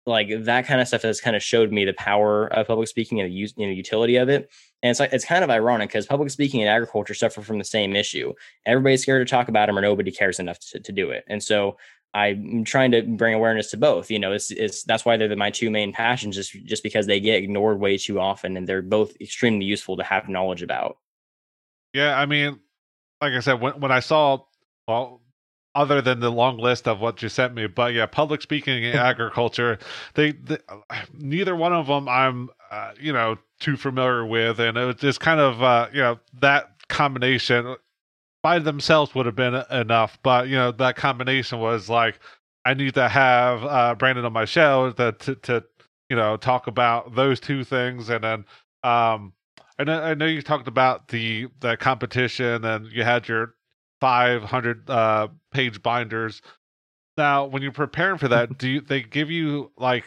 like 0.06 0.28
that 0.44 0.66
kind 0.66 0.80
of 0.80 0.88
stuff 0.88 1.02
has 1.02 1.20
kind 1.20 1.36
of 1.36 1.42
showed 1.42 1.72
me 1.72 1.84
the 1.84 1.92
power 1.92 2.46
of 2.46 2.66
public 2.66 2.88
speaking 2.88 3.20
and 3.20 3.30
the 3.30 3.34
use, 3.34 3.52
you 3.56 3.66
know, 3.66 3.72
utility 3.72 4.16
of 4.16 4.28
it. 4.28 4.50
And 4.82 4.90
it's 4.90 5.00
like 5.00 5.12
it's 5.12 5.24
kind 5.24 5.44
of 5.44 5.50
ironic 5.50 5.90
because 5.90 6.06
public 6.06 6.30
speaking 6.30 6.60
and 6.60 6.70
agriculture 6.70 7.14
suffer 7.14 7.42
from 7.42 7.58
the 7.58 7.64
same 7.64 7.94
issue. 7.94 8.32
Everybody's 8.64 9.02
scared 9.02 9.26
to 9.26 9.30
talk 9.30 9.48
about 9.48 9.66
them, 9.66 9.78
or 9.78 9.82
nobody 9.82 10.10
cares 10.10 10.38
enough 10.38 10.58
to, 10.70 10.80
to 10.80 10.92
do 10.92 11.10
it. 11.10 11.24
And 11.28 11.42
so 11.42 11.76
I'm 12.14 12.64
trying 12.64 12.90
to 12.92 13.02
bring 13.02 13.34
awareness 13.34 13.70
to 13.70 13.76
both. 13.76 14.10
You 14.10 14.18
know, 14.18 14.32
it's, 14.32 14.50
it's 14.50 14.82
that's 14.84 15.04
why 15.04 15.16
they're 15.16 15.34
my 15.36 15.50
two 15.50 15.70
main 15.70 15.92
passions, 15.92 16.34
just 16.34 16.52
just 16.64 16.82
because 16.82 17.06
they 17.06 17.20
get 17.20 17.42
ignored 17.42 17.78
way 17.78 17.98
too 17.98 18.18
often, 18.18 18.56
and 18.56 18.66
they're 18.66 18.82
both 18.82 19.14
extremely 19.20 19.66
useful 19.66 19.96
to 19.98 20.02
have 20.02 20.28
knowledge 20.28 20.62
about. 20.62 20.96
Yeah, 21.92 22.18
I 22.18 22.26
mean, 22.26 22.58
like 23.20 23.34
I 23.34 23.40
said, 23.40 23.60
when 23.60 23.80
when 23.80 23.92
I 23.92 24.00
saw, 24.00 24.38
well, 24.88 25.22
other 25.74 26.00
than 26.00 26.20
the 26.20 26.30
long 26.30 26.58
list 26.58 26.88
of 26.88 27.00
what 27.00 27.22
you 27.22 27.28
sent 27.28 27.54
me, 27.54 27.66
but 27.66 27.92
yeah, 27.94 28.06
public 28.06 28.42
speaking 28.42 28.84
and 28.84 28.94
agriculture, 28.98 29.78
they, 30.14 30.32
they, 30.32 30.58
neither 31.12 31.54
one 31.54 31.72
of 31.72 31.86
them 31.86 32.08
I'm, 32.08 32.50
uh, 32.70 32.92
you 33.00 33.12
know, 33.12 33.36
too 33.60 33.76
familiar 33.76 34.24
with, 34.24 34.58
and 34.58 34.76
it 34.76 34.84
was 34.84 34.96
just 34.96 35.20
kind 35.20 35.40
of, 35.40 35.62
uh, 35.62 35.88
you 35.92 36.00
know, 36.00 36.18
that 36.40 36.70
combination 36.88 37.76
by 38.42 38.58
themselves 38.58 39.14
would 39.14 39.26
have 39.26 39.36
been 39.36 39.54
enough, 39.70 40.18
but 40.22 40.48
you 40.48 40.56
know 40.56 40.72
that 40.72 40.96
combination 40.96 41.58
was 41.60 41.88
like 41.88 42.18
I 42.64 42.74
need 42.74 42.94
to 42.94 43.08
have 43.08 43.64
uh, 43.64 43.94
Brandon 43.94 44.24
on 44.24 44.32
my 44.32 44.44
show 44.44 44.92
to, 44.92 45.12
to, 45.12 45.34
to 45.34 45.64
you 46.08 46.16
know 46.16 46.36
talk 46.36 46.66
about 46.66 47.14
those 47.14 47.40
two 47.40 47.64
things, 47.64 48.08
and 48.08 48.24
then 48.24 48.44
um, 48.82 49.32
and 49.78 49.90
I 49.90 50.14
know 50.14 50.26
you 50.26 50.42
talked 50.42 50.68
about 50.68 51.08
the 51.08 51.48
the 51.60 51.76
competition, 51.76 52.64
and 52.64 52.86
you 52.86 53.02
had 53.02 53.28
your 53.28 53.54
500 54.00 54.88
uh, 54.88 55.28
page 55.50 55.82
binders. 55.82 56.42
Now, 57.16 57.44
when 57.44 57.62
you're 57.62 57.72
preparing 57.72 58.18
for 58.18 58.28
that, 58.28 58.58
do 58.58 58.68
you, 58.68 58.80
they 58.80 59.02
give 59.02 59.30
you 59.30 59.72
like 59.76 60.06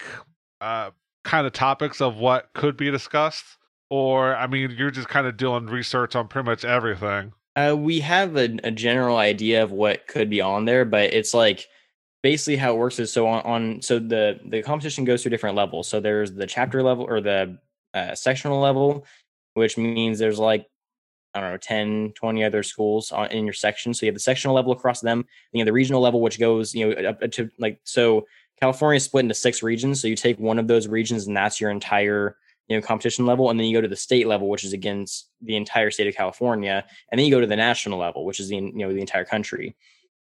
uh, 0.60 0.90
kind 1.24 1.46
of 1.46 1.52
topics 1.52 2.00
of 2.00 2.16
what 2.16 2.50
could 2.54 2.76
be 2.76 2.90
discussed, 2.90 3.44
or 3.90 4.34
I 4.36 4.46
mean, 4.46 4.74
you're 4.76 4.90
just 4.90 5.08
kind 5.08 5.26
of 5.26 5.36
doing 5.36 5.66
research 5.66 6.16
on 6.16 6.28
pretty 6.28 6.46
much 6.46 6.64
everything? 6.64 7.32
Uh, 7.56 7.76
we 7.78 8.00
have 8.00 8.36
a, 8.36 8.58
a, 8.64 8.72
general 8.72 9.16
idea 9.16 9.62
of 9.62 9.70
what 9.70 10.08
could 10.08 10.28
be 10.28 10.40
on 10.40 10.64
there, 10.64 10.84
but 10.84 11.14
it's 11.14 11.32
like 11.32 11.68
basically 12.20 12.56
how 12.56 12.74
it 12.74 12.78
works 12.78 12.98
is 12.98 13.12
so 13.12 13.28
on, 13.28 13.42
on 13.42 13.82
so 13.82 14.00
the 14.00 14.40
the 14.46 14.60
competition 14.62 15.04
goes 15.04 15.22
through 15.22 15.30
different 15.30 15.54
levels. 15.54 15.86
So 15.86 16.00
there's 16.00 16.32
the 16.32 16.48
chapter 16.48 16.82
level 16.82 17.04
or 17.04 17.20
the 17.20 17.58
uh, 17.92 18.16
sectional 18.16 18.60
level, 18.60 19.06
which 19.52 19.78
means 19.78 20.18
there's 20.18 20.38
like 20.38 20.66
I 21.34 21.40
don't 21.40 21.50
know 21.50 21.56
10, 21.56 22.12
20 22.14 22.44
other 22.44 22.62
schools 22.62 23.10
on, 23.10 23.30
in 23.32 23.44
your 23.44 23.54
section. 23.54 23.92
So 23.92 24.06
you 24.06 24.08
have 24.08 24.14
the 24.14 24.20
sectional 24.20 24.54
level 24.54 24.72
across 24.72 25.00
them. 25.00 25.26
you 25.52 25.60
have 25.60 25.66
the 25.66 25.72
regional 25.72 26.00
level, 26.00 26.20
which 26.20 26.38
goes 26.38 26.74
you 26.74 26.88
know 26.88 27.08
up 27.08 27.30
to 27.32 27.50
like 27.58 27.80
so 27.84 28.26
California 28.60 28.96
is 28.96 29.04
split 29.04 29.24
into 29.24 29.34
six 29.34 29.62
regions. 29.62 30.00
So 30.00 30.08
you 30.08 30.16
take 30.16 30.38
one 30.38 30.58
of 30.58 30.68
those 30.68 30.86
regions, 30.86 31.26
and 31.26 31.36
that's 31.36 31.60
your 31.60 31.70
entire 31.70 32.36
you 32.68 32.76
know 32.76 32.86
competition 32.86 33.26
level 33.26 33.50
and 33.50 33.58
then 33.58 33.66
you 33.66 33.76
go 33.76 33.80
to 33.80 33.88
the 33.88 33.96
state 33.96 34.26
level 34.26 34.48
which 34.48 34.64
is 34.64 34.72
against 34.72 35.28
the 35.42 35.56
entire 35.56 35.90
state 35.90 36.06
of 36.06 36.14
california 36.14 36.84
and 37.10 37.18
then 37.18 37.26
you 37.26 37.30
go 37.30 37.40
to 37.40 37.46
the 37.46 37.56
national 37.56 37.98
level 37.98 38.24
which 38.24 38.40
is 38.40 38.48
the 38.48 38.56
you 38.56 38.72
know 38.72 38.92
the 38.92 39.00
entire 39.00 39.24
country 39.24 39.76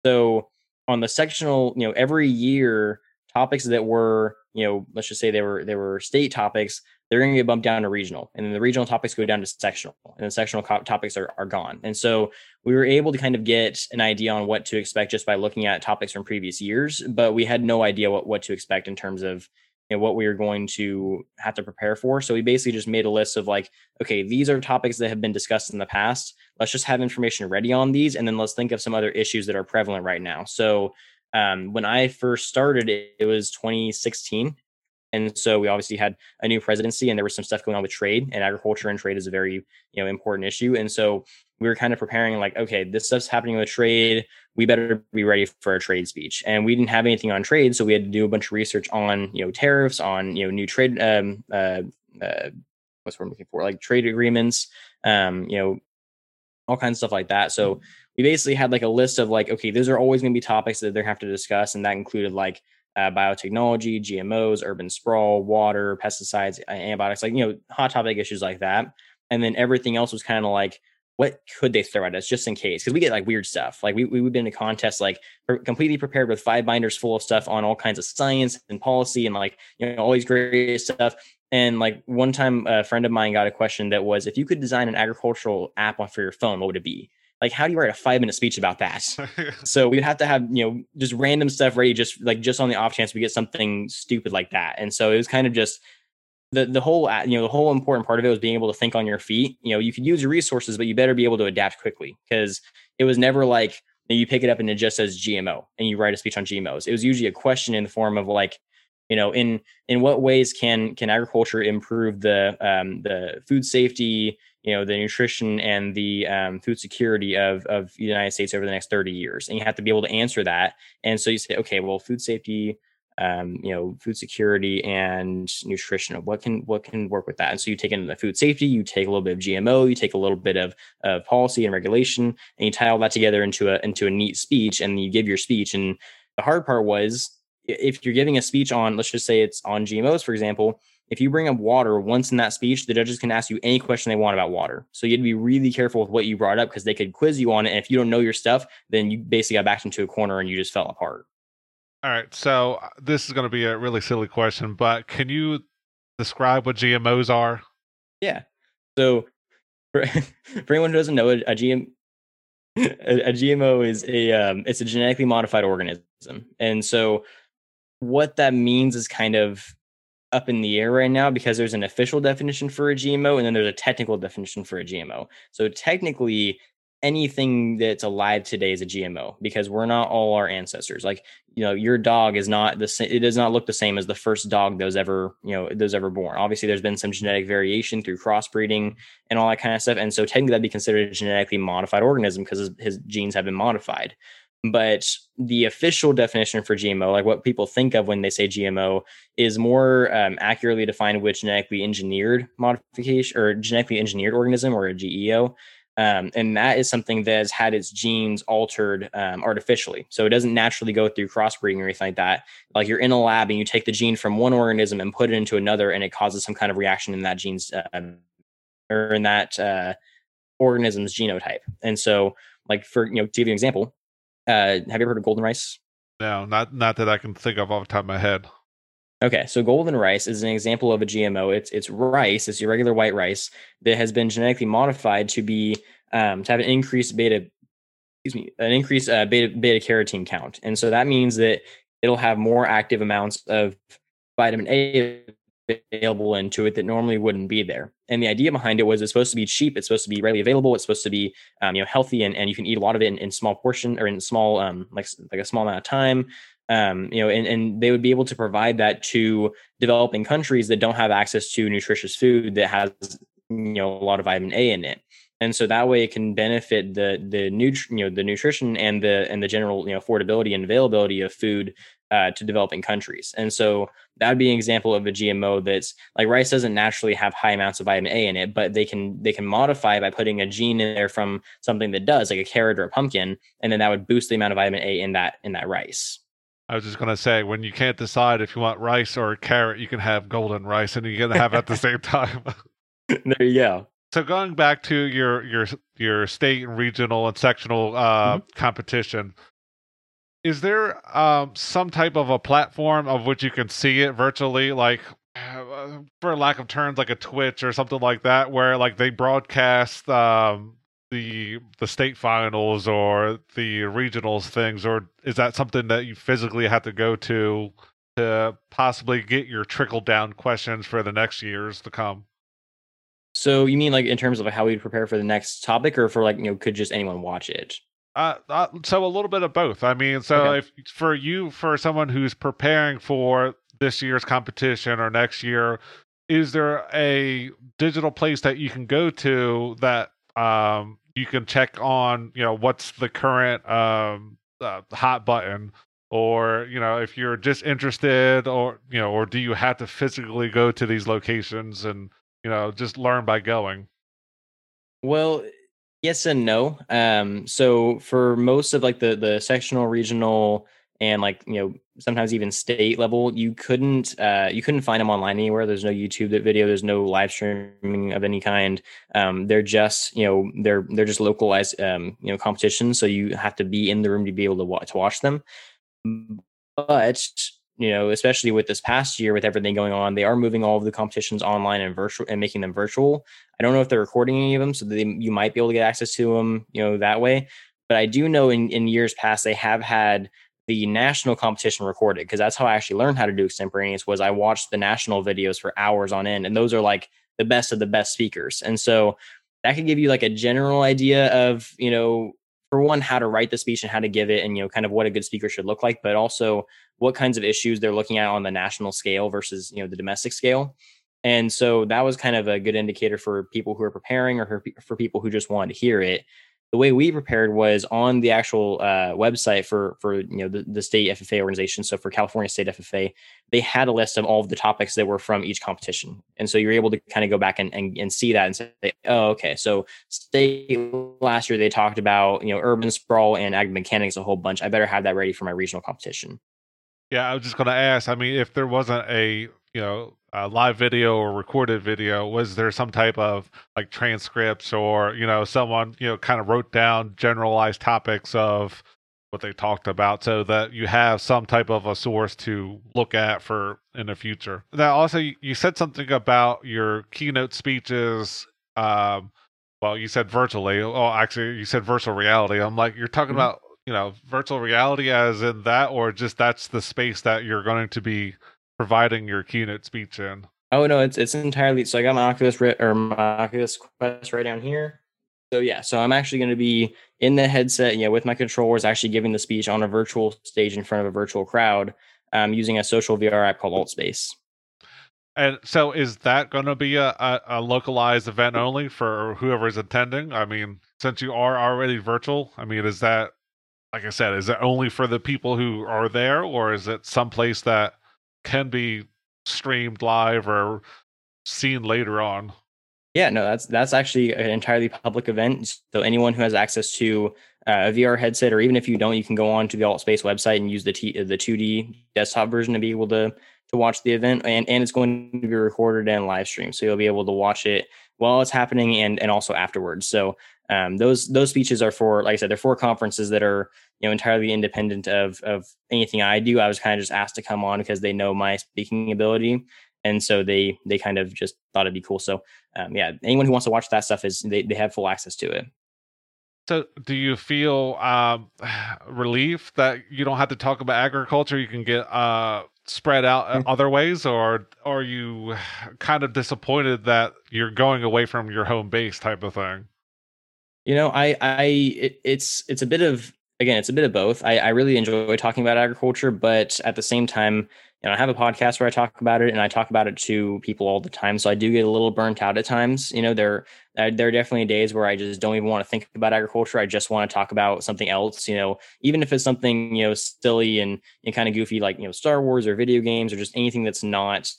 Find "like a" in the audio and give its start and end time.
58.72-58.88, 255.30-255.44, 282.30-282.44, 306.98-307.14, 400.08-400.28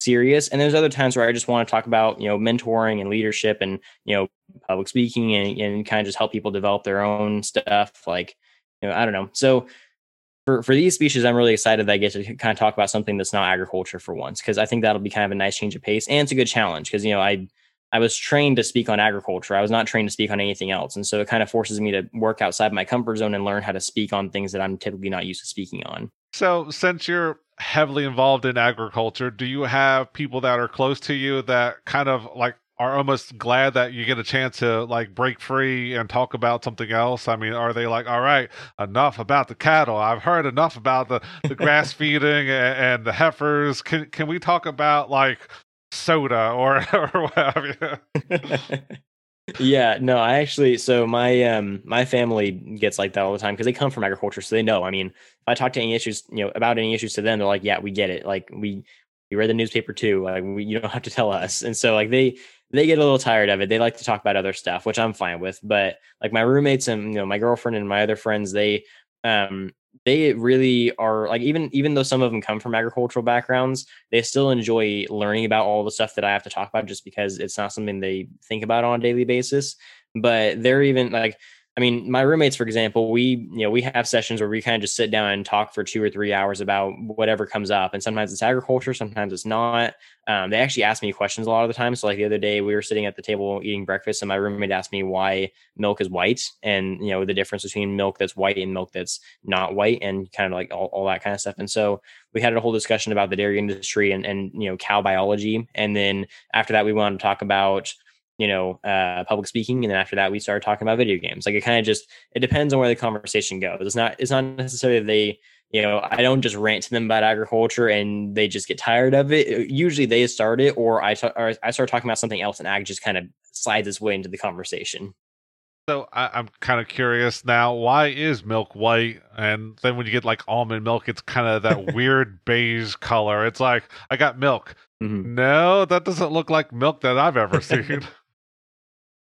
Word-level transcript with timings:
serious. 0.00 0.48
And 0.48 0.60
there's 0.60 0.74
other 0.74 0.88
times 0.88 1.16
where 1.16 1.28
I 1.28 1.32
just 1.32 1.48
want 1.48 1.66
to 1.66 1.70
talk 1.70 1.86
about, 1.86 2.20
you 2.20 2.28
know, 2.28 2.38
mentoring 2.38 3.00
and 3.00 3.10
leadership 3.10 3.58
and, 3.60 3.78
you 4.04 4.16
know, 4.16 4.28
public 4.68 4.88
speaking 4.88 5.34
and, 5.34 5.58
and 5.58 5.86
kind 5.86 6.00
of 6.00 6.06
just 6.06 6.18
help 6.18 6.32
people 6.32 6.50
develop 6.50 6.84
their 6.84 7.00
own 7.00 7.42
stuff. 7.42 8.06
Like, 8.06 8.36
you 8.82 8.88
know, 8.88 8.94
I 8.94 9.04
don't 9.04 9.14
know. 9.14 9.30
So, 9.32 9.66
for, 10.46 10.62
for 10.62 10.74
these 10.74 10.94
species, 10.94 11.26
I'm 11.26 11.36
really 11.36 11.52
excited 11.52 11.84
that 11.84 11.92
I 11.92 11.98
get 11.98 12.12
to 12.12 12.24
kind 12.36 12.52
of 12.52 12.58
talk 12.58 12.72
about 12.72 12.88
something 12.88 13.18
that's 13.18 13.34
not 13.34 13.50
agriculture 13.50 13.98
for 13.98 14.14
once, 14.14 14.40
because 14.40 14.56
I 14.56 14.64
think 14.64 14.80
that'll 14.80 15.02
be 15.02 15.10
kind 15.10 15.26
of 15.26 15.30
a 15.30 15.34
nice 15.34 15.58
change 15.58 15.76
of 15.76 15.82
pace. 15.82 16.08
And 16.08 16.22
it's 16.22 16.32
a 16.32 16.34
good 16.34 16.46
challenge 16.46 16.90
because, 16.90 17.04
you 17.04 17.12
know, 17.12 17.20
I, 17.20 17.46
I 17.92 17.98
was 17.98 18.16
trained 18.16 18.56
to 18.56 18.64
speak 18.64 18.88
on 18.88 18.98
agriculture. 18.98 19.54
I 19.54 19.60
was 19.60 19.70
not 19.70 19.86
trained 19.86 20.08
to 20.08 20.12
speak 20.12 20.30
on 20.30 20.40
anything 20.40 20.70
else. 20.70 20.96
And 20.96 21.06
so 21.06 21.20
it 21.20 21.28
kind 21.28 21.42
of 21.42 21.50
forces 21.50 21.82
me 21.82 21.90
to 21.90 22.08
work 22.14 22.40
outside 22.40 22.72
my 22.72 22.86
comfort 22.86 23.16
zone 23.16 23.34
and 23.34 23.44
learn 23.44 23.62
how 23.62 23.72
to 23.72 23.80
speak 23.80 24.14
on 24.14 24.30
things 24.30 24.52
that 24.52 24.62
I'm 24.62 24.78
typically 24.78 25.10
not 25.10 25.26
used 25.26 25.42
to 25.42 25.46
speaking 25.46 25.84
on. 25.84 26.10
So, 26.32 26.70
since 26.70 27.06
you're 27.06 27.40
heavily 27.58 28.04
involved 28.04 28.44
in 28.44 28.56
agriculture, 28.56 29.30
do 29.30 29.46
you 29.46 29.62
have 29.62 30.12
people 30.12 30.40
that 30.42 30.58
are 30.58 30.68
close 30.68 31.00
to 31.00 31.14
you 31.14 31.42
that 31.42 31.84
kind 31.84 32.08
of 32.08 32.28
like 32.36 32.56
are 32.78 32.96
almost 32.96 33.36
glad 33.36 33.74
that 33.74 33.92
you 33.92 34.04
get 34.04 34.18
a 34.18 34.22
chance 34.24 34.58
to 34.58 34.84
like 34.84 35.14
break 35.14 35.40
free 35.40 35.94
and 35.94 36.08
talk 36.08 36.34
about 36.34 36.62
something 36.62 36.90
else? 36.90 37.26
I 37.26 37.36
mean, 37.36 37.52
are 37.52 37.72
they 37.72 37.86
like, 37.86 38.06
all 38.06 38.20
right, 38.20 38.48
enough 38.78 39.18
about 39.18 39.48
the 39.48 39.54
cattle. 39.54 39.96
I've 39.96 40.22
heard 40.22 40.46
enough 40.46 40.76
about 40.76 41.08
the, 41.08 41.20
the 41.42 41.56
grass 41.56 41.92
feeding 41.94 42.48
and, 42.48 42.78
and, 42.78 43.04
the 43.04 43.12
heifers. 43.12 43.82
Can 43.82 44.06
can 44.06 44.28
we 44.28 44.38
talk 44.38 44.66
about 44.66 45.10
like 45.10 45.38
soda 45.90 46.50
or 46.50 46.84
or 46.92 47.22
whatever? 47.22 48.00
yeah, 49.58 49.98
no, 50.00 50.18
I 50.18 50.34
actually 50.40 50.78
so 50.78 51.06
my 51.06 51.42
um 51.44 51.80
my 51.84 52.04
family 52.04 52.50
gets 52.50 52.98
like 52.98 53.12
that 53.14 53.24
all 53.24 53.32
the 53.32 53.38
time 53.38 53.54
because 53.54 53.64
they 53.66 53.72
come 53.72 53.90
from 53.90 54.04
agriculture, 54.04 54.40
so 54.40 54.54
they 54.54 54.62
know. 54.62 54.84
I 54.84 54.90
mean, 54.90 55.08
if 55.08 55.14
I 55.46 55.54
talk 55.54 55.72
to 55.74 55.80
any 55.80 55.94
issues, 55.94 56.24
you 56.30 56.44
know, 56.44 56.52
about 56.54 56.78
any 56.78 56.94
issues 56.94 57.14
to 57.14 57.22
them, 57.22 57.38
they're 57.38 57.46
like, 57.46 57.64
yeah, 57.64 57.78
we 57.80 57.90
get 57.90 58.10
it. 58.10 58.26
Like 58.26 58.50
we 58.52 58.84
we 59.30 59.36
read 59.36 59.50
the 59.50 59.54
newspaper 59.54 59.92
too. 59.92 60.22
Like 60.22 60.44
we, 60.44 60.64
you 60.64 60.80
don't 60.80 60.90
have 60.90 61.02
to 61.02 61.10
tell 61.10 61.32
us. 61.32 61.62
And 61.62 61.76
so 61.76 61.94
like 61.94 62.10
they 62.10 62.38
they 62.70 62.86
get 62.86 62.98
a 62.98 63.02
little 63.02 63.18
tired 63.18 63.48
of 63.48 63.60
it. 63.60 63.68
They 63.68 63.78
like 63.78 63.96
to 63.98 64.04
talk 64.04 64.20
about 64.20 64.36
other 64.36 64.52
stuff, 64.52 64.84
which 64.86 64.98
I'm 64.98 65.12
fine 65.12 65.40
with. 65.40 65.58
But 65.62 65.98
like 66.22 66.32
my 66.32 66.42
roommates 66.42 66.88
and 66.88 67.04
you 67.04 67.18
know 67.20 67.26
my 67.26 67.38
girlfriend 67.38 67.76
and 67.76 67.88
my 67.88 68.02
other 68.02 68.16
friends, 68.16 68.52
they 68.52 68.84
um 69.24 69.72
they 70.04 70.32
really 70.32 70.94
are 70.96 71.28
like 71.28 71.42
even 71.42 71.68
even 71.72 71.94
though 71.94 72.02
some 72.02 72.22
of 72.22 72.30
them 72.30 72.40
come 72.40 72.60
from 72.60 72.74
agricultural 72.74 73.22
backgrounds, 73.22 73.86
they 74.10 74.22
still 74.22 74.50
enjoy 74.50 75.06
learning 75.08 75.44
about 75.44 75.66
all 75.66 75.84
the 75.84 75.90
stuff 75.90 76.14
that 76.14 76.24
I 76.24 76.32
have 76.32 76.42
to 76.44 76.50
talk 76.50 76.68
about 76.68 76.86
just 76.86 77.04
because 77.04 77.38
it's 77.38 77.58
not 77.58 77.72
something 77.72 78.00
they 78.00 78.28
think 78.44 78.62
about 78.62 78.84
on 78.84 79.00
a 79.00 79.02
daily 79.02 79.24
basis. 79.24 79.76
But 80.14 80.62
they're 80.62 80.82
even 80.82 81.10
like 81.10 81.36
I 81.78 81.80
mean, 81.80 82.10
my 82.10 82.22
roommates, 82.22 82.56
for 82.56 82.64
example, 82.64 83.12
we 83.12 83.48
you 83.52 83.62
know 83.62 83.70
we 83.70 83.82
have 83.82 84.08
sessions 84.08 84.40
where 84.40 84.50
we 84.50 84.60
kind 84.60 84.74
of 84.74 84.80
just 84.80 84.96
sit 84.96 85.12
down 85.12 85.30
and 85.30 85.46
talk 85.46 85.72
for 85.72 85.84
two 85.84 86.02
or 86.02 86.10
three 86.10 86.32
hours 86.32 86.60
about 86.60 86.94
whatever 86.98 87.46
comes 87.46 87.70
up, 87.70 87.94
and 87.94 88.02
sometimes 88.02 88.32
it's 88.32 88.42
agriculture, 88.42 88.92
sometimes 88.92 89.32
it's 89.32 89.46
not. 89.46 89.94
Um, 90.26 90.50
they 90.50 90.56
actually 90.56 90.82
ask 90.82 91.04
me 91.04 91.12
questions 91.12 91.46
a 91.46 91.50
lot 91.50 91.62
of 91.62 91.68
the 91.68 91.74
time. 91.74 91.94
So, 91.94 92.08
like 92.08 92.16
the 92.16 92.24
other 92.24 92.36
day, 92.36 92.62
we 92.62 92.74
were 92.74 92.82
sitting 92.82 93.06
at 93.06 93.14
the 93.14 93.22
table 93.22 93.60
eating 93.62 93.84
breakfast, 93.84 94.22
and 94.22 94.28
my 94.28 94.34
roommate 94.34 94.72
asked 94.72 94.90
me 94.90 95.04
why 95.04 95.52
milk 95.76 96.00
is 96.00 96.10
white, 96.10 96.50
and 96.64 97.00
you 97.00 97.12
know 97.12 97.24
the 97.24 97.32
difference 97.32 97.62
between 97.62 97.94
milk 97.94 98.18
that's 98.18 98.34
white 98.34 98.58
and 98.58 98.74
milk 98.74 98.90
that's 98.90 99.20
not 99.44 99.76
white, 99.76 100.00
and 100.02 100.32
kind 100.32 100.52
of 100.52 100.56
like 100.56 100.74
all, 100.74 100.86
all 100.86 101.06
that 101.06 101.22
kind 101.22 101.32
of 101.32 101.40
stuff. 101.40 101.54
And 101.58 101.70
so 101.70 102.02
we 102.34 102.40
had 102.40 102.56
a 102.56 102.60
whole 102.60 102.72
discussion 102.72 103.12
about 103.12 103.30
the 103.30 103.36
dairy 103.36 103.56
industry 103.56 104.10
and 104.10 104.26
and 104.26 104.50
you 104.52 104.68
know 104.68 104.76
cow 104.78 105.00
biology, 105.00 105.68
and 105.76 105.94
then 105.94 106.26
after 106.52 106.72
that, 106.72 106.84
we 106.84 106.92
wanted 106.92 107.20
to 107.20 107.22
talk 107.22 107.40
about 107.40 107.94
you 108.38 108.46
know, 108.46 108.80
uh, 108.84 109.24
public 109.24 109.46
speaking, 109.48 109.84
and 109.84 109.90
then 109.90 109.98
after 109.98 110.16
that, 110.16 110.30
we 110.30 110.38
started 110.38 110.64
talking 110.64 110.86
about 110.86 110.96
video 110.96 111.18
games. 111.18 111.44
Like 111.44 111.56
it 111.56 111.62
kind 111.62 111.78
of 111.78 111.84
just 111.84 112.08
it 112.32 112.40
depends 112.40 112.72
on 112.72 112.80
where 112.80 112.88
the 112.88 112.96
conversation 112.96 113.60
goes. 113.60 113.78
It's 113.80 113.96
not 113.96 114.16
it's 114.18 114.30
not 114.30 114.44
necessarily 114.44 115.00
they 115.00 115.38
you 115.70 115.82
know 115.82 116.00
I 116.08 116.22
don't 116.22 116.40
just 116.40 116.56
rant 116.56 116.84
to 116.84 116.90
them 116.90 117.04
about 117.04 117.24
agriculture 117.24 117.88
and 117.88 118.34
they 118.34 118.48
just 118.48 118.68
get 118.68 118.78
tired 118.78 119.14
of 119.14 119.32
it. 119.32 119.68
Usually 119.70 120.06
they 120.06 120.26
start 120.28 120.60
it, 120.60 120.76
or 120.76 121.02
I 121.02 121.14
t- 121.14 121.30
or 121.36 121.54
I 121.62 121.70
start 121.72 121.88
talking 121.88 122.08
about 122.08 122.18
something 122.18 122.40
else, 122.40 122.60
and 122.60 122.68
ag 122.68 122.84
just 122.84 123.02
kind 123.02 123.18
of 123.18 123.24
slides 123.52 123.88
its 123.88 124.00
way 124.00 124.14
into 124.14 124.28
the 124.28 124.38
conversation. 124.38 125.14
So 125.88 126.06
I, 126.12 126.38
am 126.38 126.48
kind 126.60 126.80
of 126.80 126.86
curious 126.86 127.46
now. 127.46 127.72
Why 127.72 128.08
is 128.08 128.44
milk 128.44 128.74
white? 128.74 129.22
And 129.38 129.78
then 129.82 129.96
when 129.96 130.04
you 130.04 130.12
get 130.12 130.22
like 130.22 130.42
almond 130.46 130.84
milk, 130.84 131.08
it's 131.08 131.22
kind 131.22 131.46
of 131.46 131.62
that 131.62 131.94
weird 131.94 132.44
beige 132.44 132.94
color. 132.96 133.46
It's 133.46 133.58
like 133.58 133.84
I 134.10 134.18
got 134.18 134.38
milk. 134.38 134.74
Mm-hmm. 135.02 135.34
No, 135.34 135.86
that 135.86 136.04
doesn't 136.04 136.30
look 136.30 136.50
like 136.50 136.72
milk 136.72 137.00
that 137.00 137.16
I've 137.16 137.38
ever 137.38 137.60
seen. 137.62 138.02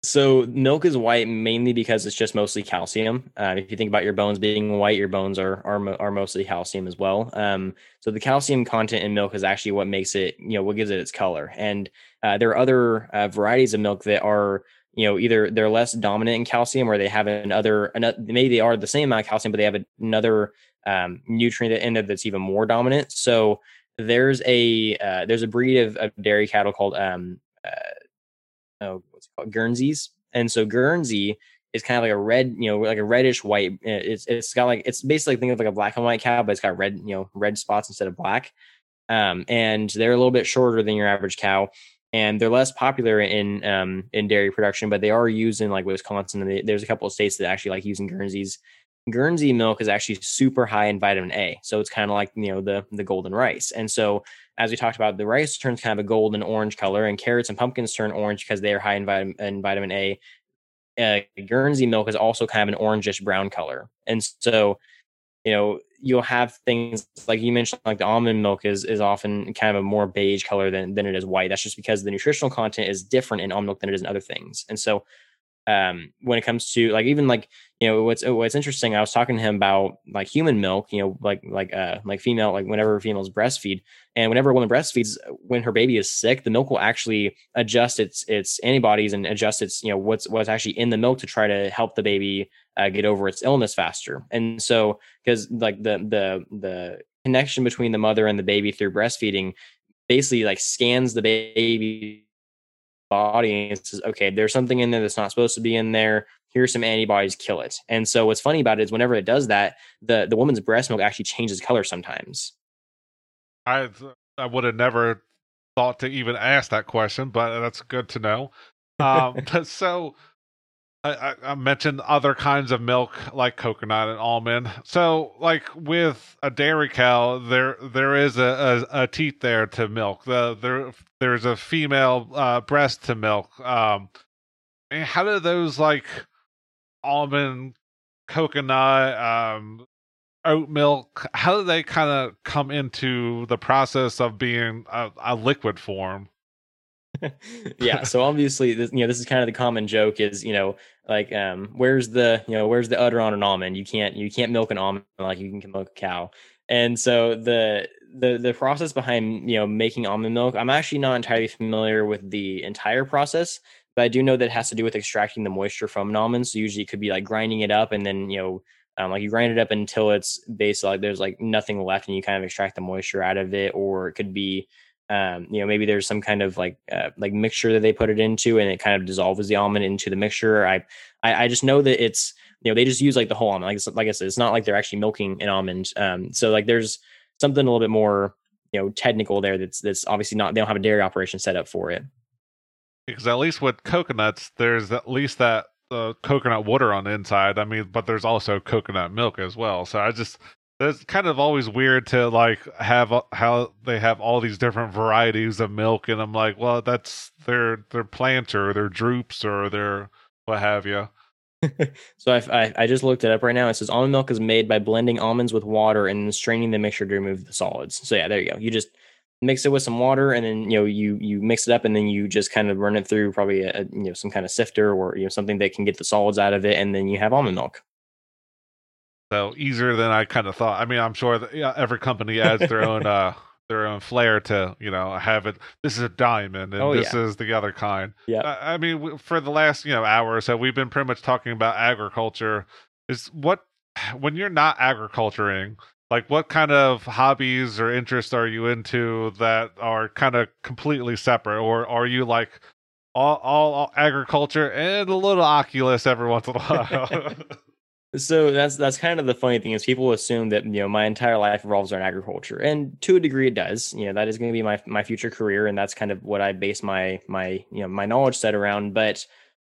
So 0.04 0.46
milk 0.46 0.84
is 0.84 0.96
white 0.96 1.26
mainly 1.26 1.72
because 1.72 2.06
it's 2.06 2.14
just 2.14 2.34
mostly 2.34 2.62
calcium. 2.62 3.30
Uh, 3.36 3.56
if 3.58 3.70
you 3.70 3.76
think 3.76 3.88
about 3.88 4.04
your 4.04 4.12
bones 4.12 4.38
being 4.38 4.78
white, 4.78 4.96
your 4.96 5.08
bones 5.08 5.38
are 5.40 5.60
are, 5.64 6.00
are 6.00 6.12
mostly 6.12 6.44
calcium 6.44 6.86
as 6.86 6.96
well. 6.96 7.30
Um, 7.32 7.74
so 8.00 8.12
the 8.12 8.20
calcium 8.20 8.64
content 8.64 9.02
in 9.02 9.12
milk 9.12 9.34
is 9.34 9.42
actually 9.42 9.72
what 9.72 9.88
makes 9.88 10.14
it, 10.14 10.36
you 10.38 10.50
know, 10.50 10.62
what 10.62 10.76
gives 10.76 10.90
it 10.90 11.00
its 11.00 11.10
color. 11.10 11.52
And 11.56 11.90
uh, 12.22 12.38
there 12.38 12.50
are 12.50 12.58
other 12.58 13.04
uh, 13.12 13.28
varieties 13.28 13.74
of 13.74 13.80
milk 13.80 14.04
that 14.04 14.22
are, 14.22 14.64
you 14.94 15.08
know, 15.08 15.18
either 15.18 15.50
they're 15.50 15.68
less 15.68 15.92
dominant 15.92 16.36
in 16.36 16.44
calcium 16.44 16.88
or 16.88 16.96
they 16.96 17.08
have 17.08 17.26
another, 17.26 17.86
another 17.86 18.18
maybe 18.20 18.48
they 18.50 18.60
are 18.60 18.76
the 18.76 18.86
same 18.86 19.08
amount 19.08 19.26
of 19.26 19.28
calcium, 19.28 19.50
but 19.50 19.58
they 19.58 19.64
have 19.64 19.84
another 20.00 20.52
um, 20.86 21.22
nutrient 21.26 21.82
in 21.82 21.94
there 21.94 22.02
that's 22.04 22.24
even 22.24 22.40
more 22.40 22.66
dominant. 22.66 23.10
So 23.10 23.60
there's 23.98 24.40
a 24.46 24.96
uh, 24.98 25.26
there's 25.26 25.42
a 25.42 25.48
breed 25.48 25.78
of, 25.80 25.96
of 25.96 26.12
dairy 26.22 26.46
cattle 26.46 26.72
called 26.72 26.94
um 26.94 27.40
uh, 27.64 28.84
oh 28.84 29.02
Guernseys, 29.50 30.10
and 30.32 30.50
so 30.50 30.64
Guernsey 30.64 31.38
is 31.72 31.82
kind 31.82 31.98
of 31.98 32.02
like 32.02 32.12
a 32.12 32.16
red, 32.16 32.54
you 32.58 32.70
know, 32.70 32.78
like 32.78 32.98
a 32.98 33.04
reddish 33.04 33.44
white. 33.44 33.72
Eh, 33.84 34.00
it's 34.04 34.26
it's 34.26 34.54
got 34.54 34.64
like 34.66 34.82
it's 34.86 35.02
basically 35.02 35.36
think 35.36 35.52
of 35.52 35.58
like 35.58 35.68
a 35.68 35.72
black 35.72 35.96
and 35.96 36.04
white 36.04 36.20
cow, 36.20 36.42
but 36.42 36.52
it's 36.52 36.60
got 36.60 36.78
red, 36.78 36.98
you 36.98 37.14
know, 37.14 37.30
red 37.34 37.58
spots 37.58 37.88
instead 37.88 38.08
of 38.08 38.16
black. 38.16 38.52
Um, 39.08 39.44
and 39.48 39.88
they're 39.90 40.12
a 40.12 40.16
little 40.16 40.30
bit 40.30 40.46
shorter 40.46 40.82
than 40.82 40.94
your 40.94 41.08
average 41.08 41.36
cow, 41.36 41.68
and 42.12 42.40
they're 42.40 42.48
less 42.48 42.72
popular 42.72 43.20
in 43.20 43.64
um 43.64 44.04
in 44.12 44.28
dairy 44.28 44.50
production, 44.50 44.88
but 44.90 45.00
they 45.00 45.10
are 45.10 45.28
used 45.28 45.60
in 45.60 45.70
like 45.70 45.84
Wisconsin. 45.84 46.42
And 46.42 46.50
they, 46.50 46.62
there's 46.62 46.82
a 46.82 46.86
couple 46.86 47.06
of 47.06 47.12
states 47.12 47.36
that 47.38 47.46
actually 47.46 47.72
like 47.72 47.84
using 47.84 48.06
Guernseys. 48.06 48.58
Guernsey 49.10 49.54
milk 49.54 49.80
is 49.80 49.88
actually 49.88 50.16
super 50.16 50.66
high 50.66 50.86
in 50.86 51.00
vitamin 51.00 51.32
A, 51.32 51.58
so 51.62 51.80
it's 51.80 51.90
kind 51.90 52.10
of 52.10 52.14
like 52.14 52.30
you 52.34 52.48
know 52.48 52.60
the 52.60 52.84
the 52.92 53.04
golden 53.04 53.34
rice. 53.34 53.70
And 53.72 53.90
so 53.90 54.24
as 54.58 54.70
we 54.70 54.76
talked 54.76 54.96
about, 54.96 55.16
the 55.16 55.26
rice 55.26 55.56
turns 55.56 55.80
kind 55.80 55.98
of 55.98 56.04
a 56.04 56.08
golden 56.08 56.42
orange 56.42 56.76
color, 56.76 57.06
and 57.06 57.16
carrots 57.16 57.48
and 57.48 57.56
pumpkins 57.56 57.94
turn 57.94 58.10
orange 58.10 58.46
because 58.46 58.60
they 58.60 58.74
are 58.74 58.78
high 58.80 58.96
in, 58.96 59.06
vitamin 59.06 59.34
in 59.38 59.62
vitamin 59.62 59.92
A 59.92 60.18
uh, 60.98 61.20
Guernsey 61.46 61.86
milk 61.86 62.08
is 62.08 62.16
also 62.16 62.46
kind 62.46 62.68
of 62.68 62.74
an 62.74 62.84
orangish 62.84 63.22
brown 63.22 63.50
color. 63.50 63.88
And 64.06 64.22
so, 64.22 64.78
you 65.44 65.52
know, 65.52 65.78
you'll 66.00 66.22
have 66.22 66.56
things 66.66 67.06
like 67.28 67.40
you 67.40 67.52
mentioned, 67.52 67.80
like 67.84 67.98
the 67.98 68.04
almond 68.04 68.42
milk 68.42 68.64
is 68.64 68.84
is 68.84 69.00
often 69.00 69.54
kind 69.54 69.76
of 69.76 69.80
a 69.80 69.86
more 69.86 70.06
beige 70.06 70.44
color 70.44 70.70
than 70.70 70.94
than 70.94 71.06
it 71.06 71.14
is 71.14 71.24
white. 71.24 71.48
That's 71.48 71.62
just 71.62 71.76
because 71.76 72.02
the 72.02 72.10
nutritional 72.10 72.50
content 72.50 72.88
is 72.88 73.02
different 73.02 73.42
in 73.42 73.52
almond 73.52 73.66
milk 73.66 73.80
than 73.80 73.90
it 73.90 73.94
is 73.94 74.00
in 74.00 74.06
other 74.06 74.20
things. 74.20 74.64
And 74.68 74.78
so, 74.78 75.04
um, 75.68 76.14
when 76.22 76.38
it 76.38 76.44
comes 76.44 76.72
to 76.72 76.90
like 76.92 77.04
even 77.04 77.28
like 77.28 77.48
you 77.78 77.88
know 77.88 78.02
what's 78.02 78.24
what's 78.24 78.54
interesting 78.54 78.96
i 78.96 79.00
was 79.00 79.12
talking 79.12 79.36
to 79.36 79.42
him 79.42 79.56
about 79.56 79.98
like 80.12 80.26
human 80.26 80.60
milk 80.60 80.90
you 80.92 81.00
know 81.00 81.18
like 81.20 81.42
like 81.48 81.72
uh 81.74 81.98
like 82.04 82.20
female 82.20 82.52
like 82.52 82.66
whenever 82.66 82.98
females 82.98 83.30
breastfeed. 83.30 83.82
And 84.16 84.30
whenever 84.30 84.50
a 84.50 84.54
woman 84.54 84.68
breastfeeds 84.68 85.16
when 85.46 85.62
her 85.62 85.70
baby 85.70 85.96
is 85.96 86.10
sick 86.10 86.42
the 86.42 86.50
milk 86.50 86.70
will 86.70 86.80
actually 86.80 87.36
adjust 87.54 88.00
its 88.00 88.24
its 88.28 88.58
antibodies 88.60 89.12
and 89.12 89.26
adjust 89.26 89.62
its 89.62 89.82
you 89.84 89.90
know 89.90 89.98
what's 89.98 90.28
what's 90.28 90.48
actually 90.48 90.76
in 90.78 90.90
the 90.90 90.96
milk 90.96 91.18
to 91.18 91.26
try 91.26 91.46
to 91.46 91.70
help 91.70 91.94
the 91.94 92.02
baby 92.02 92.50
uh, 92.78 92.88
get 92.88 93.04
over 93.04 93.28
its 93.28 93.42
illness 93.42 93.74
faster. 93.74 94.24
And 94.30 94.62
so 94.62 94.98
because 95.24 95.50
like 95.50 95.82
the 95.82 95.98
the 95.98 96.44
the 96.58 96.98
connection 97.24 97.62
between 97.62 97.92
the 97.92 97.98
mother 97.98 98.26
and 98.26 98.38
the 98.38 98.42
baby 98.42 98.72
through 98.72 98.92
breastfeeding 98.92 99.52
basically 100.08 100.44
like 100.44 100.58
scans 100.58 101.12
the 101.12 101.22
baby 101.22 102.27
body 103.08 103.74
says, 103.82 104.00
okay, 104.04 104.30
there's 104.30 104.52
something 104.52 104.80
in 104.80 104.90
there 104.90 105.00
that's 105.00 105.16
not 105.16 105.30
supposed 105.30 105.54
to 105.54 105.60
be 105.60 105.76
in 105.76 105.92
there. 105.92 106.26
Here's 106.48 106.72
some 106.72 106.84
antibodies, 106.84 107.36
kill 107.36 107.60
it. 107.60 107.76
And 107.88 108.08
so 108.08 108.26
what's 108.26 108.40
funny 108.40 108.60
about 108.60 108.80
it 108.80 108.84
is 108.84 108.92
whenever 108.92 109.14
it 109.14 109.24
does 109.24 109.48
that, 109.48 109.76
the 110.00 110.26
the 110.28 110.36
woman's 110.36 110.60
breast 110.60 110.90
milk 110.90 111.00
actually 111.00 111.26
changes 111.26 111.60
color 111.60 111.84
sometimes. 111.84 112.52
I 113.66 113.90
I 114.36 114.46
would 114.46 114.64
have 114.64 114.74
never 114.74 115.22
thought 115.76 116.00
to 116.00 116.08
even 116.08 116.36
ask 116.36 116.70
that 116.70 116.86
question, 116.86 117.30
but 117.30 117.60
that's 117.60 117.82
good 117.82 118.08
to 118.10 118.18
know. 118.18 118.50
Um, 118.98 119.36
so 119.64 120.14
I, 121.14 121.34
I, 121.42 121.54
mentioned 121.54 122.00
other 122.00 122.34
kinds 122.34 122.70
of 122.70 122.80
milk 122.80 123.12
like 123.34 123.56
coconut 123.56 124.08
and 124.08 124.18
almond. 124.18 124.70
So, 124.84 125.34
like 125.40 125.64
with 125.74 126.36
a 126.42 126.50
dairy 126.50 126.88
cow, 126.88 127.38
there 127.38 127.76
there 127.82 128.14
is 128.14 128.38
a, 128.38 128.86
a, 128.90 129.02
a 129.02 129.06
teat 129.06 129.40
there 129.40 129.66
to 129.66 129.88
milk. 129.88 130.24
The 130.24 130.56
there 130.60 130.92
there's 131.20 131.44
a 131.44 131.56
female 131.56 132.28
uh, 132.34 132.60
breast 132.60 133.04
to 133.04 133.14
milk. 133.14 133.58
Um, 133.60 134.08
how 134.90 135.24
do 135.24 135.38
those 135.38 135.78
like 135.78 136.06
almond, 137.02 137.74
coconut, 138.26 139.18
um, 139.18 139.86
oat 140.44 140.68
milk? 140.68 141.26
How 141.34 141.58
do 141.58 141.64
they 141.64 141.82
kind 141.82 142.10
of 142.10 142.36
come 142.44 142.70
into 142.70 143.46
the 143.46 143.58
process 143.58 144.20
of 144.20 144.38
being 144.38 144.86
a, 144.90 145.10
a 145.22 145.34
liquid 145.34 145.78
form? 145.78 146.28
Yeah 147.78 148.02
so 148.02 148.22
obviously 148.22 148.74
this, 148.74 148.92
you 148.92 149.00
know 149.00 149.06
this 149.06 149.18
is 149.18 149.26
kind 149.26 149.40
of 149.40 149.46
the 149.46 149.52
common 149.52 149.86
joke 149.86 150.20
is 150.20 150.44
you 150.44 150.52
know 150.52 150.76
like 151.08 151.32
um 151.32 151.70
where's 151.74 152.10
the 152.10 152.44
you 152.46 152.54
know 152.54 152.68
where's 152.68 152.88
the 152.88 153.00
udder 153.00 153.20
on 153.20 153.32
an 153.32 153.42
almond? 153.42 153.76
You 153.76 153.84
can't 153.84 154.14
you 154.14 154.30
can't 154.30 154.52
milk 154.52 154.70
an 154.70 154.78
almond 154.78 155.04
like 155.18 155.38
you 155.38 155.58
can 155.60 155.72
milk 155.72 155.88
a 155.88 156.00
cow. 156.00 156.30
And 156.68 156.98
so 156.98 157.34
the 157.34 157.88
the 158.14 158.38
the 158.38 158.52
process 158.52 158.92
behind 158.92 159.50
you 159.50 159.56
know 159.58 159.66
making 159.66 160.06
almond 160.06 160.32
milk 160.34 160.54
i'm 160.54 160.70
actually 160.70 160.98
not 160.98 161.14
entirely 161.14 161.46
familiar 161.46 162.06
with 162.06 162.30
the 162.30 162.62
entire 162.62 163.04
process 163.04 163.60
but 163.94 164.02
i 164.02 164.08
do 164.08 164.22
know 164.22 164.34
that 164.34 164.46
it 164.46 164.50
has 164.50 164.70
to 164.70 164.74
do 164.74 164.82
with 164.82 164.96
extracting 164.96 165.44
the 165.44 165.50
moisture 165.50 165.86
from 165.86 166.08
an 166.08 166.16
almond. 166.16 166.48
So 166.48 166.58
usually 166.58 166.84
it 166.84 166.88
could 166.88 167.00
be 167.00 167.10
like 167.10 167.24
grinding 167.24 167.60
it 167.60 167.70
up 167.70 167.92
and 167.92 168.04
then 168.04 168.30
you 168.30 168.38
know 168.38 168.62
um, 168.96 169.12
like 169.12 169.22
you 169.22 169.30
grind 169.30 169.52
it 169.52 169.58
up 169.58 169.70
until 169.70 170.10
it's 170.10 170.44
basically 170.46 170.90
like 170.90 171.00
there's 171.02 171.20
like 171.20 171.40
nothing 171.40 171.80
left 171.82 172.08
and 172.08 172.16
you 172.16 172.22
kind 172.22 172.38
of 172.38 172.44
extract 172.44 172.74
the 172.74 172.80
moisture 172.80 173.22
out 173.22 173.36
of 173.36 173.54
it 173.54 173.72
or 173.74 174.08
it 174.08 174.14
could 174.14 174.34
be 174.34 174.68
um, 175.10 175.46
you 175.50 175.60
know, 175.60 175.66
maybe 175.66 175.86
there's 175.86 176.06
some 176.06 176.20
kind 176.20 176.42
of 176.42 176.56
like 176.56 176.76
uh, 176.92 177.10
like 177.16 177.32
mixture 177.32 177.72
that 177.72 177.80
they 177.80 177.92
put 177.92 178.10
it 178.10 178.20
into, 178.20 178.58
and 178.58 178.70
it 178.70 178.78
kind 178.78 179.00
of 179.00 179.06
dissolves 179.06 179.48
the 179.48 179.56
almond 179.56 179.84
into 179.84 180.10
the 180.10 180.16
mixture. 180.16 180.66
I, 180.66 180.84
I, 181.22 181.44
I 181.44 181.48
just 181.48 181.64
know 181.64 181.80
that 181.82 182.02
it's 182.02 182.34
you 182.60 182.70
know 182.70 182.74
they 182.74 182.84
just 182.84 183.00
use 183.00 183.16
like 183.16 183.28
the 183.28 183.34
whole 183.34 183.50
almond. 183.50 183.64
Like 183.64 183.96
like 183.96 184.08
I 184.08 184.12
said, 184.12 184.26
it's 184.26 184.38
not 184.38 184.52
like 184.52 184.64
they're 184.64 184.76
actually 184.76 184.98
milking 184.98 185.40
an 185.42 185.48
almond. 185.48 185.92
Um, 185.96 186.32
so 186.32 186.50
like 186.50 186.66
there's 186.66 186.98
something 187.40 187.66
a 187.66 187.70
little 187.70 187.80
bit 187.80 187.90
more 187.90 188.34
you 188.72 188.80
know 188.80 188.90
technical 188.90 189.40
there. 189.40 189.56
That's 189.56 189.80
that's 189.80 190.06
obviously 190.06 190.36
not 190.36 190.54
they 190.54 190.60
don't 190.60 190.68
have 190.68 190.76
a 190.76 190.80
dairy 190.80 191.00
operation 191.00 191.38
set 191.38 191.56
up 191.56 191.68
for 191.68 191.90
it. 191.90 192.02
Because 193.06 193.26
at 193.26 193.38
least 193.38 193.62
with 193.62 193.82
coconuts, 193.84 194.50
there's 194.58 194.92
at 194.92 195.08
least 195.08 195.38
that 195.38 195.66
uh, 195.90 196.12
coconut 196.22 196.66
water 196.66 196.92
on 196.92 197.04
the 197.04 197.10
inside. 197.10 197.58
I 197.58 197.64
mean, 197.64 197.88
but 197.90 198.06
there's 198.06 198.26
also 198.26 198.60
coconut 198.60 199.12
milk 199.12 199.38
as 199.38 199.56
well. 199.56 199.86
So 199.86 199.98
I 199.98 200.10
just 200.10 200.38
it's 200.80 201.04
kind 201.04 201.26
of 201.26 201.38
always 201.38 201.68
weird 201.68 202.06
to 202.06 202.28
like 202.28 202.60
have 202.76 203.12
how 203.32 203.72
they 203.84 203.98
have 203.98 204.20
all 204.20 204.40
these 204.40 204.58
different 204.58 204.92
varieties 204.92 205.60
of 205.60 205.70
milk 205.70 206.08
and 206.08 206.20
i'm 206.20 206.32
like 206.32 206.58
well 206.58 206.80
that's 206.82 207.32
their 207.46 207.84
their 207.90 208.04
plants 208.04 208.54
or 208.54 208.72
their 208.72 208.88
drupes 208.88 209.44
or 209.44 209.68
their 209.68 210.10
what 210.44 210.60
have 210.60 210.86
you 210.86 211.08
so 212.16 212.32
I, 212.32 212.38
I, 212.52 212.72
I 212.76 212.86
just 212.86 213.02
looked 213.02 213.24
it 213.24 213.32
up 213.32 213.42
right 213.42 213.54
now. 213.54 213.68
It 213.68 213.74
says 213.74 213.90
almond 213.90 214.12
milk 214.12 214.30
is 214.30 214.38
made 214.38 214.68
by 214.68 214.78
blending 214.78 215.18
almonds 215.18 215.52
with 215.52 215.64
water 215.64 216.06
and 216.06 216.32
straining 216.32 216.70
the 216.70 216.78
mixture 216.78 217.04
to 217.04 217.14
remove 217.14 217.46
the 217.46 217.52
solids. 217.52 218.06
So 218.06 218.14
yeah 218.14 218.28
there 218.28 218.40
you 218.40 218.52
go. 218.52 218.58
You 218.58 218.70
just 218.70 218.88
mix 219.40 219.64
it 219.64 219.72
with 219.72 219.82
some 219.82 219.98
water 219.98 220.32
and 220.32 220.44
then 220.44 220.70
you 220.70 220.78
know 220.78 220.84
you 220.84 221.16
you 221.20 221.40
mix 221.40 221.68
it 221.68 221.72
up 221.72 221.84
and 221.84 221.94
then 221.94 222.08
you 222.08 222.26
just 222.26 222.52
kind 222.52 222.70
of 222.70 222.78
run 222.78 222.96
it 222.96 223.06
through 223.06 223.32
probably 223.32 223.62
a, 223.62 223.86
you 223.92 224.04
know 224.04 224.12
some 224.12 224.30
kind 224.30 224.44
of 224.44 224.50
sifter 224.50 224.92
or 224.92 225.16
you 225.16 225.24
know 225.24 225.28
something 225.28 225.58
that 225.58 225.72
can 225.72 225.84
get 225.84 225.96
the 225.96 226.04
solids 226.04 226.38
out 226.38 226.52
of 226.52 226.64
it 226.64 226.76
and 226.76 226.94
then 226.94 227.08
you 227.08 227.18
have 227.18 227.32
almond 227.32 227.54
milk 227.54 227.82
so 229.32 229.54
easier 229.56 229.94
than 229.96 230.10
I 230.10 230.24
kind 230.24 230.46
of 230.46 230.56
thought. 230.56 230.80
I 230.80 230.84
mean, 230.84 230.98
I'm 230.98 231.14
sure 231.14 231.38
that 231.38 231.54
yeah, 231.54 231.72
every 231.76 231.98
company 231.98 232.40
adds 232.40 232.68
their 232.68 232.82
own 232.82 233.06
uh 233.06 233.34
their 233.68 233.86
own 233.86 234.00
flair 234.00 234.40
to 234.40 234.76
you 234.80 234.90
know 234.90 235.16
have 235.16 235.46
it. 235.46 235.56
This 235.82 235.96
is 235.96 236.02
a 236.02 236.08
diamond, 236.08 236.74
and 236.74 236.82
oh, 236.82 236.94
this 236.94 237.12
yeah. 237.12 237.24
is 237.24 237.36
the 237.36 237.52
other 237.52 237.72
kind. 237.72 238.14
Yeah. 238.26 238.40
I, 238.40 238.74
I 238.74 238.78
mean, 238.78 239.18
for 239.18 239.40
the 239.40 239.50
last 239.50 239.84
you 239.84 239.92
know 239.92 240.04
hour 240.04 240.36
or 240.36 240.40
so, 240.40 240.56
we've 240.56 240.74
been 240.74 240.90
pretty 240.90 241.06
much 241.06 241.22
talking 241.22 241.52
about 241.52 241.76
agriculture. 241.76 242.66
Is 243.08 243.26
what 243.28 243.64
when 244.18 244.36
you're 244.36 244.48
not 244.48 244.76
agriculturing, 244.78 245.76
like 246.10 246.28
what 246.30 246.48
kind 246.48 246.70
of 246.70 247.02
hobbies 247.04 247.78
or 247.78 247.92
interests 247.92 248.32
are 248.32 248.46
you 248.46 248.66
into 248.66 249.32
that 249.38 249.72
are 249.78 250.08
kind 250.08 250.34
of 250.34 250.48
completely 250.62 251.16
separate, 251.16 251.60
or 251.60 251.86
are 251.86 252.06
you 252.06 252.24
like 252.24 252.48
all, 253.14 253.36
all, 253.36 253.74
all 253.74 253.92
agriculture 253.96 254.70
and 254.72 255.08
a 255.08 255.16
little 255.16 255.44
Oculus 255.44 256.06
every 256.06 256.28
once 256.28 256.48
in 256.48 256.56
a 256.56 256.58
while? 256.58 257.34
So 258.16 258.52
that's 258.52 258.76
that's 258.76 258.96
kind 258.96 259.20
of 259.20 259.26
the 259.26 259.34
funny 259.34 259.58
thing 259.58 259.72
is 259.72 259.84
people 259.84 260.12
assume 260.12 260.48
that 260.48 260.64
you 260.64 260.80
know 260.80 260.88
my 260.88 261.04
entire 261.04 261.36
life 261.36 261.62
revolves 261.64 261.92
around 261.92 262.02
agriculture, 262.02 262.56
and 262.56 262.98
to 263.02 263.16
a 263.16 263.20
degree 263.20 263.48
it 263.48 263.54
does. 263.54 263.92
You 263.92 264.06
know 264.06 264.14
that 264.14 264.28
is 264.28 264.38
going 264.38 264.50
to 264.50 264.56
be 264.56 264.62
my 264.62 264.80
my 264.86 265.02
future 265.02 265.30
career, 265.30 265.66
and 265.66 265.76
that's 265.76 265.92
kind 265.92 266.10
of 266.10 266.22
what 266.22 266.40
I 266.40 266.52
base 266.52 266.82
my 266.82 267.20
my 267.28 267.64
you 267.70 267.82
know 267.82 267.88
my 267.88 268.06
knowledge 268.06 268.36
set 268.36 268.54
around. 268.54 268.94
But 268.94 269.26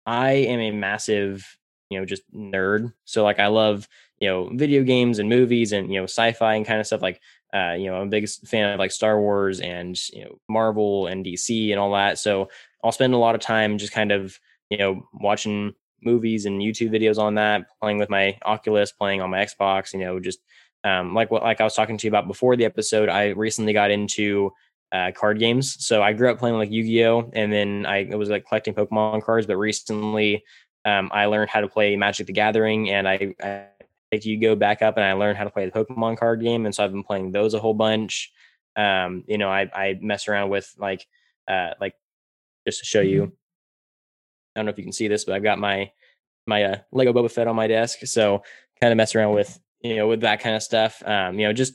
I 0.06 0.32
am 0.32 0.60
a 0.60 0.72
massive 0.72 1.58
you 1.90 1.98
know 1.98 2.06
just 2.06 2.24
nerd, 2.34 2.94
so 3.06 3.24
like 3.24 3.40
I 3.40 3.48
love 3.48 3.88
you 4.20 4.28
know 4.28 4.50
video 4.54 4.84
games 4.84 5.20
and 5.20 5.30
movies 5.30 5.72
and 5.72 5.90
you 5.90 6.00
know 6.00 6.04
sci-fi 6.06 6.56
and 6.56 6.66
kind 6.66 6.82
of 6.82 6.88
stuff 6.88 7.02
like 7.02 7.22
uh, 7.54 7.76
you 7.80 7.90
know 7.90 7.96
I'm 7.96 8.08
a 8.08 8.12
big 8.12 8.28
fan 8.28 8.74
of 8.74 8.80
like 8.80 8.92
Star 8.92 9.18
Wars 9.18 9.62
and 9.62 9.98
you 10.10 10.26
know 10.26 10.40
Marvel 10.50 11.08
and 11.08 11.26
DC 11.26 11.72
and 11.72 11.80
all 11.80 11.94
that. 11.94 12.20
So 12.20 12.50
I'll 12.84 12.92
spend 12.92 13.14
a 13.14 13.18
lot 13.18 13.36
of 13.36 13.40
time 13.40 13.78
just 13.78 13.94
kind 13.94 14.12
of 14.12 14.38
you 14.70 14.78
know 14.78 15.08
watching 15.14 15.74
movies 16.06 16.46
and 16.46 16.62
YouTube 16.62 16.92
videos 16.92 17.18
on 17.18 17.36
that, 17.36 17.66
playing 17.82 17.98
with 17.98 18.10
my 18.10 18.38
Oculus, 18.46 18.92
playing 18.92 19.22
on 19.22 19.30
my 19.30 19.46
Xbox, 19.46 19.94
you 19.94 20.00
know, 20.00 20.20
just 20.20 20.40
um, 20.84 21.14
like 21.14 21.32
what 21.32 21.44
like 21.44 21.60
I 21.62 21.64
was 21.64 21.76
talking 21.76 21.98
to 21.98 22.08
you 22.08 22.12
about 22.12 22.28
before 22.28 22.56
the 22.56 22.66
episode, 22.66 23.10
I 23.10 23.30
recently 23.30 23.74
got 23.74 23.92
into 23.92 24.52
uh, 24.92 25.12
card 25.16 25.40
games. 25.40 25.84
So 25.84 26.04
I 26.04 26.14
grew 26.14 26.30
up 26.30 26.38
playing 26.38 26.58
like 26.58 26.72
Yu-Gi-Oh, 26.72 27.32
and 27.34 27.52
then 27.52 27.86
I 27.86 28.08
was 28.16 28.30
like 28.30 28.48
collecting 28.48 28.76
Pokemon 28.76 29.24
cards. 29.24 29.48
But 29.48 29.58
recently, 29.58 30.44
um, 30.86 31.10
I 31.12 31.26
learned 31.26 31.50
how 31.50 31.62
to 31.62 31.68
play 31.68 31.96
Magic 31.96 32.28
the 32.28 32.34
Gathering, 32.34 32.92
and 32.92 33.08
I, 33.08 33.34
I 33.44 33.66
picked 34.12 34.26
Yu-Gi-Oh 34.26 34.56
back 34.56 34.84
up, 34.84 34.98
and 34.98 35.06
I 35.06 35.14
learned 35.14 35.38
how 35.38 35.44
to 35.44 35.50
play 35.50 35.66
the 35.66 35.72
Pokemon 35.72 36.18
card 36.18 36.42
game. 36.42 36.66
And 36.66 36.74
so 36.74 36.84
I've 36.84 36.92
been 36.92 37.04
playing 37.04 37.32
those 37.32 37.54
a 37.56 37.60
whole 37.60 37.74
bunch. 37.74 38.32
Um, 38.76 39.24
you 39.28 39.38
know, 39.38 39.50
I 39.50 39.70
I 39.74 39.98
mess 40.02 40.28
around 40.28 40.50
with 40.50 40.72
like 40.78 41.08
uh 41.48 41.72
like 41.82 41.96
just 42.68 42.80
to 42.80 42.86
show 42.86 43.02
you 43.02 43.22
mm-hmm. 43.24 43.36
I 44.56 44.60
don't 44.60 44.66
know 44.66 44.72
if 44.72 44.78
you 44.78 44.84
can 44.84 44.94
see 44.94 45.08
this, 45.08 45.26
but 45.26 45.36
I've 45.36 45.44
got 45.44 45.60
my 45.60 45.92
my 46.48 46.64
uh, 46.64 46.78
Lego 46.92 47.14
Boba 47.14 47.32
Fett 47.32 47.48
on 47.48 47.56
my 47.56 47.68
desk, 47.68 48.00
so 48.06 48.44
kind 48.80 48.92
of 48.92 48.98
mess 48.98 49.16
around 49.16 49.34
with 49.34 49.60
you 49.82 49.96
know 49.96 50.08
with 50.08 50.22
that 50.22 50.40
kind 50.40 50.56
of 50.56 50.64
stuff. 50.64 51.02
Um, 51.06 51.40
you 51.40 51.48
know, 51.48 51.54
just 51.54 51.74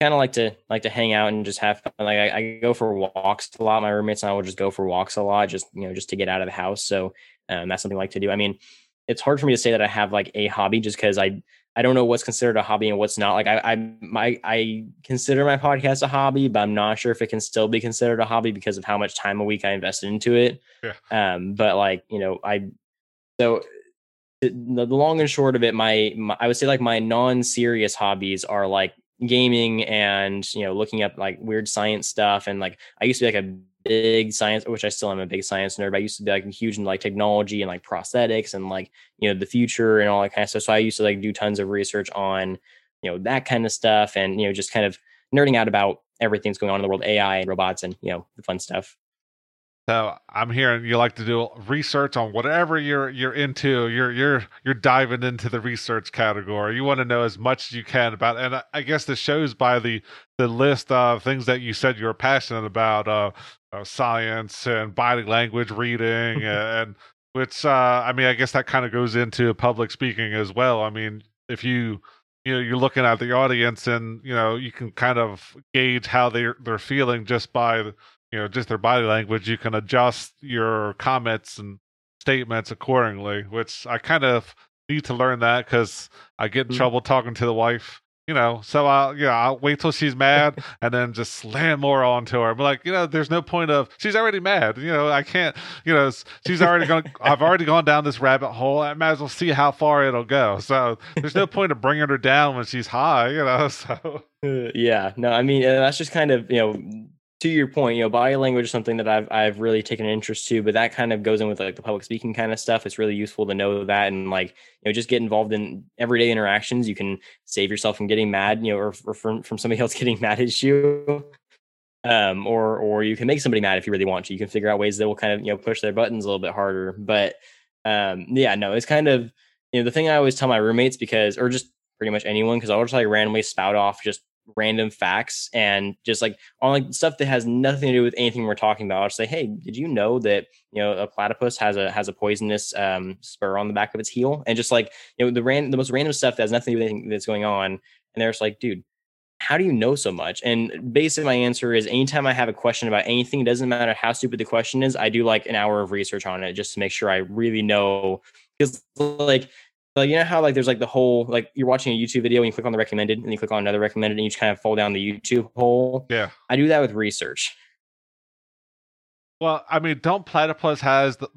kind 0.00 0.14
of 0.14 0.18
like 0.18 0.32
to 0.32 0.52
like 0.68 0.82
to 0.82 0.88
hang 0.90 1.12
out 1.12 1.28
and 1.28 1.44
just 1.44 1.58
have 1.58 1.80
fun. 1.80 1.92
Like 1.98 2.18
I, 2.18 2.36
I, 2.36 2.58
go 2.60 2.72
for 2.72 2.94
walks 2.94 3.50
a 3.58 3.62
lot. 3.62 3.82
My 3.82 3.90
roommates 3.90 4.22
and 4.22 4.30
I 4.30 4.32
will 4.32 4.42
just 4.42 4.56
go 4.56 4.70
for 4.70 4.86
walks 4.86 5.16
a 5.16 5.22
lot, 5.22 5.48
just 5.48 5.66
you 5.74 5.86
know, 5.86 5.94
just 5.94 6.08
to 6.10 6.16
get 6.16 6.28
out 6.28 6.40
of 6.40 6.46
the 6.46 6.52
house. 6.52 6.84
So 6.84 7.12
um, 7.48 7.68
that's 7.68 7.82
something 7.82 7.98
I 7.98 8.00
like 8.00 8.12
to 8.12 8.20
do. 8.20 8.30
I 8.30 8.36
mean, 8.36 8.58
it's 9.08 9.20
hard 9.20 9.40
for 9.40 9.46
me 9.46 9.52
to 9.52 9.58
say 9.58 9.72
that 9.72 9.82
I 9.82 9.86
have 9.86 10.12
like 10.12 10.30
a 10.34 10.46
hobby 10.46 10.80
just 10.80 10.96
because 10.96 11.18
I 11.18 11.42
I 11.76 11.82
don't 11.82 11.94
know 11.94 12.04
what's 12.04 12.24
considered 12.24 12.56
a 12.56 12.62
hobby 12.62 12.88
and 12.88 12.98
what's 12.98 13.16
not. 13.16 13.34
Like 13.34 13.46
I 13.46 13.60
I 13.64 13.76
my 14.00 14.40
I 14.42 14.86
consider 15.04 15.44
my 15.44 15.56
podcast 15.56 16.02
a 16.02 16.08
hobby, 16.08 16.48
but 16.48 16.60
I'm 16.60 16.74
not 16.74 16.98
sure 16.98 17.12
if 17.12 17.22
it 17.22 17.28
can 17.28 17.40
still 17.40 17.68
be 17.68 17.80
considered 17.80 18.20
a 18.20 18.24
hobby 18.24 18.50
because 18.50 18.76
of 18.76 18.84
how 18.84 18.98
much 18.98 19.14
time 19.14 19.40
a 19.40 19.44
week 19.44 19.64
I 19.64 19.72
invested 19.72 20.08
into 20.08 20.34
it. 20.34 20.60
Yeah. 20.82 20.94
Um, 21.10 21.54
but 21.54 21.76
like 21.76 22.04
you 22.10 22.18
know, 22.18 22.40
I 22.42 22.70
so 23.40 23.62
the, 24.40 24.50
the 24.50 24.86
long 24.86 25.20
and 25.20 25.30
short 25.30 25.54
of 25.54 25.62
it, 25.62 25.74
my, 25.74 26.14
my 26.16 26.36
I 26.40 26.46
would 26.46 26.56
say 26.56 26.66
like 26.66 26.80
my 26.80 26.98
non-serious 26.98 27.94
hobbies 27.94 28.44
are 28.44 28.66
like 28.66 28.94
gaming 29.26 29.84
and 29.84 30.52
you 30.54 30.64
know 30.64 30.72
looking 30.72 31.02
up 31.02 31.18
like 31.18 31.38
weird 31.40 31.68
science 31.68 32.08
stuff 32.08 32.46
and 32.46 32.58
like 32.58 32.78
I 33.00 33.04
used 33.04 33.20
to 33.20 33.26
be 33.26 33.32
like 33.32 33.44
a 33.44 33.54
big 33.84 34.32
science 34.32 34.64
which 34.66 34.84
I 34.84 34.90
still 34.90 35.10
am 35.10 35.20
a 35.20 35.26
big 35.26 35.42
science 35.42 35.76
nerd 35.78 35.90
but 35.92 35.96
I 35.96 36.00
used 36.00 36.18
to 36.18 36.22
be 36.22 36.30
like 36.30 36.46
huge 36.46 36.78
in 36.78 36.84
like 36.84 37.00
technology 37.00 37.62
and 37.62 37.68
like 37.68 37.82
prosthetics 37.82 38.54
and 38.54 38.68
like 38.68 38.90
you 39.18 39.32
know 39.32 39.38
the 39.38 39.46
future 39.46 40.00
and 40.00 40.08
all 40.08 40.22
that 40.22 40.34
kind 40.34 40.44
of 40.44 40.50
stuff. 40.50 40.62
So 40.62 40.72
I 40.72 40.78
used 40.78 40.98
to 40.98 41.02
like 41.02 41.20
do 41.20 41.32
tons 41.32 41.58
of 41.58 41.68
research 41.68 42.10
on 42.10 42.58
you 43.02 43.10
know 43.10 43.18
that 43.18 43.44
kind 43.44 43.64
of 43.64 43.72
stuff 43.72 44.16
and 44.16 44.40
you 44.40 44.46
know 44.46 44.52
just 44.52 44.72
kind 44.72 44.86
of 44.86 44.98
nerding 45.34 45.56
out 45.56 45.68
about 45.68 46.02
everything's 46.20 46.58
going 46.58 46.70
on 46.70 46.76
in 46.76 46.82
the 46.82 46.88
world 46.88 47.02
AI 47.04 47.38
and 47.38 47.48
robots 47.48 47.82
and 47.82 47.96
you 48.02 48.10
know 48.10 48.26
the 48.36 48.42
fun 48.42 48.58
stuff 48.58 48.96
so 49.90 50.16
I'm 50.28 50.50
hearing 50.50 50.84
you 50.84 50.96
like 50.96 51.16
to 51.16 51.24
do 51.24 51.48
research 51.66 52.16
on 52.16 52.32
whatever 52.32 52.78
you're 52.78 53.10
you're 53.10 53.32
into. 53.32 53.88
You're 53.88 54.12
you're 54.12 54.46
you're 54.64 54.72
diving 54.72 55.24
into 55.24 55.48
the 55.48 55.60
research 55.60 56.12
category. 56.12 56.76
You 56.76 56.84
want 56.84 56.98
to 56.98 57.04
know 57.04 57.24
as 57.24 57.36
much 57.36 57.66
as 57.66 57.72
you 57.72 57.82
can 57.82 58.14
about, 58.14 58.36
and 58.36 58.62
I, 58.72 58.82
guess 58.82 59.04
this 59.04 59.18
shows 59.18 59.52
by 59.52 59.80
the 59.80 60.00
the 60.38 60.46
list 60.46 60.92
of 60.92 61.24
things 61.24 61.46
that 61.46 61.60
you 61.60 61.72
said 61.72 61.98
you're 61.98 62.14
passionate 62.14 62.66
about, 62.66 63.08
uh, 63.08 63.32
uh 63.72 63.82
science 63.82 64.64
and 64.64 64.94
body 64.94 65.24
language 65.24 65.72
reading, 65.72 66.40
and 66.40 66.94
which 67.32 67.64
uh, 67.64 68.04
I 68.06 68.12
mean, 68.12 68.26
I 68.26 68.34
guess 68.34 68.52
that 68.52 68.68
kind 68.68 68.86
of 68.86 68.92
goes 68.92 69.16
into 69.16 69.52
public 69.54 69.90
speaking 69.90 70.34
as 70.34 70.54
well. 70.54 70.82
I 70.82 70.90
mean, 70.90 71.24
if 71.48 71.64
you 71.64 72.00
you 72.44 72.52
know 72.52 72.60
you're 72.60 72.76
looking 72.76 73.04
at 73.04 73.18
the 73.18 73.32
audience 73.32 73.88
and 73.88 74.20
you 74.22 74.34
know 74.34 74.54
you 74.54 74.70
can 74.70 74.92
kind 74.92 75.18
of 75.18 75.56
gauge 75.74 76.06
how 76.06 76.30
they're 76.30 76.54
they're 76.62 76.78
feeling 76.78 77.24
just 77.24 77.52
by 77.52 77.90
you 78.32 78.38
know 78.38 78.48
just 78.48 78.68
their 78.68 78.78
body 78.78 79.04
language 79.04 79.48
you 79.48 79.58
can 79.58 79.74
adjust 79.74 80.32
your 80.40 80.94
comments 80.94 81.58
and 81.58 81.78
statements 82.20 82.70
accordingly 82.70 83.42
which 83.42 83.86
i 83.86 83.98
kind 83.98 84.24
of 84.24 84.54
need 84.88 85.04
to 85.04 85.14
learn 85.14 85.40
that 85.40 85.64
because 85.64 86.08
i 86.38 86.48
get 86.48 86.62
in 86.62 86.68
mm-hmm. 86.68 86.76
trouble 86.76 87.00
talking 87.00 87.34
to 87.34 87.46
the 87.46 87.54
wife 87.54 88.00
you 88.30 88.34
know 88.34 88.60
so 88.62 88.86
i'll 88.86 89.16
yeah 89.16 89.30
i'll 89.30 89.58
wait 89.58 89.80
till 89.80 89.90
she's 89.90 90.14
mad 90.14 90.62
and 90.82 90.94
then 90.94 91.12
just 91.12 91.32
slam 91.32 91.80
more 91.80 92.04
onto 92.04 92.38
her. 92.38 92.50
I'm 92.50 92.58
like 92.58 92.84
you 92.84 92.92
know 92.92 93.06
there's 93.06 93.28
no 93.28 93.42
point 93.42 93.72
of 93.72 93.88
she's 93.98 94.14
already 94.14 94.38
mad 94.38 94.78
you 94.78 94.86
know 94.86 95.10
i 95.10 95.24
can't 95.24 95.56
you 95.84 95.92
know 95.92 96.12
she's 96.46 96.62
already 96.62 96.86
gone 96.86 97.10
i've 97.20 97.42
already 97.42 97.64
gone 97.64 97.84
down 97.84 98.04
this 98.04 98.20
rabbit 98.20 98.52
hole. 98.52 98.80
I 98.80 98.94
might 98.94 99.10
as 99.10 99.20
well 99.20 99.28
see 99.28 99.48
how 99.48 99.72
far 99.72 100.04
it'll 100.04 100.24
go. 100.24 100.60
So 100.60 100.98
there's 101.16 101.34
no 101.34 101.46
point 101.46 101.72
of 101.72 101.80
bringing 101.80 102.08
her 102.08 102.18
down 102.18 102.54
when 102.54 102.66
she's 102.66 102.86
high 102.86 103.30
you 103.30 103.44
know 103.44 103.66
so 103.68 104.22
uh, 104.44 104.70
yeah 104.76 105.12
no 105.16 105.32
i 105.32 105.42
mean 105.42 105.62
that's 105.62 105.98
just 105.98 106.12
kind 106.12 106.30
of 106.30 106.48
you 106.50 106.58
know 106.58 107.08
to 107.40 107.48
your 107.48 107.68
point, 107.68 107.96
you 107.96 108.02
know, 108.02 108.10
body 108.10 108.36
language 108.36 108.66
is 108.66 108.70
something 108.70 108.98
that 108.98 109.08
I've 109.08 109.26
I've 109.30 109.60
really 109.60 109.82
taken 109.82 110.04
an 110.04 110.12
interest 110.12 110.46
to, 110.48 110.62
but 110.62 110.74
that 110.74 110.92
kind 110.92 111.12
of 111.12 111.22
goes 111.22 111.40
in 111.40 111.48
with 111.48 111.58
like 111.58 111.74
the 111.74 111.82
public 111.82 112.04
speaking 112.04 112.34
kind 112.34 112.52
of 112.52 112.60
stuff. 112.60 112.84
It's 112.84 112.98
really 112.98 113.14
useful 113.14 113.46
to 113.46 113.54
know 113.54 113.84
that 113.84 114.08
and 114.08 114.30
like 114.30 114.48
you 114.82 114.88
know 114.88 114.92
just 114.92 115.08
get 115.08 115.22
involved 115.22 115.52
in 115.52 115.84
everyday 115.98 116.30
interactions. 116.30 116.86
You 116.86 116.94
can 116.94 117.18
save 117.46 117.70
yourself 117.70 117.96
from 117.96 118.08
getting 118.08 118.30
mad, 118.30 118.64
you 118.64 118.72
know, 118.72 118.78
or, 118.78 118.94
or 119.06 119.14
from 119.14 119.42
from 119.42 119.56
somebody 119.56 119.80
else 119.82 119.94
getting 119.94 120.20
mad 120.20 120.40
at 120.40 120.62
you. 120.62 121.24
Um, 122.04 122.46
or 122.46 122.78
or 122.78 123.02
you 123.02 123.16
can 123.16 123.26
make 123.26 123.40
somebody 123.40 123.60
mad 123.60 123.78
if 123.78 123.86
you 123.86 123.92
really 123.92 124.04
want 124.04 124.26
to. 124.26 124.34
You 124.34 124.38
can 124.38 124.48
figure 124.48 124.68
out 124.68 124.78
ways 124.78 124.98
that 124.98 125.06
will 125.06 125.16
kind 125.16 125.32
of 125.32 125.40
you 125.40 125.46
know 125.46 125.56
push 125.56 125.80
their 125.80 125.92
buttons 125.92 126.24
a 126.24 126.28
little 126.28 126.40
bit 126.40 126.52
harder. 126.52 126.94
But 126.98 127.36
um, 127.86 128.26
yeah, 128.28 128.54
no, 128.54 128.74
it's 128.74 128.86
kind 128.86 129.08
of 129.08 129.32
you 129.72 129.80
know 129.80 129.84
the 129.84 129.90
thing 129.90 130.10
I 130.10 130.16
always 130.16 130.34
tell 130.34 130.48
my 130.48 130.58
roommates 130.58 130.98
because 130.98 131.38
or 131.38 131.48
just 131.48 131.70
pretty 131.98 132.10
much 132.10 132.24
anyone 132.26 132.58
because 132.58 132.70
I'll 132.70 132.82
just 132.82 132.92
like 132.92 133.06
randomly 133.06 133.42
spout 133.42 133.76
off 133.76 134.02
just 134.02 134.20
random 134.56 134.90
facts 134.90 135.48
and 135.52 135.94
just 136.04 136.22
like 136.22 136.38
on 136.60 136.72
like 136.72 136.94
stuff 136.94 137.18
that 137.18 137.26
has 137.26 137.46
nothing 137.46 137.88
to 137.88 137.98
do 137.98 138.02
with 138.02 138.14
anything 138.16 138.44
we're 138.44 138.54
talking 138.54 138.86
about. 138.86 139.02
I'll 139.02 139.10
say, 139.10 139.26
hey, 139.26 139.46
did 139.46 139.76
you 139.76 139.88
know 139.88 140.18
that 140.20 140.46
you 140.72 140.82
know 140.82 140.92
a 140.92 141.06
platypus 141.06 141.56
has 141.58 141.76
a 141.76 141.90
has 141.90 142.08
a 142.08 142.12
poisonous 142.12 142.74
um, 142.74 143.18
spur 143.20 143.58
on 143.58 143.68
the 143.68 143.74
back 143.74 143.94
of 143.94 144.00
its 144.00 144.08
heel? 144.08 144.42
And 144.46 144.56
just 144.56 144.72
like 144.72 144.92
you 145.16 145.24
know 145.24 145.30
the 145.30 145.42
ran 145.42 145.70
the 145.70 145.76
most 145.76 145.90
random 145.90 146.12
stuff 146.12 146.36
that 146.36 146.42
has 146.42 146.52
nothing 146.52 146.74
to 146.74 146.78
do 146.78 146.84
with 146.84 146.90
anything 146.90 147.10
that's 147.10 147.26
going 147.26 147.44
on. 147.44 147.72
And 147.72 148.20
they're 148.20 148.30
just 148.30 148.40
like, 148.40 148.58
dude, 148.58 148.82
how 149.40 149.56
do 149.56 149.64
you 149.64 149.72
know 149.72 149.94
so 149.94 150.12
much? 150.12 150.42
And 150.44 150.92
basically, 150.92 151.24
my 151.24 151.34
answer 151.34 151.72
is 151.72 151.86
anytime 151.86 152.26
I 152.26 152.32
have 152.32 152.48
a 152.48 152.52
question 152.52 152.88
about 152.88 153.04
anything, 153.06 153.40
it 153.40 153.44
doesn't 153.44 153.68
matter 153.68 153.94
how 153.94 154.12
stupid 154.12 154.38
the 154.38 154.44
question 154.44 154.82
is, 154.82 154.96
I 154.96 155.08
do 155.08 155.24
like 155.24 155.46
an 155.46 155.54
hour 155.54 155.80
of 155.80 155.92
research 155.92 156.26
on 156.26 156.44
it 156.44 156.52
just 156.52 156.74
to 156.74 156.80
make 156.80 156.92
sure 156.92 157.10
I 157.10 157.16
really 157.16 157.62
know. 157.62 158.22
Because, 158.58 158.82
like, 158.96 159.48
like 160.00 160.10
you 160.10 160.16
know 160.16 160.24
how 160.24 160.40
like 160.40 160.54
there's 160.54 160.66
like 160.66 160.78
the 160.78 160.86
whole 160.86 161.26
like 161.28 161.50
you're 161.54 161.66
watching 161.66 161.92
a 161.92 161.96
YouTube 161.96 162.22
video 162.22 162.42
and 162.42 162.46
you 162.46 162.52
click 162.52 162.66
on 162.66 162.72
the 162.72 162.78
recommended 162.78 163.18
and 163.18 163.30
you 163.32 163.38
click 163.38 163.52
on 163.52 163.58
another 163.58 163.80
recommended 163.80 164.18
and 164.18 164.24
you 164.24 164.30
just 164.30 164.40
kind 164.40 164.50
of 164.50 164.60
fall 164.60 164.74
down 164.74 164.92
the 164.92 165.12
YouTube 165.12 165.50
hole. 165.54 166.06
Yeah. 166.08 166.30
I 166.48 166.56
do 166.56 166.68
that 166.68 166.80
with 166.80 166.92
research. 166.92 167.56
Well, 169.40 169.64
I 169.70 169.78
mean, 169.78 170.00
don't 170.02 170.26
platypus 170.26 170.80
has 170.80 171.16
the, 171.16 171.28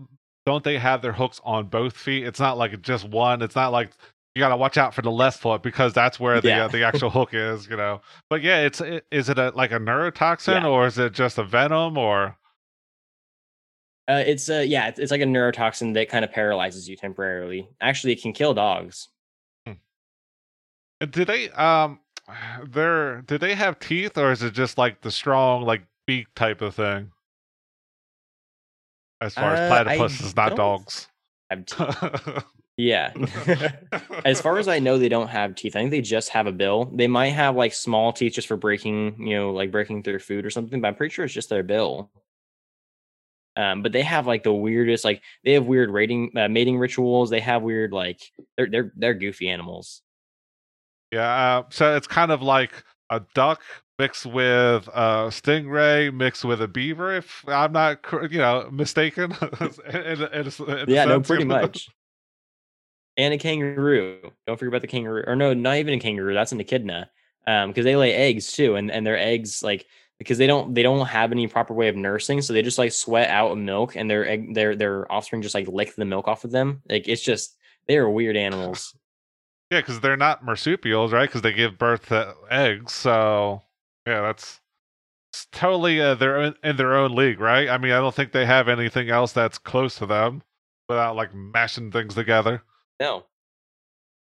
don't 0.46 0.64
they 0.64 0.78
have 0.78 1.02
their 1.02 1.14
hooks 1.14 1.40
on 1.44 1.68
both 1.68 1.96
feet? 1.96 2.26
It's 2.26 2.40
not 2.40 2.58
like 2.58 2.82
just 2.82 3.08
one. 3.08 3.42
It's 3.42 3.56
not 3.56 3.72
like 3.72 3.92
you 4.36 4.40
got 4.40 4.50
to 4.50 4.58
watch 4.58 4.78
out 4.78 4.94
for 4.94 5.02
the 5.02 5.12
left 5.12 5.40
foot 5.40 5.62
because 5.62 5.94
that's 5.94 6.20
where 6.20 6.42
the 6.42 6.50
yeah. 6.50 6.66
uh, 6.66 6.68
the 6.68 6.84
actual 6.84 7.10
hook 7.10 7.34
is, 7.34 7.68
you 7.68 7.78
know. 7.78 8.02
But 8.30 8.42
yeah, 8.42 8.62
it's 8.62 8.82
it, 8.82 9.06
is 9.12 9.30
it 9.30 9.38
a 9.38 9.50
like 9.56 9.72
a 9.72 9.80
neurotoxin 9.80 10.62
yeah. 10.62 10.68
or 10.68 10.88
is 10.88 10.98
it 10.98 11.14
just 11.14 11.38
a 11.38 11.44
venom 11.44 11.98
or 11.98 12.38
uh, 14.08 14.24
it's 14.26 14.50
uh, 14.50 14.66
yeah, 14.66 14.88
it's, 14.88 15.00
it's 15.00 15.12
like 15.12 15.22
a 15.22 15.26
neurotoxin 15.26 15.94
that 15.94 16.10
kind 16.10 16.26
of 16.26 16.32
paralyzes 16.32 16.90
you 16.90 16.96
temporarily. 16.96 17.70
Actually, 17.82 18.14
it 18.14 18.22
can 18.22 18.34
kill 18.34 18.54
dogs. 18.54 19.10
Hmm. 19.66 19.74
Do 21.10 21.24
they 21.24 21.50
um, 21.52 22.00
they're 22.68 23.22
do 23.22 23.38
they 23.38 23.56
have 23.56 23.80
teeth 23.80 24.18
or 24.18 24.32
is 24.32 24.44
it 24.44 24.54
just 24.54 24.78
like 24.78 25.02
the 25.02 25.12
strong 25.12 25.64
like 25.64 25.84
beak 26.06 26.28
type 26.36 26.62
of 26.62 26.76
thing? 26.76 27.12
As 29.22 29.34
far 29.34 29.56
uh, 29.56 29.58
as 29.58 29.72
platypuses, 29.88 30.36
not 30.36 30.56
dogs. 30.58 31.08
yeah. 32.78 33.14
as 34.26 34.42
far 34.42 34.58
as 34.58 34.68
I 34.68 34.80
know, 34.80 34.98
they 34.98 35.08
don't 35.08 35.30
have 35.30 35.56
teeth. 35.56 35.78
I 35.78 35.80
think 35.80 35.92
they 35.92 36.02
just 36.02 36.30
have 36.30 36.48
a 36.48 36.52
bill. 36.52 36.92
They 36.94 37.08
might 37.08 37.30
have 37.30 37.56
like 37.56 37.74
small 37.74 38.12
teeth 38.12 38.34
just 38.34 38.50
for 38.50 38.58
breaking, 38.58 39.26
you 39.26 39.36
know, 39.36 39.52
like 39.52 39.72
breaking 39.72 40.04
through 40.04 40.20
food 40.20 40.46
or 40.46 40.50
something. 40.50 40.82
But 40.82 40.90
I'm 40.90 40.96
pretty 40.96 41.14
sure 41.14 41.24
it's 41.24 41.34
just 41.34 41.50
their 41.50 41.64
bill. 41.64 42.12
Um, 43.56 43.84
but 43.84 43.92
they 43.92 44.02
have 44.02 44.26
like 44.26 44.44
the 44.44 44.54
weirdest, 44.54 45.06
like 45.06 45.22
they 45.44 45.54
have 45.54 45.66
weird 45.66 45.92
rating 45.92 46.32
uh, 46.36 46.48
mating 46.48 46.78
rituals. 46.78 47.30
They 47.30 47.40
have 47.40 47.62
weird, 47.62 47.92
like 47.92 48.22
they're 48.58 48.68
they're 48.68 48.92
they're 48.96 49.14
goofy 49.14 49.50
animals. 49.50 50.02
Yeah, 51.12 51.60
uh, 51.60 51.64
so 51.70 51.96
it's 51.96 52.08
kind 52.08 52.32
of 52.32 52.42
like 52.42 52.72
a 53.12 53.22
duck 53.36 53.62
mixed 54.00 54.26
with 54.26 54.88
a 54.88 55.30
stingray 55.30 56.14
mixed 56.14 56.44
with 56.44 56.62
a 56.62 56.68
beaver. 56.68 57.16
If 57.16 57.46
I'm 57.48 57.72
not, 57.72 58.00
you 58.32 58.40
know, 58.40 58.70
mistaken. 58.72 59.36
in, 59.62 60.00
in, 60.00 60.22
in 60.24 60.90
yeah, 60.90 61.06
no, 61.06 61.22
pretty 61.22 61.46
much. 61.46 61.90
And 63.16 63.34
a 63.34 63.38
kangaroo. 63.38 64.32
Don't 64.48 64.58
forget 64.58 64.70
about 64.70 64.82
the 64.82 64.88
kangaroo. 64.88 65.24
Or 65.28 65.36
no, 65.36 65.54
not 65.54 65.78
even 65.78 65.94
a 65.94 66.00
kangaroo. 66.00 66.34
That's 66.34 66.52
an 66.52 66.60
echidna. 66.60 67.12
Um, 67.46 67.70
because 67.70 67.84
they 67.84 67.96
lay 67.96 68.14
eggs 68.14 68.54
too, 68.54 68.76
and 68.76 68.90
and 68.90 69.06
their 69.06 69.18
eggs 69.18 69.62
like 69.62 69.86
because 70.24 70.38
they 70.38 70.48
don't 70.48 70.74
they 70.74 70.84
don't 70.84 71.06
have 71.06 71.32
any 71.32 71.48
proper 71.48 71.74
way 71.74 71.88
of 71.88 71.96
nursing, 71.96 72.42
so 72.42 72.54
they 72.54 72.62
just 72.62 72.78
like 72.78 72.92
sweat 72.92 73.30
out 73.30 73.58
milk, 73.58 73.96
and 73.96 74.10
their 74.10 74.38
their 74.54 74.76
their 74.76 75.12
offspring 75.12 75.42
just 75.42 75.56
like 75.56 75.68
lick 75.68 75.96
the 75.96 76.06
milk 76.06 76.28
off 76.28 76.44
of 76.44 76.52
them. 76.52 76.82
Like 76.90 77.08
it's 77.08 77.22
just 77.22 77.58
they 77.88 77.98
are 77.98 78.10
weird 78.10 78.38
animals. 78.38 78.96
Yeah, 79.72 79.80
because 79.80 80.02
they're 80.02 80.18
not 80.18 80.46
marsupials, 80.46 81.12
right? 81.12 81.28
Because 81.28 81.42
they 81.42 81.52
give 81.52 81.80
birth 81.80 82.10
to 82.10 82.36
eggs. 82.52 82.94
So 82.94 83.64
yeah, 84.06 84.22
that's 84.22 84.60
totally 85.52 86.00
uh, 86.00 86.14
they're 86.14 86.42
in, 86.42 86.56
in 86.64 86.76
their 86.76 86.96
own 86.96 87.16
league, 87.16 87.40
right? 87.40 87.70
I 87.70 87.80
mean, 87.80 87.92
I 87.92 87.98
don't 87.98 88.14
think 88.14 88.32
they 88.32 88.46
have 88.46 88.68
anything 88.68 89.10
else 89.10 89.32
that's 89.32 89.58
close 89.58 89.96
to 89.96 90.06
them 90.06 90.44
without 90.88 91.16
like 91.16 91.34
mashing 91.34 91.92
things 91.92 92.14
together. 92.14 92.62
No. 93.00 93.26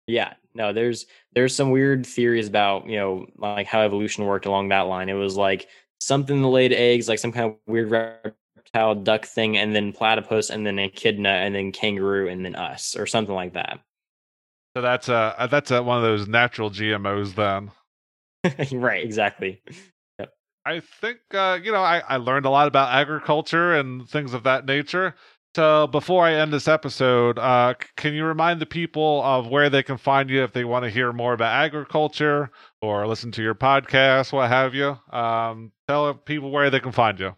Yeah, 0.07 0.33
no. 0.53 0.73
There's 0.73 1.05
there's 1.33 1.55
some 1.55 1.71
weird 1.71 2.05
theories 2.05 2.47
about 2.47 2.87
you 2.87 2.97
know 2.97 3.27
like 3.37 3.67
how 3.67 3.81
evolution 3.81 4.25
worked 4.25 4.45
along 4.45 4.69
that 4.69 4.81
line. 4.81 5.09
It 5.09 5.13
was 5.13 5.37
like 5.37 5.67
something 6.03 6.41
that 6.41 6.47
laid 6.47 6.73
eggs, 6.73 7.07
like 7.07 7.19
some 7.19 7.31
kind 7.31 7.45
of 7.51 7.55
weird 7.67 7.91
reptile 7.91 8.95
duck 8.95 9.25
thing, 9.25 9.57
and 9.57 9.75
then 9.75 9.93
platypus, 9.93 10.49
and 10.49 10.65
then 10.65 10.79
echidna, 10.79 11.29
and 11.29 11.55
then 11.55 11.71
kangaroo, 11.71 12.27
and 12.27 12.45
then 12.45 12.55
us, 12.55 12.95
or 12.95 13.05
something 13.05 13.35
like 13.35 13.53
that. 13.53 13.79
So 14.75 14.81
that's 14.81 15.09
a 15.09 15.35
uh, 15.37 15.47
that's 15.47 15.71
a, 15.71 15.81
one 15.81 15.97
of 15.97 16.03
those 16.03 16.27
natural 16.27 16.69
GMOs 16.69 17.35
then. 17.35 17.71
right, 18.79 19.03
exactly. 19.03 19.61
Yep. 20.19 20.33
I 20.65 20.79
think 20.79 21.19
uh, 21.33 21.59
you 21.61 21.71
know 21.71 21.81
I, 21.81 22.01
I 22.07 22.17
learned 22.17 22.45
a 22.45 22.49
lot 22.49 22.67
about 22.67 22.93
agriculture 22.93 23.73
and 23.73 24.09
things 24.09 24.33
of 24.33 24.43
that 24.43 24.65
nature. 24.65 25.15
So 25.55 25.85
before 25.85 26.25
I 26.25 26.33
end 26.33 26.51
this 26.51 26.67
episode, 26.67 27.37
uh, 27.37 27.75
can 27.95 28.15
you 28.15 28.25
remind 28.25 28.59
the 28.59 28.65
people 28.65 29.21
of 29.21 29.47
where 29.47 29.69
they 29.69 29.83
can 29.83 29.97
find 29.97 30.27
you 30.27 30.43
if 30.43 30.51
they 30.51 30.63
want 30.63 30.83
to 30.83 30.89
hear 30.89 31.13
more 31.13 31.33
about 31.33 31.53
agriculture 31.53 32.49
or 32.81 33.05
listen 33.05 33.31
to 33.33 33.43
your 33.43 33.53
podcast, 33.53 34.33
what 34.33 34.49
have 34.49 34.73
you? 34.73 34.97
Um, 35.11 35.71
tell 35.93 36.13
people 36.13 36.49
where 36.49 36.69
they 36.69 36.79
can 36.79 36.91
find 36.91 37.19
you. 37.19 37.35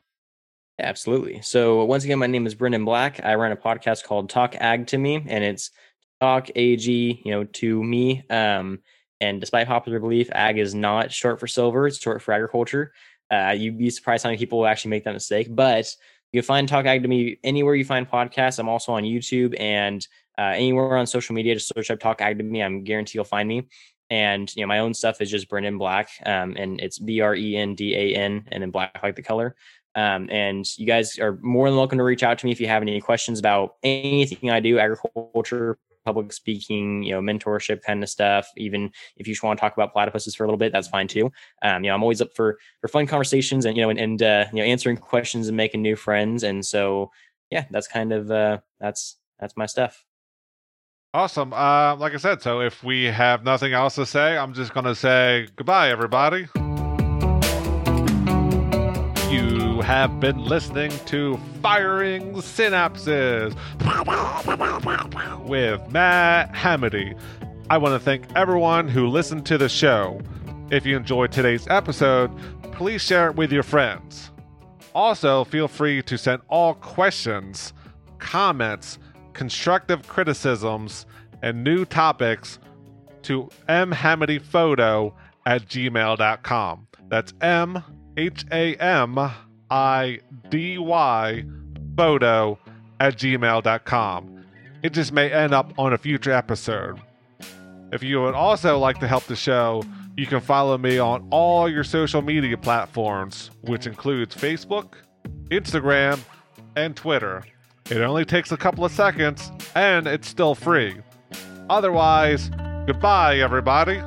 Absolutely. 0.80 1.41
So 1.41 1.84
once 1.86 2.03
again, 2.03 2.20
my 2.20 2.28
name 2.28 2.47
is 2.47 2.56
Brendan 2.56 2.86
Black. 2.86 3.24
I 3.24 3.36
run 3.36 3.51
a 3.51 3.58
podcast 3.58 4.03
called 4.06 4.30
Talk 4.30 4.56
Ag 4.56 4.88
to 4.88 4.97
Me, 4.97 5.16
and 5.28 5.43
it's 5.43 5.72
Talk 6.22 6.49
AG, 6.56 7.22
you 7.24 7.32
know, 7.32 7.43
to 7.43 7.84
me. 7.84 8.24
Um, 8.30 8.80
and 9.22 9.39
despite 9.39 9.68
popular 9.68 9.99
belief, 9.99 10.30
ag 10.34 10.58
is 10.58 10.76
not 10.76 11.12
short 11.12 11.39
for 11.39 11.47
silver; 11.47 11.88
it's 11.88 12.01
short 12.01 12.22
for 12.22 12.34
agriculture. 12.34 12.93
Uh, 13.32 13.56
you'd 13.58 13.78
be 13.78 13.89
surprised 13.89 14.24
how 14.24 14.30
many 14.30 14.38
people 14.38 14.60
will 14.60 14.68
actually 14.68 14.91
make 14.91 15.06
that 15.06 15.14
mistake. 15.14 15.47
But 15.49 15.93
you 16.32 16.41
can 16.41 16.45
find 16.45 16.68
Talk 16.68 16.86
Ag 16.86 17.01
to 17.03 17.08
Me 17.08 17.38
anywhere 17.43 17.76
you 17.76 17.86
find 17.86 18.10
podcasts. 18.10 18.60
I'm 18.60 18.70
also 18.70 18.93
on 18.93 19.03
YouTube 19.03 19.60
and 19.60 20.06
uh, 20.38 20.53
anywhere 20.56 20.97
on 20.97 21.08
social 21.08 21.34
media. 21.36 21.56
Just 21.56 21.74
search 21.74 21.91
up 21.91 21.99
Talk 21.99 22.22
Ag 22.22 22.38
to 22.38 22.43
Me. 22.43 22.62
I'm 22.62 22.84
guarantee 22.84 23.18
you'll 23.18 23.26
find 23.26 23.47
me. 23.47 23.68
And 24.10 24.53
you 24.56 24.64
know, 24.64 24.68
my 24.68 24.80
own 24.80 24.93
stuff 24.93 25.22
is 25.22 25.32
just 25.32 25.49
Brendan 25.49 25.78
Black, 25.78 26.10
um, 26.26 26.56
and 26.58 26.80
it's 26.80 26.99
B 26.99 27.22
R 27.22 27.36
E 27.36 27.58
N 27.58 27.76
D 27.76 27.95
A 27.95 28.16
N, 28.16 28.45
and 28.51 28.62
then 28.62 28.72
black 28.72 28.99
like 29.01 29.16
the 29.16 29.24
color. 29.24 29.56
Um, 29.95 30.30
and 30.30 30.66
you 30.78 30.86
guys 30.86 31.18
are 31.20 31.39
more 31.41 31.70
than 31.70 31.78
welcome 31.78 31.97
to 31.97 32.03
reach 32.03 32.22
out 32.22 32.38
to 32.39 32.45
me 32.45 32.51
if 32.51 32.60
you 32.60 32.68
have 32.68 32.82
any 32.82 32.99
questions 32.99 33.39
about 33.39 33.76
anything 33.82 34.51
I 34.51 34.60
do, 34.60 34.78
agriculture, 34.78 35.78
public 36.06 36.32
speaking, 36.32 37.01
you 37.03 37.12
know, 37.12 37.22
mentorship 37.22 37.82
kind 37.82 38.03
of 38.03 38.10
stuff. 38.10 38.47
Even 38.58 38.91
if 39.18 39.28
you 39.28 39.34
just 39.34 39.43
want 39.43 39.58
to 39.58 39.62
talk 39.62 39.74
about 39.76 39.93
platypuses 39.93 40.36
for 40.36 40.43
a 40.43 40.47
little 40.47 40.58
bit, 40.58 40.72
that's 40.72 40.88
fine 40.88 41.08
too. 41.08 41.32
Um, 41.64 41.84
you 41.84 41.89
know, 41.89 41.95
I'm 41.95 42.03
always 42.03 42.22
up 42.22 42.34
for 42.36 42.58
for 42.82 42.88
fun 42.88 43.08
conversations 43.08 43.66
and 43.66 43.76
you 43.76 43.84
know, 43.84 43.89
and, 43.89 43.99
and 43.99 44.22
uh, 44.22 44.45
you 44.51 44.60
know, 44.60 44.66
answering 44.66 44.97
questions 44.97 45.47
and 45.47 45.58
making 45.58 45.82
new 45.82 45.95
friends. 45.95 46.43
And 46.43 46.66
so, 46.66 47.12
yeah, 47.49 47.66
that's 47.72 47.88
kind 47.88 48.14
of 48.14 48.30
uh, 48.30 48.60
that's 48.80 49.18
that's 49.39 49.58
my 49.58 49.66
stuff. 49.66 50.06
Awesome. 51.16 51.53
Uh, 51.53 51.95
like 51.95 52.13
I 52.13 52.18
said, 52.18 52.41
so 52.41 52.59
if 52.59 52.84
we 52.84 53.05
have 53.05 53.45
nothing 53.45 53.72
else 53.72 53.95
to 53.95 54.05
say, 54.05 54.38
I'm 54.38 54.53
just 54.53 54.74
going 54.74 54.84
to 54.84 54.93
say 54.93 55.47
goodbye, 55.55 55.89
everybody. 55.89 56.49
You 59.34 59.80
have 59.80 60.20
been 60.20 60.43
listening 60.43 60.91
to 61.05 61.39
Firing 61.61 62.34
Synapses 62.34 63.55
with 65.47 65.89
Matt 65.89 66.53
Hamidy. 66.53 67.13
I 67.70 67.78
want 67.78 67.93
to 67.93 67.99
thank 67.99 68.26
everyone 68.36 68.89
who 68.89 69.07
listened 69.07 69.45
to 69.45 69.57
the 69.57 69.70
show. 69.70 70.20
If 70.70 70.86
you 70.86 70.97
enjoyed 70.97 71.32
today's 71.32 71.66
episode, 71.70 72.30
please 72.74 73.01
share 73.01 73.30
it 73.30 73.38
with 73.38 73.53
your 73.53 73.63
friends. 73.63 74.32
Also, 74.93 75.45
feel 75.45 75.70
free 75.70 76.01
to 76.01 76.18
send 76.18 76.41
all 76.49 76.74
questions, 76.74 77.72
comments, 78.20 78.99
constructive 79.36 80.08
criticisms, 80.08 81.06
and 81.44 81.64
new 81.64 81.86
topics 81.86 82.58
to 83.22 83.50
mhamidyphoto 83.70 85.14
at 85.46 85.68
gmail.com. 85.68 86.88
That's 87.08 87.34
M 87.42 87.84
H 88.18 88.46
A 88.52 88.76
M 88.76 89.32
I 89.70 90.20
D 90.50 90.78
Y 90.80 91.46
photo 91.96 92.58
at 93.00 93.18
gmail.com. 93.18 94.46
It 94.82 94.94
just 94.94 95.12
may 95.12 95.32
end 95.32 95.54
up 95.54 95.74
on 95.78 95.94
a 95.94 95.98
future 95.98 96.32
episode. 96.32 97.00
If 97.92 98.04
you 98.04 98.22
would 98.22 98.36
also 98.36 98.78
like 98.80 99.00
to 99.00 99.08
help 99.08 99.26
the 99.26 99.36
show, 99.36 99.84
you 100.18 100.26
can 100.26 100.40
follow 100.40 100.78
me 100.78 100.98
on 100.98 101.28
all 101.30 101.70
your 101.70 101.84
social 101.84 102.22
media 102.22 102.58
platforms, 102.58 103.52
which 103.62 103.86
includes 103.86 104.36
Facebook, 104.36 104.94
Instagram, 105.50 106.20
and 106.76 106.96
Twitter. 106.96 107.44
It 107.90 108.02
only 108.02 108.26
takes 108.26 108.52
a 108.52 108.58
couple 108.58 108.84
of 108.84 108.92
seconds, 108.92 109.52
and 109.76 110.08
it's 110.08 110.28
still 110.28 110.56
free. 110.56 110.98
Otherwise, 111.70 112.50
goodbye, 112.88 113.38
everybody. 113.38 114.02